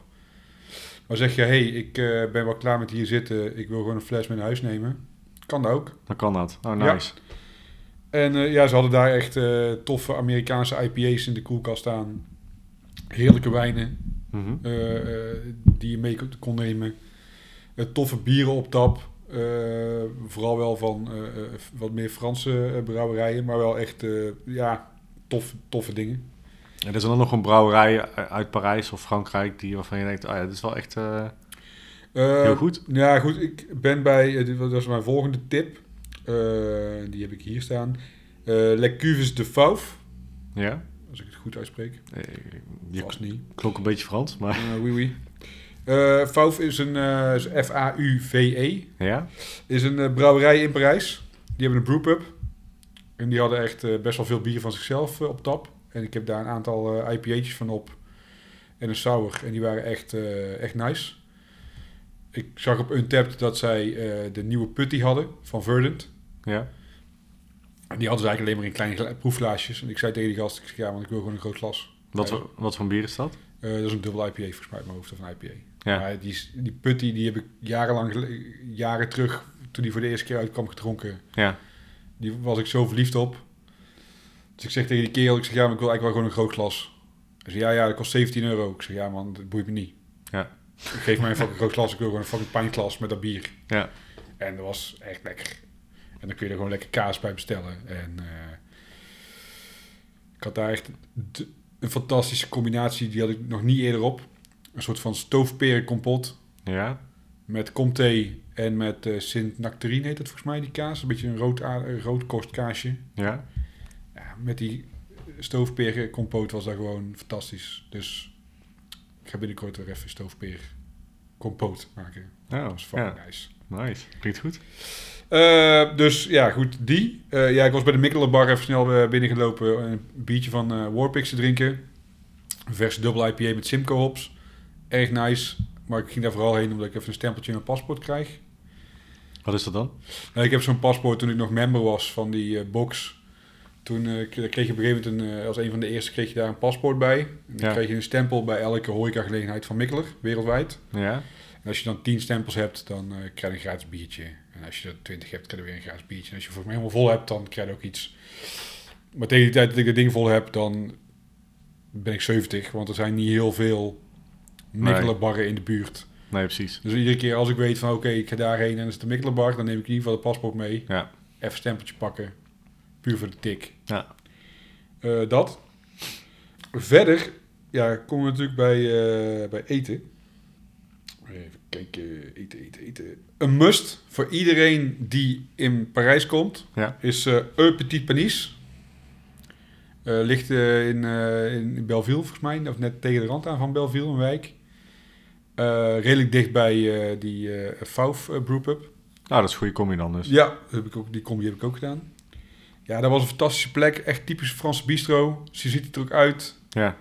Maar 1.07 1.17
zeg 1.17 1.35
je, 1.35 1.43
hé, 1.43 1.49
hey, 1.49 1.67
ik 1.67 1.93
ben 2.33 2.45
wel 2.45 2.57
klaar 2.57 2.79
met 2.79 2.91
hier 2.91 3.07
zitten, 3.07 3.59
ik 3.59 3.69
wil 3.69 3.79
gewoon 3.79 3.95
een 3.95 4.01
fles 4.01 4.27
mee 4.27 4.37
naar 4.37 4.47
huis 4.47 4.63
nemen. 4.63 5.07
Kan 5.47 5.63
dat 5.63 5.73
ook. 5.73 5.97
Dan 6.05 6.17
kan 6.17 6.33
dat. 6.33 6.59
Oh, 6.63 6.79
Ja. 6.79 6.93
nice. 6.93 7.13
En 8.11 8.33
ja, 8.33 8.67
ze 8.67 8.75
hadden 8.75 8.93
daar 8.93 9.13
echt 9.13 9.39
toffe 9.85 10.17
Amerikaanse 10.17 10.83
IPA's 10.83 11.27
in 11.27 11.35
de 11.35 11.43
koelkast 11.43 11.79
staan. 11.79 12.27
Heerlijke 13.09 13.51
wijnen 13.51 14.16
Mhm. 14.31 14.53
eh, 14.63 14.97
eh, 15.31 15.37
die 15.79 15.91
je 15.91 15.99
mee 15.99 16.19
kon- 16.39 16.55
nemen. 16.55 16.95
Eh, 17.75 17.85
toffe 17.93 18.17
bieren 18.17 18.53
op 18.53 18.71
tap. 18.71 19.09
Vooral 20.27 20.57
wel 20.57 20.77
van 20.77 21.09
wat 21.79 21.93
meer 21.93 22.09
Franse 22.09 22.83
brouwerijen, 22.85 23.45
maar 23.45 23.59
wel 23.59 23.79
echt 23.79 24.05
ja, 24.45 24.91
tof, 25.27 25.55
toffe 25.69 25.93
dingen. 25.93 26.23
En 26.83 26.89
er 26.89 26.95
is 26.95 27.03
dan 27.03 27.19
nog 27.19 27.33
een 27.33 27.43
brouwerij 27.43 28.09
uit 28.15 28.51
Parijs 28.51 28.93
of 28.93 29.01
Frankrijk 29.03 29.59
die, 29.59 29.75
waarvan 29.75 29.99
je 29.99 30.05
denkt, 30.05 30.25
oh 30.25 30.31
ja, 30.35 30.45
dit 30.45 30.53
is 30.53 30.61
wel 30.61 30.77
echt 30.77 30.95
heel 32.13 32.57
goed. 32.57 32.83
Ja, 32.87 33.19
goed. 33.21 33.41
Ik 33.41 33.81
ben 33.81 34.03
bij, 34.03 34.45
dat 34.59 34.73
is 34.73 34.87
mijn 34.87 35.03
volgende 35.03 35.39
tip. 35.49 35.81
Die 37.11 37.23
heb 37.23 37.33
ik 37.33 37.43
hier 37.43 37.63
staan. 37.63 37.97
Eh 38.45 38.55
Le 38.55 38.97
Cuves 38.97 39.35
de 39.35 39.45
Fauve, 39.45 39.95
Ja? 40.55 40.85
Als 41.19 41.27
ik 41.27 41.33
het 41.33 41.43
goed 41.43 41.57
uitspreek. 41.57 42.01
Eh, 42.13 42.23
Je 42.91 43.01
Vast 43.01 43.21
niet. 43.21 43.41
klonk 43.55 43.77
een 43.77 43.83
beetje 43.83 44.05
Frans, 44.05 44.37
maar 44.37 44.57
Eh 44.57 44.83
oui, 44.83 44.91
oui. 44.93 45.17
Eh, 45.85 46.27
Fauve 46.27 46.65
is 46.65 46.79
een 46.79 46.97
eh, 46.97 47.35
is 47.35 47.45
F-A-U-V-E. 47.67 48.85
ja? 48.99 49.27
Is 49.67 49.83
een 49.83 49.99
eh, 49.99 50.15
brouwerij 50.15 50.63
in 50.63 50.73
Parijs. 50.73 51.23
Die 51.57 51.69
hebben 51.69 51.77
een 51.79 52.01
brewpub. 52.01 52.23
En 53.17 53.29
die 53.29 53.41
hadden 53.41 53.59
echt 53.63 53.85
eh, 53.85 54.01
best 54.01 54.17
wel 54.17 54.27
veel 54.27 54.41
bier 54.41 54.61
van 54.61 54.73
zichzelf 54.73 55.21
eh, 55.21 55.29
op 55.29 55.43
tap. 55.43 55.73
En 55.89 56.03
ik 56.03 56.15
heb 56.15 56.27
daar 56.27 56.41
een 56.41 56.47
aantal 56.47 57.03
eh 57.05 57.13
IPA'tjes 57.13 57.55
van 57.55 57.69
op. 57.69 57.97
En 58.79 58.89
een 58.89 58.97
sour. 58.97 59.41
En 59.45 59.53
die 59.53 59.61
waren 59.61 59.85
echt, 59.85 60.13
eh, 60.15 60.63
echt 60.63 60.75
nice. 60.75 61.13
Ik 62.31 62.47
zag 62.55 62.79
op 62.79 62.91
Untapped 62.91 63.39
dat 63.39 63.59
zij 63.59 63.83
eh, 63.97 64.33
de 64.33 64.43
nieuwe 64.43 64.67
putty 64.67 65.01
hadden 65.01 65.27
van 65.43 65.63
Verdant. 65.63 66.13
Ja? 66.43 66.69
En 67.89 67.99
die 67.99 68.09
hadden 68.09 68.27
ze 68.27 68.29
eigenlijk 68.33 68.41
alleen 68.41 68.57
maar 68.57 68.65
in 68.67 68.73
kleine 68.73 68.97
gla- 68.97 69.15
proefglaasjes. 69.21 69.83
En 69.83 69.89
ik 69.91 69.99
zei 69.99 70.13
tegen 70.13 70.29
die 70.29 70.39
gast, 70.39 70.59
ik 70.59 70.69
zeg, 70.69 70.77
ja, 70.77 70.91
want 70.93 71.03
ik 71.03 71.09
wil 71.09 71.19
gewoon 71.19 71.35
een 71.35 71.41
groot 71.41 71.57
glas. 71.57 71.95
Wat, 72.11 72.29
voor, 72.29 72.51
wat 72.57 72.77
voor 72.77 72.87
bier 72.87 73.03
is 73.03 73.17
dat? 73.17 73.37
Eh, 73.61 73.71
dat 73.73 73.81
is 73.83 73.93
een 73.93 74.01
dubbel 74.01 74.27
IPA 74.27 74.35
volgens 74.43 74.69
mij 74.69 74.77
uit 74.79 74.85
mijn 74.87 74.99
hoofd 74.99 75.13
of 75.13 75.19
een 75.19 75.29
IPA. 75.41 75.55
Ja. 75.79 75.99
Maar 75.99 76.19
die, 76.19 76.39
die 76.55 76.73
putty 76.73 77.13
die 77.13 77.25
heb 77.25 77.37
ik 77.37 77.45
jarenlang, 77.61 78.27
jaren 78.71 79.09
terug, 79.09 79.45
toen 79.71 79.83
die 79.83 79.93
voor 79.93 80.01
de 80.01 80.09
eerste 80.09 80.27
keer 80.27 80.37
uitkwam, 80.39 80.69
gedronken. 80.69 81.21
Ja. 81.33 81.59
Die 82.17 82.39
was 82.41 82.59
ik 82.59 82.67
zo 82.67 82.87
verliefd 82.87 83.15
op. 83.15 83.37
Dus 84.55 84.65
ik 84.65 84.71
zeg 84.71 84.87
tegen 84.87 85.03
die 85.05 85.13
kerel, 85.13 85.37
ik 85.37 85.45
zeg, 85.45 85.55
ja, 85.55 85.63
maar 85.65 85.73
ik 85.73 85.79
wil 85.79 85.89
eigenlijk 85.91 86.03
wel 86.17 86.25
gewoon 86.25 86.25
een 86.25 86.49
groot 86.49 86.53
glas. 86.53 86.95
Hij 87.43 87.53
zei, 87.53 87.65
ja, 87.65 87.71
ja, 87.71 87.87
dat 87.87 87.97
kost 87.97 88.11
17 88.11 88.45
euro. 88.45 88.71
Ik 88.71 88.83
zeg, 88.83 88.97
ja 88.97 89.09
man, 89.09 89.33
dat 89.33 89.49
boeit 89.49 89.67
me 89.67 89.73
niet. 89.73 89.95
Ja. 90.31 90.51
Geef 90.77 91.21
mij 91.21 91.31
een 91.31 91.37
fucking 91.37 91.57
groot 91.59 91.73
glas, 91.73 91.93
ik 91.93 91.99
wil 91.99 92.07
gewoon 92.07 92.23
een 92.23 92.29
fucking 92.29 92.51
pintglas 92.51 92.99
met 92.99 93.11
dat 93.11 93.21
bier. 93.21 93.51
Ja. 93.67 93.91
En 94.37 94.57
dat 94.57 94.65
was 94.65 94.97
echt 95.01 95.21
lekker. 95.23 95.57
En 96.27 96.33
dan 96.33 96.37
kun 96.37 96.47
je 96.47 96.53
er 96.53 96.59
gewoon 96.59 96.71
lekker 96.73 96.89
kaas 96.91 97.21
bij 97.21 97.35
bestellen. 97.35 97.89
En 97.89 98.15
eh, 98.19 98.53
ik 100.37 100.43
had 100.45 100.55
daar 100.55 100.71
echt 100.71 100.91
een 101.79 101.91
fantastische 101.91 102.49
combinatie, 102.49 103.09
die 103.09 103.21
had 103.21 103.31
ik 103.31 103.49
nog 103.49 103.63
niet 103.63 103.79
eerder 103.79 104.01
op. 104.01 104.27
Een 104.75 104.83
soort 104.83 105.01
van 105.01 105.15
stoofperenkompot 105.15 106.39
Ja? 106.65 107.01
met 107.45 107.73
comté 107.73 108.35
en 108.55 108.77
met 108.77 109.07
eh 109.07 109.19
Sint-Nectarine 109.21 110.07
heet 110.07 110.19
het 110.19 110.27
volgens 110.29 110.47
mij, 110.49 110.61
die 110.61 110.71
kaas. 110.71 111.03
Een 111.03 111.09
beetje 111.09 111.29
een 111.29 111.37
rood, 111.37 111.61
een 111.61 112.01
roodkostkaasje. 112.01 112.95
Ja? 113.15 113.47
Ja, 114.15 114.37
met 114.43 114.59
die 114.59 114.85
stoofperenkompoot 115.39 116.51
was 116.51 116.65
dat 116.65 116.75
gewoon 116.75 117.15
fantastisch. 117.17 117.87
Dus 117.91 118.35
ik 119.23 119.31
ga 119.31 119.39
binnenkort 119.39 119.77
weer 119.77 119.89
even 119.91 120.11
stoofperenkompoot 120.11 121.89
maken. 121.95 122.31
Oh, 122.51 122.61
Dat 122.63 122.71
was 122.73 122.85
fucking 122.87 123.17
ja. 123.17 123.25
nice. 123.25 123.49
Nice. 123.67 124.05
Klinkt 124.21 124.39
goed. 124.39 124.61
Eh, 125.29 125.97
dus 125.97 126.25
ja, 126.25 126.51
goed, 126.51 126.77
die. 126.81 127.25
Eh, 127.29 127.55
ja, 127.55 127.65
ik 127.65 127.73
was 127.73 127.83
bij 127.83 127.93
de 127.93 127.99
Mikkelenbar 127.99 128.49
even 128.49 128.65
snel 128.65 128.93
eh, 128.93 129.09
binnengelopen. 129.09 129.91
Een 129.91 130.01
biertje 130.15 130.51
van 130.51 130.73
eh 130.73 130.87
Warpix 130.93 131.29
te 131.29 131.37
drinken. 131.37 131.67
Een 132.67 132.75
verse 132.75 133.01
dubbel 133.01 133.27
IPA 133.27 133.55
met 133.55 133.67
Simcoe 133.67 133.97
hops. 133.97 134.37
Erg 134.89 135.11
nice. 135.11 135.57
Maar 135.87 135.99
ik 135.99 136.09
ging 136.11 136.23
daar 136.23 136.33
vooral 136.33 136.55
heen 136.57 136.73
omdat 136.73 136.87
ik 136.87 136.95
even 136.95 137.09
een 137.09 137.15
stempeltje 137.15 137.53
in 137.53 137.57
mijn 137.59 137.71
paspoort 137.71 137.99
krijg. 137.99 138.29
Wat 139.43 139.55
is 139.55 139.65
dat 139.65 139.73
dan? 139.73 139.91
Nou, 140.35 140.47
ik 140.47 140.53
heb 140.53 140.63
zo'n 140.63 140.79
paspoort 140.79 141.19
toen 141.19 141.31
ik 141.31 141.37
nog 141.37 141.51
member 141.51 141.83
was 141.83 142.13
van 142.13 142.31
die 142.31 142.65
box. 142.65 143.21
Toen 143.83 144.03
kreeg 144.31 144.67
je 144.67 144.73
op 144.73 144.79
een 144.79 144.85
gegeven 144.85 145.15
moment, 145.17 145.33
een, 145.37 145.47
als 145.47 145.57
een 145.57 145.71
van 145.71 145.81
de 145.81 145.87
eerste, 145.89 146.13
kreeg 146.13 146.29
je 146.29 146.35
daar 146.35 146.49
een 146.49 146.59
paspoort 146.59 146.99
bij. 146.99 147.19
En 147.19 147.29
dan 147.47 147.69
Ja. 147.69 147.75
kreeg 147.75 147.89
je 147.89 147.95
een 147.95 148.03
stempel 148.03 148.45
bij 148.45 148.59
elke 148.59 148.91
horecagelegenheid 148.91 149.67
van 149.67 149.77
Mikkeler, 149.77 150.05
wereldwijd. 150.21 150.79
Ja? 150.93 151.13
En 151.63 151.69
als 151.69 151.79
je 151.79 151.85
dan 151.85 152.03
10 152.03 152.21
stempels 152.21 152.55
hebt, 152.55 152.87
dan 152.87 153.13
krijg 153.35 153.53
je 153.53 153.59
een 153.59 153.65
gratis 153.65 153.89
biertje. 153.89 154.25
En 154.59 154.65
als 154.65 154.83
je 154.83 154.89
er 154.89 155.03
20 155.03 155.31
hebt, 155.31 155.47
krijg 155.47 155.63
je 155.63 155.69
weer 155.69 155.77
een 155.77 155.87
gratis 155.87 156.07
biertje. 156.07 156.31
En 156.31 156.37
als 156.37 156.45
je 156.45 156.51
voor 156.51 156.63
mij 156.63 156.75
helemaal 156.75 156.97
vol 156.97 157.11
hebt, 157.11 157.29
dan 157.29 157.49
krijg 157.49 157.69
je 157.69 157.75
ook 157.75 157.83
iets. 157.83 158.17
Maar 159.17 159.29
tegen 159.29 159.45
die 159.45 159.53
tijd 159.53 159.69
dat 159.69 159.79
ik 159.79 159.87
dat 159.87 159.95
ding 159.95 160.13
vol 160.13 160.27
heb, 160.27 160.53
dan 160.53 160.95
ben 161.91 162.13
ik 162.13 162.21
70. 162.21 162.71
Want 162.71 162.89
er 162.89 162.95
zijn 162.95 163.15
niet 163.15 163.29
heel 163.29 163.53
veel 163.53 164.03
Mikkelerbarren 164.71 165.49
in 165.49 165.55
de 165.55 165.61
buurt. 165.61 166.07
Nee, 166.29 166.45
precies. 166.45 166.81
Dus 166.83 166.93
iedere 166.93 167.17
keer 167.17 167.35
als 167.35 167.49
ik 167.49 167.57
weet 167.57 167.79
van 167.79 167.93
oké, 167.93 168.09
ik 168.09 168.29
ga 168.29 168.37
daarheen 168.37 168.79
en 168.79 168.87
is 168.87 168.93
het 168.93 169.03
een 169.03 169.09
Mikkelerbar, 169.09 169.57
dan 169.57 169.65
neem 169.65 169.79
ik 169.79 169.87
in 169.87 169.93
ieder 169.93 170.03
geval 170.03 170.13
het 170.13 170.23
paspoort 170.23 170.55
mee. 170.55 170.85
Ja. 170.89 171.11
Even 171.37 171.51
een 171.51 171.57
stempeltje 171.57 171.95
pakken. 171.95 172.33
Puur 173.01 173.19
voor 173.19 173.31
de 173.31 173.37
tik. 173.37 173.73
Ja. 173.85 174.15
Eh, 174.99 175.29
dat. 175.29 175.61
Verder, 176.73 177.33
ja, 177.71 177.97
komen 177.97 178.25
we 178.25 178.31
natuurlijk 178.31 178.57
bij, 178.57 178.77
eh, 178.77 179.49
bij 179.49 179.65
eten. 179.67 180.11
Even 181.31 181.61
kijken, 181.69 182.35
eten, 182.35 182.59
eten, 182.59 182.83
eten. 182.83 183.05
Een 183.39 183.57
must 183.57 184.03
voor 184.09 184.29
iedereen 184.31 184.97
die 185.01 185.47
in 185.55 185.91
Parijs 185.93 186.27
komt, 186.27 186.67
Ja. 186.75 186.97
is 187.01 187.27
Un 187.57 187.75
Petit 187.77 188.05
Panis. 188.05 188.59
Eh, 190.03 190.21
ligt 190.23 190.51
eh, 190.51 190.89
in, 190.89 191.05
in 191.75 191.87
Belleville, 191.87 192.17
volgens 192.17 192.41
mij, 192.41 192.69
of 192.69 192.79
net 192.79 193.01
tegen 193.01 193.21
de 193.21 193.27
rand 193.27 193.47
aan 193.47 193.59
van 193.59 193.73
Belleville, 193.73 194.07
een 194.07 194.17
wijk. 194.17 194.53
Redelijk 196.03 196.33
dicht 196.33 196.53
bij 196.53 196.75
die 197.19 197.53
eh, 197.65 198.11
Brewpub. 198.45 198.91
Nou, 199.29 199.41
dat 199.41 199.45
is 199.45 199.53
een 199.53 199.59
goede 199.59 199.73
combi 199.73 199.97
dan 199.97 200.13
dus. 200.13 200.29
Ja, 200.29 200.59
heb 200.71 200.87
ik 200.87 200.97
ook, 200.97 201.13
die 201.13 201.23
combi 201.23 201.45
heb 201.45 201.55
ik 201.55 201.65
ook 201.65 201.75
gedaan. 201.75 202.13
Ja, 202.83 203.01
dat 203.01 203.11
was 203.11 203.21
een 203.23 203.29
fantastische 203.29 203.71
plek. 203.71 203.97
Echt 203.97 204.27
typisch 204.27 204.53
Franse 204.53 204.85
bistro. 204.85 205.43
Ze 205.51 205.69
ziet 205.69 205.97
er 205.97 206.03
ook 206.03 206.13
uit. 206.13 206.59
Ja. 206.69 206.97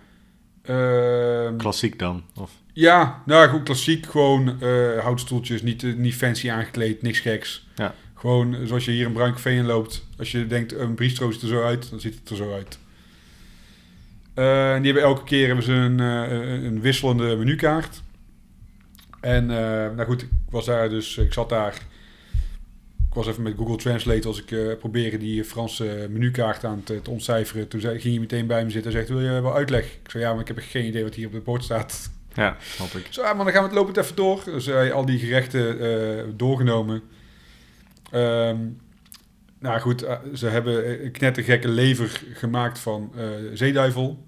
Ehm, 0.62 1.58
Klassiek 1.58 2.00
dan? 2.00 2.24
Of? 2.36 2.52
Ja, 2.76 3.22
nou 3.26 3.50
goed, 3.50 3.64
klassiek. 3.64 4.06
Gewoon 4.06 4.62
eh, 4.62 5.00
houtstoeltjes, 5.00 5.62
niet, 5.62 5.84
eh, 5.84 5.94
niet 5.94 6.16
fancy 6.16 6.52
aangekleed, 6.52 7.02
niks 7.02 7.20
geks. 7.20 7.68
Ja. 7.76 7.96
Gewoon 8.14 8.56
eh, 8.56 8.66
zoals 8.66 8.86
je 8.86 8.92
hier 8.92 9.06
een 9.06 9.14
bruin 9.14 9.34
café 9.34 9.50
in 9.50 9.66
loopt. 9.66 10.08
Als 10.18 10.32
je 10.32 10.48
denkt, 10.48 10.74
een 10.74 10.96
bistro 10.96 11.32
ziet 11.32 11.42
er 11.42 11.48
zo 11.48 11.64
uit, 11.64 11.90
dan 11.90 12.00
ziet 12.00 12.16
het 12.16 12.30
er 12.30 12.36
zo 12.36 12.54
uit. 12.54 12.78
En 14.34 14.82
die 14.82 14.92
hebben 14.92 15.10
elke 15.10 15.24
keer 15.24 15.48
hebben 15.48 15.66
ze 15.66 15.72
een, 15.72 16.00
een 16.00 16.82
wisselende 16.82 17.36
menukaart. 17.36 18.02
En 19.22 19.46
nou 19.96 20.06
goed, 20.06 20.22
ik 20.22 20.30
was 20.50 20.66
daar 20.66 20.90
dus, 20.90 21.18
ik 21.18 21.34
zat 21.34 21.50
daar. 21.50 21.74
Ik 23.08 23.14
was 23.14 23.28
even 23.28 23.44
met 23.44 23.54
Google 23.58 23.78
Translate 23.78 24.28
als 24.28 24.44
ik 24.44 24.78
probeerde 24.80 25.18
die 25.18 25.44
Franse 25.44 26.08
menukaart 26.10 26.64
aan 26.64 26.84
te, 26.84 27.02
te 27.02 27.10
ontcijferen. 27.10 27.68
Toen 27.68 27.80
zei, 27.80 28.00
ging 28.00 28.14
hij 28.14 28.22
meteen 28.22 28.48
bij 28.48 28.64
me 28.64 28.72
zitten 28.72 28.92
en 28.92 28.98
zegt, 28.98 29.10
wil 29.10 29.22
je 29.22 29.42
wel 29.42 29.56
uitleg? 29.56 29.86
Ik 29.86 30.12
zei, 30.12 30.24
ja, 30.24 30.32
maar 30.32 30.42
ik 30.42 30.48
heb 30.48 30.58
echt 30.58 30.70
geen 30.70 30.86
idee 30.86 31.04
wat 31.04 31.16
hier 31.16 31.28
op 31.28 31.34
het 31.34 31.44
bord 31.44 31.64
staat. 31.64 32.10
Ja, 32.36 32.56
snap 32.60 32.88
ik. 32.88 33.08
Zo, 33.10 33.22
maar 33.22 33.36
dan 33.36 33.52
gaan 33.54 33.62
we 33.62 33.68
het 33.68 33.78
lopend 33.78 33.98
even 33.98 34.16
door. 34.16 34.42
Dus 34.46 34.66
hij 34.66 34.94
al 34.94 35.06
die 35.06 35.20
gerechten 35.20 35.80
eh, 35.80 36.24
doorgenomen. 36.36 37.02
Ehm, 38.12 38.58
nou 39.60 39.80
goed, 39.80 40.02
eh, 40.04 40.18
ze 40.34 40.48
hebben 40.48 41.04
een 41.04 41.12
knettergekke 41.12 41.68
lever 41.68 42.22
gemaakt 42.34 42.80
van 42.80 43.14
zeeduivel 43.54 44.28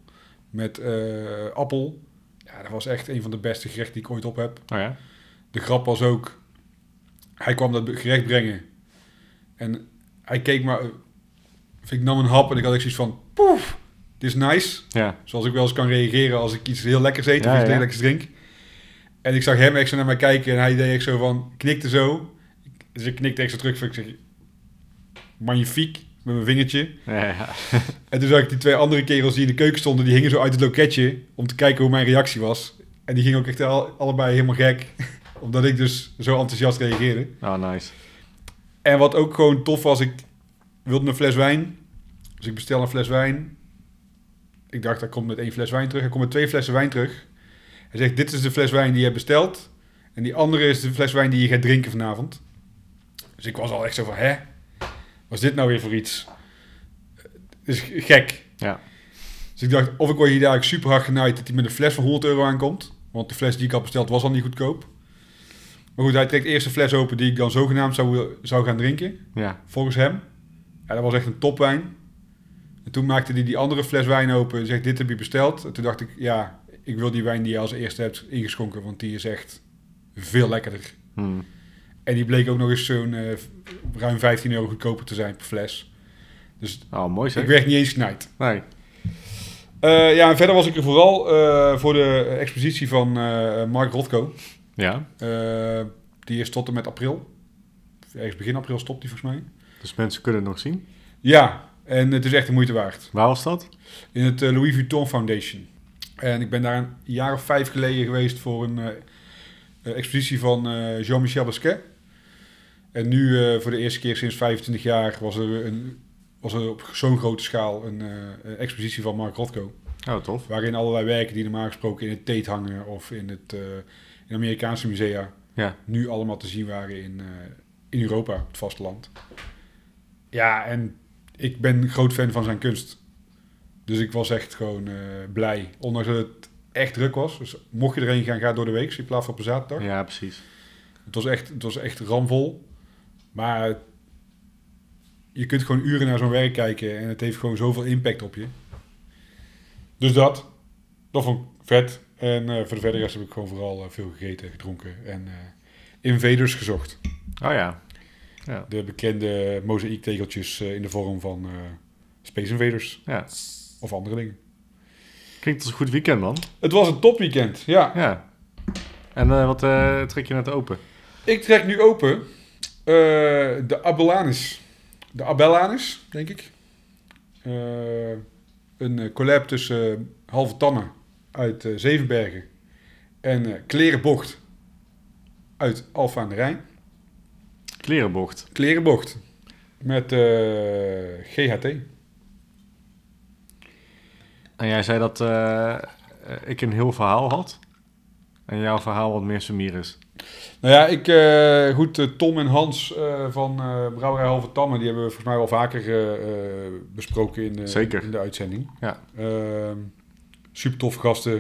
met 0.49 0.82
appel. 1.53 2.01
Ja, 2.38 2.62
dat 2.62 2.72
was 2.72 2.86
echt 2.86 3.08
een 3.08 3.22
van 3.22 3.32
de 3.32 3.38
beste 3.38 3.70
gerechten 3.70 3.93
die 3.93 4.03
ik 4.03 4.12
ooit 4.12 4.26
op 4.26 4.36
heb. 4.36 4.60
Oh 4.74 4.78
ja? 4.78 4.97
De 5.51 5.60
grap 5.60 5.86
was 5.86 6.01
ook, 6.01 6.41
hij 7.34 7.55
kwam 7.55 7.72
dat 7.72 7.89
gerecht 7.89 8.26
brengen. 8.26 8.62
En 9.55 9.89
hij 10.22 10.41
keek 10.41 10.64
maar, 10.64 10.80
ik 11.89 12.01
nam 12.01 12.20
een 12.20 12.26
hap 12.26 12.51
en 12.51 12.58
ik 12.58 12.64
had 12.64 12.74
echt 12.74 12.82
zoiets 12.82 12.99
van, 12.99 13.20
poef, 13.34 13.78
dit 14.18 14.30
is 14.30 14.36
nice. 14.36 14.80
Ja. 14.89 15.18
Zoals 15.24 15.45
ik 15.45 15.53
wel 15.53 15.61
eens 15.63 15.74
kan 15.74 15.88
reageren 15.88 16.39
als 16.39 16.53
ik 16.53 16.68
iets 16.68 16.84
heel 16.84 17.01
lekkers 17.01 17.26
eet 17.28 17.45
of 17.45 17.51
iets 17.59 17.70
heel 17.70 17.78
lekkers 17.80 17.97
drink. 17.97 18.28
En 19.22 19.36
ik 19.36 19.43
zag 19.43 19.57
hem 19.57 19.76
echt 19.76 19.89
zo 19.89 19.95
naar 19.95 20.05
mij 20.05 20.15
kijken 20.15 20.53
en 20.53 20.59
hij 20.59 20.76
deed 20.76 20.93
echt 20.93 21.03
zo 21.03 21.18
van, 21.18 21.51
knikte 21.57 21.89
zo. 21.89 22.36
Dus 22.93 23.03
ik 23.05 23.15
knikte 23.15 23.41
extra 23.41 23.59
terug 23.59 23.78
van, 23.78 23.88
ik 23.88 23.93
zeg, 23.93 24.05
magnifiek, 25.38 26.05
met 26.24 26.34
mijn 26.34 26.45
vingertje. 26.47 26.89
Ja, 27.05 27.26
ja. 27.26 27.49
En 28.09 28.20
toen 28.20 28.28
zag 28.30 28.39
ik 28.41 28.49
die 28.49 28.57
twee 28.57 28.76
andere 28.76 29.03
kerels 29.03 29.34
die 29.34 29.41
in 29.41 29.47
de 29.47 29.53
keuken 29.53 29.80
stonden, 29.80 30.05
die 30.05 30.13
hingen 30.13 30.30
zo 30.30 30.39
uit 30.39 30.51
het 30.53 30.61
loketje 30.61 31.18
om 31.36 31.47
te 31.47 31.55
kijken 31.55 31.82
hoe 31.82 31.91
mijn 31.91 32.05
reactie 32.05 32.41
was. 32.41 32.76
En 33.05 33.15
die 33.15 33.24
gingen 33.24 33.39
ook 33.39 33.47
echt 33.47 33.61
al- 33.61 33.89
allebei 33.97 34.32
helemaal 34.32 34.55
gek, 34.55 34.86
omdat 35.39 35.65
ik 35.65 35.78
dus 35.78 36.13
zo 36.20 36.39
enthousiast 36.39 36.80
reageerde. 36.80 37.28
Oh, 37.41 37.72
nice. 37.72 37.89
En 38.82 38.97
wat 38.97 39.15
ook 39.15 39.34
gewoon 39.34 39.63
tof 39.63 39.84
was, 39.84 39.99
ik 39.99 40.11
wilde 40.84 41.07
een 41.07 41.15
fles 41.15 41.36
wijn. 41.36 41.78
Dus 42.36 42.47
ik 42.47 42.53
bestel 42.55 42.82
een 42.82 42.88
fles 42.88 43.07
wijn. 43.07 43.57
Ik 44.70 44.82
dacht, 44.82 44.99
hij 44.99 45.09
komt 45.09 45.28
met 45.28 45.38
één 45.38 45.51
fles 45.51 45.72
wijn 45.72 45.88
terug. 45.88 46.01
Hij 46.01 46.11
komt 46.11 46.24
met 46.24 46.32
twee 46.32 46.47
flessen 46.47 46.74
wijn 46.74 46.89
terug. 46.89 47.26
Hij 47.89 47.99
zegt, 47.99 48.15
dit 48.15 48.34
is 48.34 48.41
de 48.41 48.51
fles 48.51 48.72
wijn 48.72 48.88
die 48.88 48.97
je 48.97 49.03
hebt 49.03 49.13
besteld. 49.13 49.70
En 50.13 50.24
die 50.24 50.36
andere 50.36 50.68
is 50.68 50.82
de 50.82 50.93
fles 50.93 51.11
wijn 51.13 51.30
die 51.30 51.41
je 51.41 51.47
gaat 51.47 51.61
drinken 51.61 51.91
vanavond. 51.91 52.41
Dus 53.36 53.45
ik 53.45 53.57
was 53.57 53.72
al 53.72 53.86
echt 53.86 53.95
zo 53.95 54.03
van, 54.03 54.15
hè? 54.15 54.36
Was 55.28 55.39
dit 55.39 55.55
nou 55.55 55.68
weer 55.68 55.80
voor 55.80 55.95
iets? 55.95 56.28
Dus 57.63 57.80
gek. 57.95 58.45
Ja. 58.55 58.80
Dus 59.53 59.61
ik 59.61 59.70
dacht, 59.70 59.91
of 59.97 60.09
ik 60.09 60.15
word 60.15 60.30
hier 60.30 60.39
dadelijk 60.39 60.65
super 60.65 60.89
hard 60.89 61.03
genaaid 61.03 61.36
dat 61.36 61.47
hij 61.47 61.55
met 61.55 61.65
een 61.65 61.72
fles 61.72 61.93
van 61.93 62.03
100 62.03 62.26
euro 62.26 62.43
aankomt. 62.43 62.93
Want 63.11 63.30
de 63.30 63.36
fles 63.36 63.55
die 63.55 63.65
ik 63.65 63.72
had 63.72 63.82
besteld 63.82 64.09
was 64.09 64.24
al 64.24 64.32
niet 64.32 64.41
goedkoop. 64.41 64.88
Maar 65.95 66.05
goed, 66.05 66.13
hij 66.13 66.26
trekt 66.26 66.45
eerst 66.45 66.65
een 66.65 66.72
fles 66.72 66.93
open 66.93 67.18
die 67.18 67.30
ik 67.30 67.36
dan 67.36 67.51
zogenaamd 67.51 67.95
zou, 67.95 68.28
zou 68.41 68.65
gaan 68.65 68.78
drinken. 68.78 69.20
Ja. 69.36 69.61
Volgens 69.65 69.95
hem. 69.95 70.20
Ja, 70.88 70.93
dat 70.93 71.03
was 71.03 71.13
echt 71.13 71.26
een 71.26 71.39
topwijn. 71.39 71.95
En 72.88 72.94
toen 72.94 73.06
maakte 73.06 73.34
hij 73.34 73.44
die 73.44 73.58
andere 73.58 73.84
fles 73.84 74.06
wijn 74.06 74.32
open 74.32 74.60
en 74.60 74.66
zegt, 74.66 74.84
dit 74.84 74.98
heb 74.98 75.10
je 75.10 75.16
besteld. 75.16 75.66
En 75.66 75.72
toen 75.72 75.84
dacht 75.84 76.02
ik, 76.02 76.10
ja, 76.18 76.60
ik 76.84 76.98
wil 76.98 77.12
die 77.12 77.24
wijn 77.24 77.44
die 77.44 77.52
je 77.52 77.58
als 77.60 77.72
eerste 77.72 78.02
hebt 78.02 78.26
ingeschonken, 78.30 78.84
want 78.84 79.00
die 79.00 79.14
is 79.14 79.26
echt 79.26 79.62
veel 80.16 80.50
lekkerder. 80.50 80.94
Hmm. 81.14 81.46
En 82.04 82.16
die 82.16 82.26
bleek 82.26 82.50
ook 82.50 82.58
nog 82.58 82.70
eens 82.70 82.86
zo'n 82.86 83.14
eh, 83.14 83.38
ruim 83.96 84.20
15 84.20 84.52
euro 84.52 84.68
goedkoper 84.68 85.06
te 85.06 85.16
zijn 85.16 85.36
per 85.36 85.46
fles. 85.46 85.92
Dus 86.60 86.80
Oh, 86.92 87.14
mooi 87.14 87.30
zeg. 87.30 87.44
ik 87.44 87.50
werd 87.50 87.66
niet 87.66 87.76
eens 87.76 87.90
genaaid. 87.90 88.30
Nee. 88.38 88.62
Eh, 89.80 90.16
ja, 90.16 90.30
en 90.30 90.38
verder 90.38 90.56
was 90.56 90.68
ik 90.68 90.76
er 90.76 90.84
vooral 90.84 91.32
eh, 91.32 91.78
voor 91.78 91.94
de 91.94 92.38
expositie 92.40 92.88
van 92.88 93.12
Mark 93.70 93.92
Rothko. 93.92 94.34
Ja. 94.76 95.08
Die 96.20 96.40
is 96.40 96.50
tot 96.50 96.68
en 96.68 96.74
met 96.74 96.88
april. 96.88 97.34
Ergens 98.16 98.36
begin 98.36 98.56
april 98.56 98.80
stopt 98.80 99.02
die 99.02 99.10
volgens 99.10 99.32
mij. 99.32 99.44
Dus 99.82 99.96
mensen 99.96 100.22
kunnen 100.22 100.42
het 100.42 100.50
nog 100.50 100.60
zien. 100.60 100.86
Ja, 101.20 101.70
en 101.88 102.12
het 102.12 102.26
is 102.26 102.34
echt 102.34 102.48
de 102.48 102.54
moeite 102.54 102.74
waard. 102.74 103.10
Waar 103.12 103.28
was 103.28 103.44
dat? 103.44 103.70
In 104.12 104.24
het 104.24 104.42
eh, 104.42 104.52
Louis 104.52 104.74
Vuitton 104.74 105.08
Foundation. 105.08 105.68
En 106.16 106.42
ik 106.42 106.50
ben 106.50 106.62
daar 106.62 106.78
een 106.78 106.94
jaar 107.04 107.34
of 107.34 107.42
vijf 107.42 107.70
geleden 107.70 108.06
geweest 108.06 108.40
voor 108.40 108.64
een 108.64 108.80
eh, 108.80 108.88
eh, 109.82 109.98
expositie 109.98 110.40
van 110.40 110.62
Jean-Michel 111.02 111.46
Basquiat. 111.46 111.80
En 112.92 113.08
nu 113.08 113.38
voor 113.62 113.72
de 113.72 113.78
eerste 113.78 114.00
keer 114.00 114.18
sinds 114.18 114.36
25 114.36 114.84
jaar 114.84 115.18
was 115.20 115.36
er, 115.36 115.66
een, 115.66 116.00
was 116.40 116.54
er 116.54 116.70
op 116.70 116.90
zo'n 116.94 117.18
grote 117.18 117.44
schaal 117.44 117.86
een 117.86 118.00
een 118.44 118.58
expositie 118.58 119.04
van 119.04 119.16
Mark 119.16 119.36
Rothko. 119.36 119.74
Oh, 120.10 120.16
tof. 120.16 120.48
Waarin 120.48 120.76
allerlei 120.76 121.06
werken 121.06 121.34
die 121.34 121.44
normaal 121.44 121.68
gesproken 121.68 122.06
in 122.06 122.12
het 122.12 122.26
Tate 122.26 122.50
hangen 122.50 122.86
of 122.86 123.12
in 123.12 123.30
het 123.30 123.56
in 124.28 124.36
Amerikaanse 124.36 124.88
musea 124.88 125.34
Ja. 125.54 125.76
nu 125.86 126.08
allemaal 126.08 126.38
te 126.38 126.48
zien 126.48 126.66
waren 126.66 127.04
in, 127.04 127.22
in 127.90 128.02
Europa, 128.02 128.34
op 128.34 128.48
het 128.48 128.58
vasteland. 128.58 129.10
Ja, 130.30 130.66
en 130.66 130.96
ik 131.38 131.62
ben 131.62 131.90
groot 131.90 132.14
fan 132.14 132.32
van 132.32 132.44
zijn 132.44 132.58
kunst. 132.58 132.98
Dus 133.86 134.00
ik 134.00 134.12
was 134.12 134.30
echt 134.30 134.56
gewoon 134.56 134.88
eh, 134.88 134.96
blij. 135.34 135.70
Ondanks 135.80 136.08
dat 136.08 136.18
het 136.18 136.50
echt 136.72 136.94
druk 136.94 137.16
was. 137.16 137.38
Dus 137.38 137.58
mocht 137.70 137.96
je 137.96 138.02
erheen 138.02 138.24
gaan, 138.24 138.40
ga 138.40 138.54
door 138.54 138.66
de 138.66 138.72
week 138.72 138.94
in 138.94 139.06
plaats 139.06 139.26
van 139.26 139.34
op 139.34 139.40
een 139.40 139.46
zaterdag. 139.46 139.88
Ja, 139.88 140.04
precies. 140.04 140.42
Het, 141.06 141.16
was 141.16 141.26
echt, 141.26 141.50
het 141.50 141.64
was 141.64 141.78
echt 141.78 142.00
ramvol. 142.00 142.68
Maar 143.32 143.78
je 145.34 145.46
kunt 145.46 145.64
gewoon 145.64 145.86
uren 145.86 146.08
naar 146.08 146.18
zo'n 146.18 146.30
werk 146.30 146.54
kijken 146.54 146.98
en 146.98 147.08
het 147.08 147.22
heeft 147.22 147.38
gewoon 147.38 147.58
zoveel 147.58 147.84
impact 147.84 148.22
op 148.22 148.36
je. 148.36 148.46
Dus 149.98 150.14
dat. 150.14 150.46
Dat 151.12 151.24
vond 151.24 151.40
ik 151.40 151.46
vet. 151.64 152.00
En 152.16 152.50
eh, 152.50 152.56
voor 152.56 152.76
de 152.76 152.82
verder 152.82 153.00
rest 153.00 153.14
heb 153.14 153.24
ik 153.24 153.32
gewoon 153.32 153.48
vooral 153.48 153.84
eh, 153.84 153.90
veel 153.90 154.12
gegeten, 154.12 154.50
gedronken 154.50 155.06
en 155.06 155.28
invaders 156.02 156.54
gezocht. 156.54 157.00
Oh 157.44 157.52
ja. 157.52 157.82
Ja. 158.48 158.66
De 158.70 158.84
bekende 158.84 159.62
mozaïektegeltjes 159.66 160.60
eh, 160.60 160.76
in 160.76 160.82
de 160.82 160.89
vorm 160.89 161.20
van 161.20 161.45
eh, 161.45 161.52
Space 162.22 162.52
Invaders 162.52 163.02
ja. 163.06 163.26
of 163.80 163.93
andere 163.93 164.16
dingen. 164.16 164.38
Klinkt 165.39 165.62
als 165.62 165.72
een 165.72 165.78
goed 165.78 165.89
weekend, 165.89 166.22
man. 166.22 166.38
Het 166.60 166.72
was 166.72 166.88
een 166.88 167.00
topweekend, 167.00 167.62
ja. 167.62 167.91
Ja. 167.95 168.30
En 169.14 169.32
eh, 169.32 169.45
wat 169.45 169.60
trek 170.10 170.28
je 170.28 170.34
net 170.34 170.50
open? 170.50 170.78
Ik 171.24 171.41
trek 171.41 171.66
nu 171.66 171.82
open 171.82 172.24
de 172.84 173.80
Abellanis. 173.84 174.62
De 175.12 175.24
Abellanis, 175.24 176.06
denk 176.12 176.30
ik. 176.30 176.52
Een 178.78 179.12
collab 179.14 179.48
tussen 179.48 180.16
Halve 180.26 180.58
Tannen 180.58 180.91
uit 181.32 181.68
Zevenbergen 181.76 182.43
en 183.22 183.66
Klerenbocht 183.66 184.39
uit 185.58 185.86
Alfa 185.91 186.22
aan 186.22 186.30
de 186.30 186.36
Rijn. 186.36 186.62
Klerenbocht. 187.88 188.48
Klerenbocht 188.54 189.18
met 189.78 190.12
eh, 190.12 190.20
GHT. 191.24 191.66
En 194.56 194.68
jij 194.68 194.84
zei 194.84 195.00
dat 195.00 195.22
eh, 195.22 195.74
eh, 195.74 195.80
ik 196.46 196.62
een 196.62 196.72
heel 196.74 196.92
verhaal 196.92 197.30
had. 197.30 197.60
En 198.46 198.60
jouw 198.60 198.80
verhaal 198.80 199.12
wat 199.12 199.24
meer 199.24 199.42
sumier 199.42 199.74
is. 199.74 199.98
Nou 200.60 200.74
ja, 200.74 200.86
ik, 200.88 201.08
eh, 201.08 201.76
goed, 201.76 202.18
Tom 202.18 202.38
en 202.38 202.48
Hans 202.48 202.96
eh, 202.96 203.26
van 203.30 203.60
eh 203.60 203.88
Brouwerij 203.96 204.28
Halve 204.28 204.52
Tannen, 204.52 204.78
die 204.78 204.88
hebben 204.88 205.06
we 205.06 205.12
volgens 205.12 205.30
mij 205.30 205.38
wel 205.38 205.48
vaker 205.48 206.20
besproken 206.96 207.44
in 207.44 207.54
de, 207.54 207.68
Zeker. 207.68 208.04
in 208.04 208.12
de 208.12 208.20
uitzending. 208.20 208.70
Ja. 208.80 209.00
Ehm, 209.18 209.78
super 210.52 210.78
tof 210.80 210.96
gasten. 210.96 211.36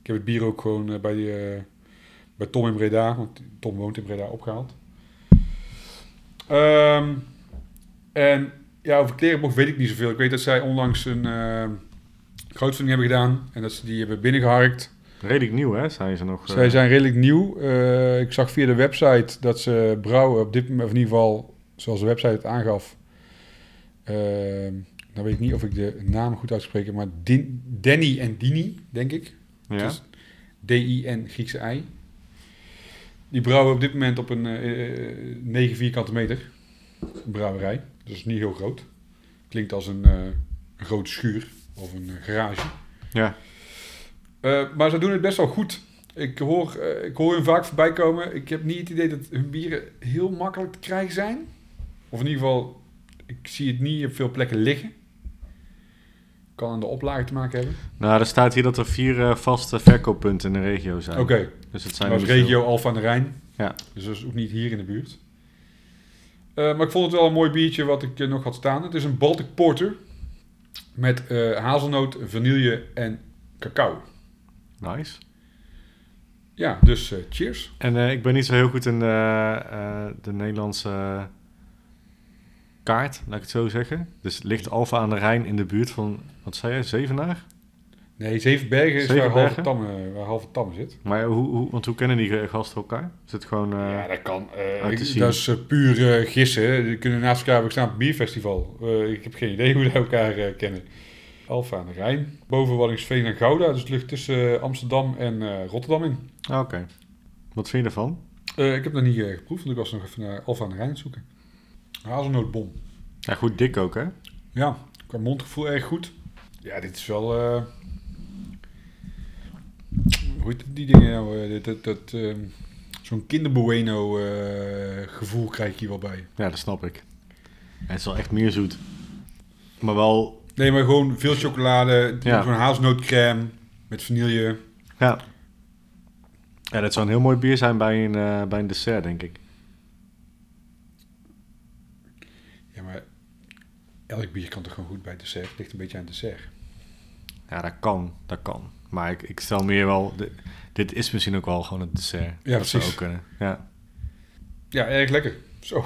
Ik 0.00 0.06
heb 0.06 0.16
het 0.16 0.24
bier 0.24 0.44
ook 0.44 0.60
gewoon 0.60 1.00
bij, 1.00 1.54
eh, 1.54 1.62
bij 2.36 2.46
Tom 2.46 2.66
in 2.66 2.74
Breda, 2.74 3.16
want 3.16 3.42
Tom 3.58 3.76
woont 3.76 3.96
in 3.96 4.04
Breda, 4.04 4.24
opgehaald. 4.24 4.74
Ehm, 6.50 7.08
en 8.12 8.52
ja, 8.82 8.98
over 8.98 9.14
Klerenbocht 9.14 9.54
weet 9.54 9.68
ik 9.68 9.78
niet 9.78 9.88
zoveel. 9.88 10.10
Ik 10.10 10.16
weet 10.16 10.30
dat 10.30 10.40
zij 10.40 10.60
onlangs 10.60 11.04
een 11.04 11.26
uh, 11.26 11.64
crowdfunding 12.52 12.88
hebben 12.98 13.06
gedaan 13.16 13.48
en 13.52 13.62
dat 13.62 13.72
ze 13.72 13.86
die 13.86 13.98
hebben 13.98 14.20
binnengeharkt. 14.20 14.94
Redelijk 15.20 15.52
nieuw, 15.52 15.72
hè? 15.72 15.88
Zijn 15.88 16.16
ze 16.16 16.24
nog... 16.24 16.48
eh, 16.48 16.54
Zij 16.54 16.70
zijn 16.70 16.88
redelijk 16.88 17.14
nieuw. 17.14 17.58
Eh, 17.58 18.20
ik 18.20 18.32
zag 18.32 18.50
via 18.50 18.66
de 18.66 18.74
website 18.74 19.36
dat 19.40 19.60
ze 19.60 19.98
brouwen 20.02 20.40
op 20.42 20.52
dit 20.52 20.68
moment, 20.68 20.84
of 20.88 20.90
in 20.94 20.96
ieder 21.00 21.12
geval 21.12 21.54
zoals 21.76 22.00
de 22.00 22.06
website 22.06 22.32
het 22.32 22.44
aangaf. 22.44 22.96
Uh, 24.10 24.16
nou 25.14 25.24
weet 25.24 25.32
ik 25.32 25.38
niet 25.40 25.54
of 25.54 25.62
ik 25.62 25.74
de 25.74 26.00
naam 26.04 26.36
goed 26.36 26.52
uitspreek, 26.52 26.92
maar 26.92 27.06
Din, 27.22 27.62
Danny 27.66 28.18
en 28.18 28.36
Dini, 28.38 28.78
denk 28.90 29.12
ik. 29.12 29.34
Ja. 29.68 29.76
Dus 29.76 30.02
D-I-N 30.64 31.24
Griekse 31.28 31.72
I. 31.74 31.84
Die 33.30 33.40
brouwen 33.40 33.74
op 33.74 33.80
dit 33.80 33.92
moment 33.92 34.18
op 34.18 34.30
een 34.30 34.44
uh, 34.44 35.36
9 35.42 35.76
vierkante 35.76 36.12
meter. 36.12 36.50
Brouwerij. 37.24 37.82
Dus 38.04 38.14
is 38.14 38.24
niet 38.24 38.38
heel 38.38 38.52
groot. 38.52 38.84
Klinkt 39.48 39.72
als 39.72 39.86
een, 39.86 40.02
uh, 40.06 40.12
een 40.76 40.86
grote 40.86 41.10
schuur 41.10 41.48
of 41.74 41.94
een 41.94 42.10
garage. 42.20 42.66
Ja. 43.12 43.36
Eh, 44.40 44.62
maar 44.76 44.90
ze 44.90 44.98
doen 44.98 45.10
het 45.10 45.20
best 45.20 45.36
wel 45.36 45.46
goed. 45.46 45.80
Ik 46.14 46.38
hoor, 46.38 46.74
eh, 46.74 47.04
ik 47.04 47.16
hoor 47.16 47.34
hun 47.34 47.44
vaak 47.44 47.64
voorbij 47.64 47.92
komen. 47.92 48.34
Ik 48.34 48.48
heb 48.48 48.64
niet 48.64 48.78
het 48.78 48.88
idee 48.88 49.08
dat 49.08 49.18
hun 49.30 49.50
bieren 49.50 49.82
heel 49.98 50.30
makkelijk 50.30 50.72
te 50.72 50.78
krijgen 50.78 51.14
zijn. 51.14 51.38
Of 52.08 52.20
in 52.20 52.26
ieder 52.26 52.42
geval, 52.42 52.80
ik 53.26 53.48
zie 53.48 53.72
het 53.72 53.80
niet 53.80 54.06
op 54.06 54.14
veel 54.14 54.30
plekken 54.30 54.56
liggen. 54.56 54.92
Kan 56.54 56.70
aan 56.70 56.80
de 56.80 56.86
oplage 56.86 57.24
te 57.24 57.32
maken 57.32 57.58
hebben. 57.58 57.76
Nou, 57.96 58.20
er 58.20 58.26
staat 58.26 58.54
hier 58.54 58.62
dat 58.62 58.78
er 58.78 58.86
vier 58.86 59.20
eh, 59.20 59.34
vaste 59.34 59.78
verkooppunten 59.78 60.54
in 60.54 60.60
de 60.60 60.68
regio 60.68 61.00
zijn. 61.00 61.18
Oké, 61.18 61.50
Dus 61.70 61.84
het 61.84 61.96
zijn 61.96 62.10
dat 62.10 62.22
regio 62.22 62.64
Alphen 62.64 62.88
aan 62.88 62.94
de 62.94 63.00
Rijn. 63.00 63.42
Ja. 63.56 63.74
Dus 63.92 64.04
dat 64.04 64.16
is 64.16 64.24
ook 64.24 64.34
niet 64.34 64.50
hier 64.50 64.70
in 64.70 64.76
de 64.76 64.84
buurt. 64.84 65.18
Eh, 66.54 66.76
maar 66.76 66.86
ik 66.86 66.92
vond 66.92 67.04
het 67.04 67.14
wel 67.14 67.26
een 67.26 67.32
mooi 67.32 67.50
biertje 67.50 67.84
wat 67.84 68.02
ik 68.02 68.20
eh, 68.20 68.28
nog 68.28 68.44
had 68.44 68.54
staan. 68.54 68.82
Het 68.82 68.94
is 68.94 69.04
een 69.04 69.18
Baltic 69.18 69.54
Porter. 69.54 69.96
Met 70.94 71.26
eh, 71.26 71.56
hazelnoot, 71.56 72.16
vanille 72.24 72.84
en 72.94 73.20
cacao. 73.58 74.02
Nice. 74.78 75.18
Ja, 76.54 76.78
dus 76.82 77.14
cheers. 77.28 77.72
En 77.78 77.96
ik 77.96 78.22
ben 78.22 78.34
niet 78.34 78.46
zo 78.46 78.54
heel 78.54 78.68
goed 78.68 78.86
in 78.86 78.98
de 78.98 80.32
Nederlandse 80.32 81.26
kaart, 82.82 83.22
laat 83.26 83.36
ik 83.36 83.42
het 83.42 83.50
zo 83.50 83.68
zeggen. 83.68 84.08
Dus 84.22 84.42
ligt 84.42 84.70
Alfa 84.70 84.98
aan 84.98 85.10
de 85.10 85.18
Rijn 85.18 85.46
in 85.46 85.56
de 85.56 85.64
buurt 85.64 85.90
van, 85.90 86.20
wat 86.42 86.56
zei 86.56 86.72
jij, 86.72 86.82
Zevenaar? 86.82 87.44
Nee, 88.20 88.38
Zevenbergen 88.38 88.94
is 89.00 89.06
waar 89.06 89.16
Zevenbergen? 89.16 89.40
halve, 89.54 89.60
tamme, 89.62 90.12
waar 90.12 90.24
halve 90.24 90.46
tamme 90.50 90.74
zit. 90.74 90.98
Maar 91.02 91.24
hoe, 91.24 91.46
hoe, 91.48 91.70
want 91.70 91.86
hoe 91.86 91.94
kennen 91.94 92.16
die 92.16 92.48
gasten 92.48 92.76
elkaar? 92.76 93.10
Is 93.26 93.32
het 93.32 93.44
gewoon... 93.44 93.72
eh, 93.72 93.78
ja, 93.78 94.06
dat 94.06 94.22
kan. 94.22 94.48
eh, 94.54 94.90
ik- 94.90 95.18
dat 95.18 95.32
is 95.34 95.48
eh, 95.48 95.54
puur 95.68 96.24
gissen. 96.26 96.84
Die 96.84 96.98
kunnen 96.98 97.20
naast 97.20 97.46
elkaar 97.48 97.70
staan 97.70 97.84
op 97.84 97.90
het 97.90 97.98
bierfestival. 97.98 98.76
Ik 99.12 99.24
heb 99.24 99.34
geen 99.34 99.52
idee 99.52 99.74
hoe 99.74 99.84
ze 99.84 99.90
elkaar 99.90 100.32
kennen. 100.52 100.82
Alfa 101.46 101.76
aan 101.78 101.86
de 101.86 101.92
Rijn. 101.92 102.38
Boven 102.46 102.76
Waddingsveen 102.76 103.24
en 103.24 103.34
Gouda. 103.36 103.68
Dus 103.72 103.80
het 103.80 103.88
ligt 103.88 104.08
tussen 104.08 104.60
Amsterdam 104.62 105.14
en 105.18 105.66
Rotterdam 105.66 106.04
in. 106.04 106.16
ah, 106.50 106.58
Oké. 106.60 106.86
Wat 107.54 107.68
vind 107.70 107.82
je 107.82 107.88
ervan? 107.88 108.18
Ik 108.56 108.84
heb 108.84 108.92
nog 108.92 109.02
niet 109.02 109.14
geproefd, 109.16 109.64
want 109.64 109.76
ik 109.76 109.82
was 109.82 109.92
nog 109.92 110.04
even 110.04 110.22
naar 110.22 110.42
Alfa 110.42 110.62
aan 110.64 110.68
de 110.70 110.74
Rijn 110.76 110.86
aan 110.88 110.94
het 110.94 111.02
zoeken. 111.02 111.24
Hazelnootbom. 112.02 112.72
Ja, 113.20 113.34
goed 113.34 113.58
dik 113.58 113.76
ook, 113.76 113.94
hè? 113.94 114.04
Ja, 114.52 114.76
qua 115.06 115.18
mondgevoel 115.18 115.68
erg 115.70 115.84
goed. 115.84 116.12
Ja, 116.62 116.80
dit 116.80 116.96
is 116.96 117.06
wel... 117.06 117.34
hoe 120.42 120.50
heet 120.52 120.64
die 120.72 120.86
dingen 120.86 121.10
nou? 121.10 121.54
eh, 121.54 121.62
dat, 121.62 121.84
dat, 121.84 122.12
ehm, 122.12 122.38
Zo'n 123.02 123.26
kinderbueno 123.26 124.18
eh, 124.18 125.08
gevoel 125.08 125.48
krijg 125.48 125.72
ik 125.72 125.78
hier 125.78 125.88
wel 125.88 125.98
bij. 125.98 126.26
Ja, 126.36 126.48
dat 126.48 126.58
snap 126.58 126.84
ik. 126.84 127.04
Ja, 127.78 127.86
het 127.86 127.98
is 127.98 128.04
wel 128.04 128.16
echt 128.16 128.30
meer 128.30 128.50
zoet. 128.50 128.78
Maar 129.80 129.94
wel, 129.94 130.44
Nee, 130.54 130.72
maar 130.72 130.84
gewoon 130.84 131.18
veel 131.18 131.34
chocolade. 131.34 132.18
Ja. 132.22 132.42
Zo'n 132.42 132.52
hazelnootcrème 132.52 133.42
met 133.88 134.02
vanille. 134.02 134.58
ja. 134.98 135.18
Ja, 136.62 136.80
dat 136.80 136.92
zou 136.92 137.06
een 137.06 137.12
heel 137.12 137.20
mooi 137.20 137.36
bier 137.36 137.56
zijn 137.56 137.78
bij 137.78 138.04
een, 138.04 138.14
eh, 138.14 138.44
bij 138.44 138.58
een 138.58 138.66
dessert, 138.66 139.02
denk 139.02 139.22
ik. 139.22 139.38
Ja, 142.74 142.82
maar 142.82 143.02
elk 144.06 144.32
bier 144.32 144.48
kan 144.48 144.62
toch 144.62 144.72
gewoon 144.74 144.88
goed 144.88 145.02
bij 145.02 145.16
dessert. 145.16 145.48
Het 145.48 145.58
ligt 145.58 145.72
een 145.72 145.78
beetje 145.78 145.98
aan 145.98 146.04
dessert. 146.04 146.48
Ja, 147.48 147.60
dat 147.60 147.72
kan, 147.80 148.14
dat 148.26 148.38
kan. 148.42 148.70
Maar 148.90 149.10
ik, 149.10 149.22
ik 149.22 149.40
stel 149.40 149.64
meer 149.64 149.86
wel... 149.86 150.14
di- 150.16 150.28
dit 150.72 150.92
is 150.92 151.10
misschien 151.10 151.36
ook 151.36 151.44
wel 151.46 151.62
gewoon 151.62 151.80
het 151.80 151.94
dessert. 151.94 152.34
Ja, 152.42 152.58
dat 152.58 152.66
zou 152.66 152.82
precies. 152.82 152.90
ook 152.90 152.96
kunnen. 152.96 153.22
Ja. 153.38 153.68
Ja, 154.68 154.86
erg 154.86 155.10
lekker. 155.10 155.34
Zo. 155.60 155.84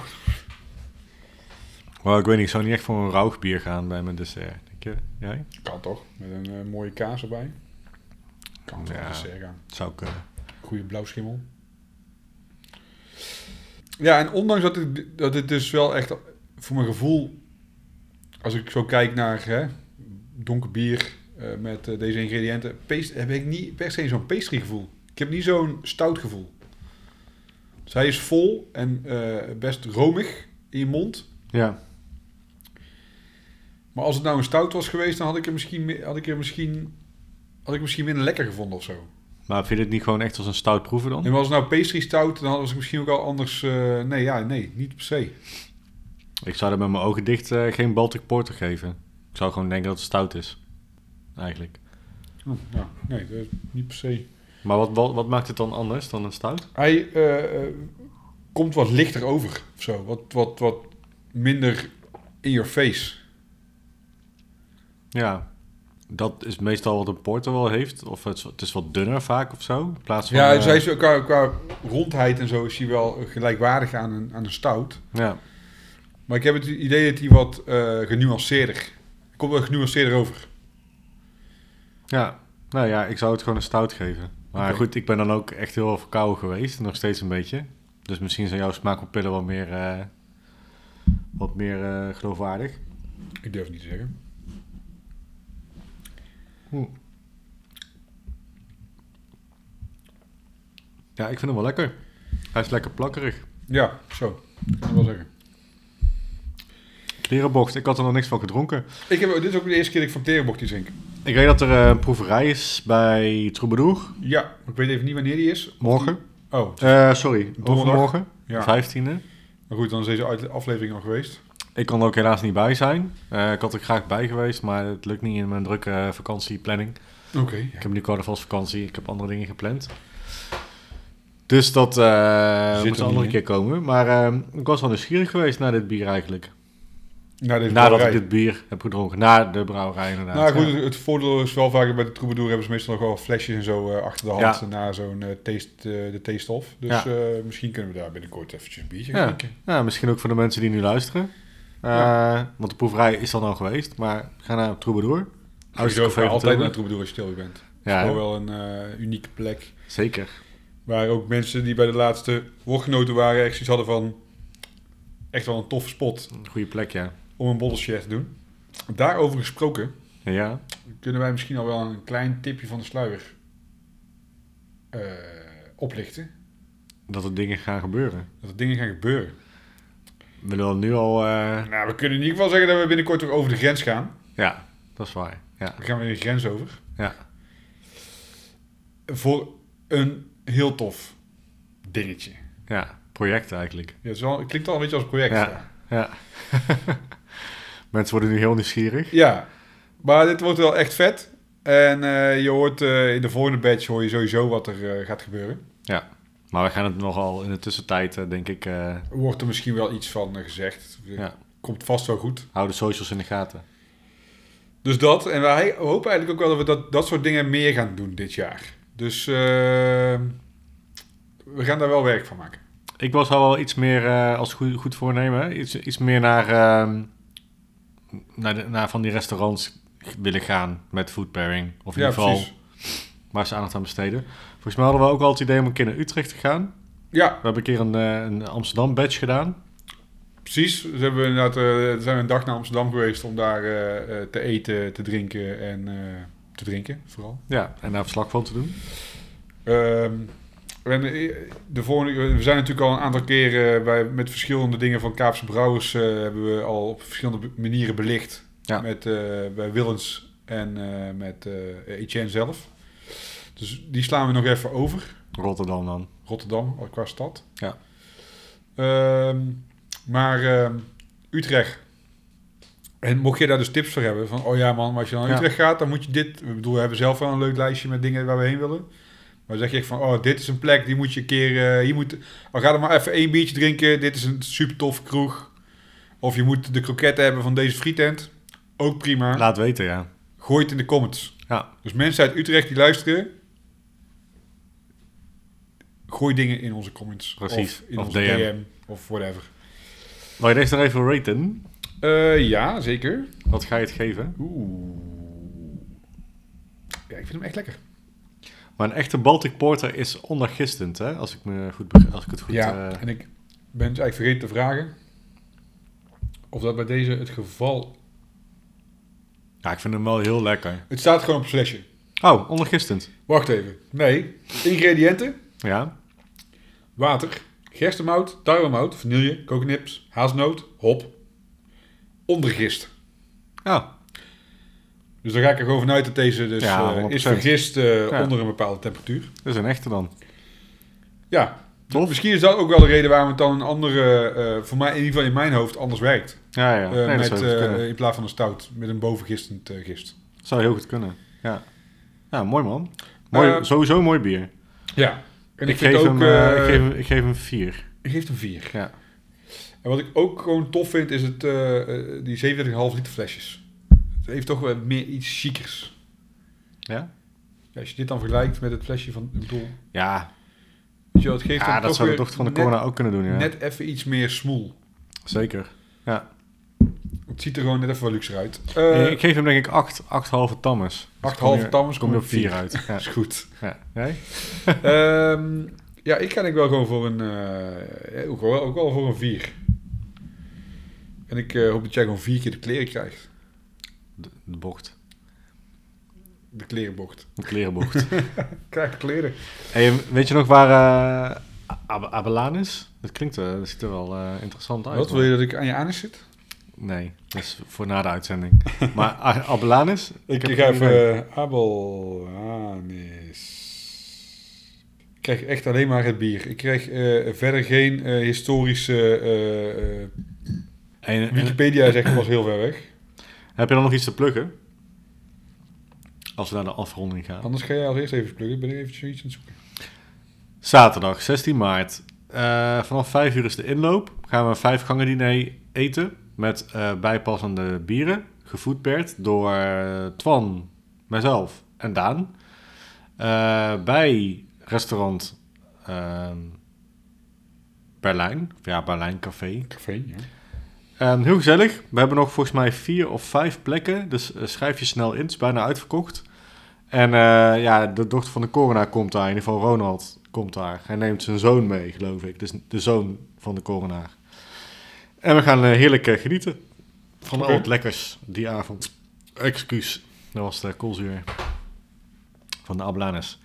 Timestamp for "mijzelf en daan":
441.06-442.34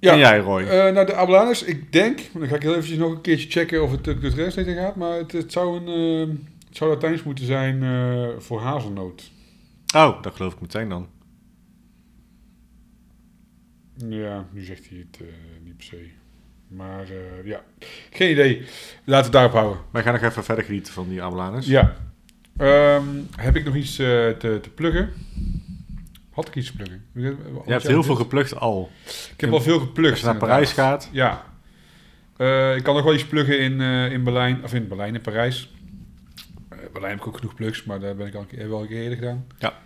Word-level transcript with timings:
Ja, 0.00 0.12
En 0.12 0.18
jij, 0.18 0.38
Roy? 0.38 0.62
Nou, 0.62 1.06
de 1.06 1.14
Abelaners, 1.14 1.62
ik 1.62 1.92
denk, 1.92 2.20
dan 2.32 2.48
ga 2.48 2.54
ik 2.54 2.62
heel 2.62 2.74
eventjes 2.74 2.98
nog 2.98 3.10
een 3.10 3.20
keertje 3.20 3.50
checken 3.50 3.82
of 3.82 3.90
het 3.90 4.06
het 4.06 4.34
rest 4.34 4.58
gaat, 4.58 4.96
maar 4.96 5.18
het, 5.18 5.32
het 5.32 5.52
zou 5.52 5.76
een, 5.76 6.28
eh, 6.28 6.34
het 6.70 6.78
zou 6.78 6.90
Latijns 6.90 7.22
moeten 7.22 7.46
zijn 7.46 7.82
eh, 7.82 8.28
voor 8.38 8.60
hazelnoot. 8.60 9.30
oh, 9.94 10.22
dat 10.22 10.34
geloof 10.34 10.52
ik 10.52 10.60
meteen 10.60 10.88
dan. 10.88 11.08
Ja, 14.08 14.46
nu 14.52 14.64
zegt 14.64 14.88
hij 14.88 14.98
het 14.98 15.20
eh, 15.20 15.26
niet 15.64 15.76
per 15.76 15.84
se. 15.84 16.08
Maar 16.68 17.02
eh, 17.02 17.44
ja, 17.44 17.62
geen 18.10 18.30
idee. 18.30 18.58
Laten 18.58 18.70
we 19.04 19.14
het 19.14 19.32
daarop 19.32 19.52
houden. 19.52 19.78
Wij 19.90 20.02
gaan 20.02 20.12
nog 20.12 20.22
even 20.22 20.44
verder 20.44 20.64
genieten 20.64 20.92
van 20.92 21.08
die 21.08 21.22
Amalanus. 21.22 21.66
Ja. 21.66 21.96
Ehm, 22.56 23.04
heb 23.36 23.56
ik 23.56 23.64
nog 23.64 23.74
iets 23.74 23.96
te, 23.96 24.36
te 24.38 24.70
pluggen? 24.74 25.12
Had 26.30 26.48
ik 26.48 26.56
iets 26.56 26.66
te 26.66 26.76
pluggen? 26.76 27.04
Je 27.14 27.36
hebt 27.64 27.86
heel 27.86 28.02
veel 28.02 28.14
geplukt 28.14 28.56
al. 28.56 28.90
Ik 29.34 29.40
heb 29.40 29.52
al 29.52 29.60
veel 29.60 29.78
geplukt. 29.78 30.10
Als 30.10 30.20
je 30.20 30.26
naar. 30.26 30.36
Parijs 30.36 30.72
gaat. 30.72 31.08
Ja. 31.12 31.44
Ik 32.76 32.82
kan 32.82 32.94
nog 32.94 33.04
wel 33.04 33.14
iets 33.14 33.26
pluggen 33.26 33.60
in, 33.60 33.80
in 34.10 34.24
Berlijn. 34.24 34.64
Of 34.64 34.74
in 34.74 34.88
Berlijn, 34.88 35.14
in 35.14 35.20
Parijs. 35.20 35.70
Berlijn 36.92 37.12
heb 37.12 37.22
ik 37.22 37.28
ook 37.28 37.36
genoeg 37.38 37.54
plugs, 37.54 37.84
maar 37.84 38.00
daar 38.00 38.16
ben 38.16 38.26
ik 38.26 38.34
al 38.34 38.40
een 38.40 38.46
keer, 38.46 38.68
wel 38.68 38.80
een 38.82 38.88
keer 38.88 39.02
eerder 39.02 39.18
gedaan. 39.18 39.46
Ja. 39.58 39.78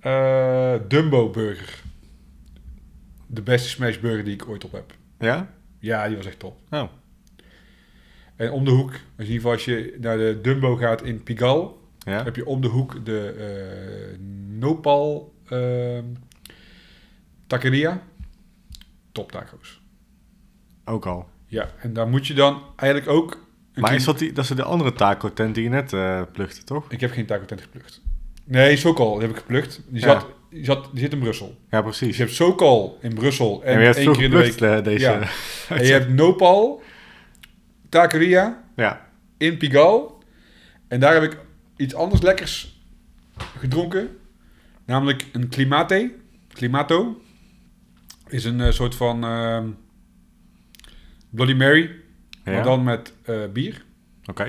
Eh, 0.00 0.80
Dumbo 0.88 1.30
Burger. 1.30 1.82
De 3.26 3.42
beste 3.42 3.68
smashburger 3.68 4.24
die 4.24 4.34
ik 4.34 4.48
ooit 4.48 4.64
op 4.64 4.72
heb. 4.72 4.94
Ja? 5.18 5.54
Ja, 5.78 6.06
die 6.08 6.16
was 6.16 6.26
echt 6.26 6.38
top. 6.38 6.58
Oh. 6.70 6.88
En 8.36 8.50
om 8.50 8.64
de 8.64 8.70
hoek, 8.70 8.92
in 8.92 9.00
ieder 9.18 9.34
geval 9.34 9.52
als 9.52 9.64
je 9.64 9.96
naar 10.00 10.16
de 10.16 10.38
Dumbo 10.42 10.76
gaat 10.76 11.02
in 11.02 11.22
Pigalle, 11.22 11.70
Ja? 11.98 12.22
heb 12.24 12.36
je 12.36 12.46
om 12.46 12.60
de 12.60 12.68
hoek 12.68 13.04
de 13.04 13.28
eh, 13.30 14.18
Nopal 14.58 15.34
eh, 15.48 15.98
Taqueria. 17.46 18.02
Top 19.12 19.32
taco's. 19.32 19.80
Ook 20.84 21.06
al. 21.06 21.28
Ja, 21.46 21.70
en 21.80 21.92
daar 21.92 22.08
moet 22.08 22.26
je 22.26 22.34
dan 22.34 22.62
eigenlijk 22.76 23.10
ook... 23.10 23.46
Maar 23.80 23.94
is 23.94 24.04
dat, 24.04 24.18
die, 24.18 24.32
dat 24.32 24.44
is 24.44 24.50
de 24.50 24.62
andere 24.62 24.92
taco 24.92 25.32
tent 25.32 25.54
die 25.54 25.64
je 25.64 25.68
net 25.70 25.90
plukte, 26.32 26.64
toch? 26.64 26.84
Ik 26.92 27.00
heb 27.00 27.10
geen 27.12 27.26
taco 27.26 27.44
tent 27.44 27.60
geplukt. 27.60 28.00
Nee, 28.44 28.76
Sokal 28.76 29.20
heb 29.20 29.30
ik 29.30 29.36
geplukt. 29.36 29.80
Die, 29.88 30.00
Ja. 30.00 30.06
zat, 30.06 30.26
die, 30.50 30.64
zat, 30.64 30.88
die 30.92 31.00
zit 31.00 31.12
in 31.12 31.18
Brussel. 31.18 31.58
Ja, 31.70 31.82
Dus 31.82 31.96
precies. 31.98 32.16
je 32.16 32.22
hebt 32.22 32.34
Sokal 32.34 32.98
in 33.02 33.14
Brussel 33.14 33.62
en, 33.64 33.72
en 33.74 33.78
je 33.78 33.84
hebt 33.84 33.96
één 33.96 34.12
keer 34.12 34.22
in 34.24 34.30
de 34.30 34.36
week... 34.36 34.60
eh, 34.60 34.82
deze... 34.82 35.04
Ja. 35.04 35.20
En 35.76 35.84
je 35.86 35.92
hebt 35.92 36.08
Nopal, 36.08 36.82
Taqueria 37.88 38.64
ja. 38.76 39.06
in 39.36 39.56
Pigalle. 39.56 40.10
En 40.88 41.00
daar 41.00 41.14
heb 41.14 41.22
ik 41.22 41.36
iets 41.76 41.94
anders 41.94 42.22
lekkers 42.22 42.80
gedronken. 43.58 44.08
Namelijk 44.86 45.26
een 45.32 45.48
Climate. 45.48 46.12
Climato. 46.52 47.20
Is 48.28 48.44
een 48.44 48.60
eh, 48.60 48.70
soort 48.70 48.94
van 48.94 49.24
ehm, 49.24 49.66
Bloody 51.30 51.52
Mary. 51.54 51.90
Ja. 52.48 52.54
Maar 52.54 52.64
dan 52.64 52.82
met 52.84 53.12
eh, 53.22 53.36
bier. 53.52 53.84
Oké. 54.26 54.44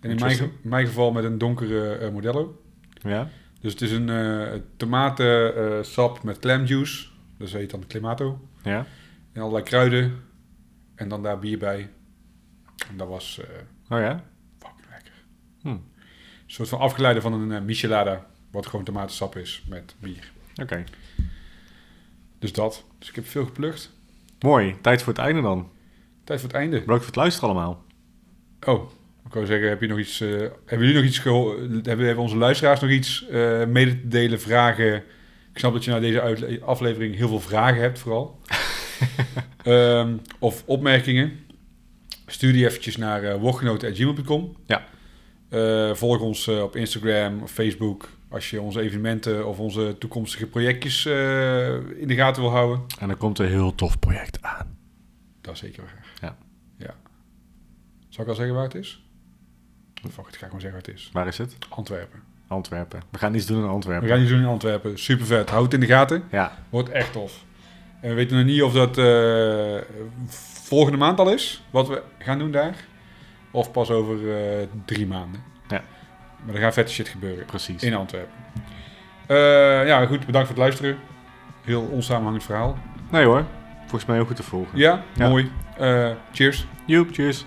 En 0.00 0.10
in 0.10 0.16
mijn, 0.18 0.36
ge- 0.36 0.50
mijn 0.62 0.86
geval 0.86 1.12
met 1.12 1.24
een 1.24 1.38
donkere 1.38 1.92
eh, 1.94 2.10
Modelo. 2.10 2.62
Ja. 3.02 3.28
Dus 3.60 3.72
het 3.72 3.82
is 3.82 3.90
een 3.92 4.08
eh 4.08 4.60
tomatensap 4.76 6.22
met 6.22 6.38
clam 6.38 6.64
juice. 6.64 7.06
Dat 7.38 7.50
heet 7.50 7.70
dan 7.70 7.86
Climato. 7.86 8.48
Ja. 8.62 8.86
En 9.32 9.40
allerlei 9.40 9.64
kruiden. 9.64 10.22
En 10.94 11.08
dan 11.08 11.22
daar 11.22 11.38
bier 11.38 11.58
bij. 11.58 11.90
En 12.90 12.96
dat 12.96 13.08
was 13.08 13.40
Oh 13.88 13.98
ja? 13.98 14.24
fucking 14.58 14.86
lekker. 14.90 15.12
Hm. 15.62 15.68
Een 15.68 15.82
soort 16.46 16.68
van 16.68 16.78
afgeleide 16.78 17.20
van 17.20 17.32
een 17.50 17.64
michelada. 17.64 18.26
Wat 18.50 18.66
gewoon 18.66 18.84
tomatensap 18.84 19.36
is 19.36 19.64
met 19.68 19.94
bier. 20.00 20.32
Oké. 20.62 20.84
Dus 22.38 22.52
dat. 22.52 22.84
Dus 22.98 23.08
ik 23.08 23.14
heb 23.14 23.26
veel 23.26 23.44
geplukt. 23.44 23.90
Mooi. 24.40 24.76
Tijd 24.80 25.02
voor 25.02 25.12
het 25.12 25.22
einde 25.22 25.40
dan. 25.40 25.70
Tijd 26.30 26.42
voor 26.42 26.50
het 26.50 26.58
einde. 26.58 26.80
Bedankt 26.80 27.04
voor 27.04 27.12
het 27.12 27.22
luisteren 27.22 27.50
allemaal. 27.50 27.84
Oh, 28.66 28.90
ik 29.26 29.32
wou 29.32 29.46
zeggen, 29.46 29.68
heb 29.68 29.80
je 29.80 29.86
nog 29.86 29.98
iets, 29.98 30.20
eh, 30.20 30.28
hebben 30.66 30.86
jullie 30.86 30.94
nog 30.94 31.04
iets 31.04 31.18
gehoord? 31.18 31.86
Hebben, 31.86 32.16
onze 32.16 32.36
luisteraars 32.36 32.80
nog 32.80 32.90
iets 32.90 33.28
eh, 33.28 33.64
mede 33.66 34.00
te 34.00 34.08
delen, 34.08 34.40
vragen? 34.40 34.94
Ik 35.52 35.58
snap 35.58 35.72
dat 35.72 35.84
je 35.84 35.90
na 35.90 36.00
deze 36.00 36.60
aflevering 36.64 37.16
heel 37.16 37.28
veel 37.28 37.40
vragen 37.40 37.80
hebt, 37.80 37.98
vooral. 37.98 38.38
Ehm, 39.64 40.16
of 40.38 40.62
opmerkingen. 40.66 41.32
Stuur 42.26 42.52
die 42.52 42.66
eventjes 42.66 42.96
naar 42.96 43.24
uh, 43.24 43.34
woordgenoten.gmail.com. 43.34 44.56
Ja. 44.66 44.84
Eh, 45.48 45.94
volg 45.94 46.20
ons 46.20 46.46
eh, 46.46 46.62
op 46.62 46.76
Instagram 46.76 47.42
of 47.42 47.50
Facebook 47.50 48.08
als 48.28 48.50
je 48.50 48.60
onze 48.60 48.80
evenementen 48.80 49.46
of 49.46 49.58
onze 49.58 49.96
toekomstige 49.98 50.46
projectjes 50.46 51.06
in 51.06 52.08
de 52.08 52.14
gaten 52.14 52.42
wil 52.42 52.50
houden. 52.50 52.84
En 52.98 53.08
dan 53.08 53.16
komt 53.16 53.38
een 53.38 53.48
heel 53.48 53.74
tof 53.74 53.98
project 53.98 54.42
aan. 54.42 54.78
Dat 55.40 55.54
is 55.54 55.60
zeker 55.60 55.82
waar. 55.82 55.99
Zal 58.10 58.24
ik 58.24 58.30
al 58.30 58.36
zeggen 58.36 58.54
waar 58.54 58.64
het 58.64 58.74
is? 58.74 59.04
Fuck 60.12 60.26
ik 60.28 60.34
ga 60.36 60.44
gewoon 60.46 60.60
zeggen 60.60 60.70
waar 60.80 60.88
het 60.88 60.96
is. 60.96 61.10
Waar 61.12 61.26
is 61.26 61.38
het? 61.38 61.56
Antwerpen. 61.68 62.20
Antwerpen. 62.46 63.02
We 63.10 63.18
gaan 63.18 63.34
iets 63.34 63.46
doen 63.46 63.62
in 63.62 63.68
Antwerpen. 63.68 64.08
We 64.08 64.12
gaan 64.14 64.22
iets 64.22 64.30
doen 64.30 64.40
in 64.40 64.46
Antwerpen. 64.46 64.98
Super 64.98 65.26
vet. 65.26 65.50
Houd 65.50 65.62
het 65.64 65.74
in 65.74 65.80
de 65.80 65.86
gaten. 65.86 66.22
Ja. 66.30 66.52
Wordt 66.70 66.88
echt 66.88 67.12
tof. 67.12 67.44
En 68.00 68.08
we 68.08 68.14
weten 68.14 68.36
nog 68.36 68.46
niet 68.46 68.62
of 68.62 68.72
dat 68.72 68.98
eh, 68.98 69.76
volgende 70.64 70.98
maand 70.98 71.18
al 71.18 71.32
is. 71.32 71.62
Wat 71.70 71.88
we 71.88 72.02
gaan 72.18 72.38
doen 72.38 72.50
daar. 72.50 72.74
Of 73.50 73.70
pas 73.72 73.90
over 73.90 74.36
eh, 74.36 74.66
drie 74.84 75.06
maanden. 75.06 75.42
Ja. 75.68 75.82
Maar 76.44 76.54
er 76.54 76.60
gaat 76.60 76.74
vette 76.74 76.92
shit 76.92 77.08
gebeuren. 77.08 77.44
Precies. 77.46 77.82
In 77.82 77.94
Antwerpen. 77.94 78.32
Eh, 79.26 79.36
ja, 79.86 80.06
goed. 80.06 80.26
Bedankt 80.26 80.48
voor 80.48 80.56
het 80.56 80.64
luisteren. 80.64 80.98
Heel 81.64 81.82
onsamenhangend 81.82 82.44
verhaal. 82.44 82.78
Nee 83.10 83.24
hoor. 83.24 83.44
Volgens 83.80 84.04
mij 84.04 84.16
heel 84.16 84.26
goed 84.26 84.36
te 84.36 84.42
volgen. 84.42 84.78
Ja, 84.78 85.02
Ja. 85.14 85.28
mooi. 85.28 85.50
Cheers. 86.32 86.66
Joep, 86.86 87.08
cheers. 87.12 87.44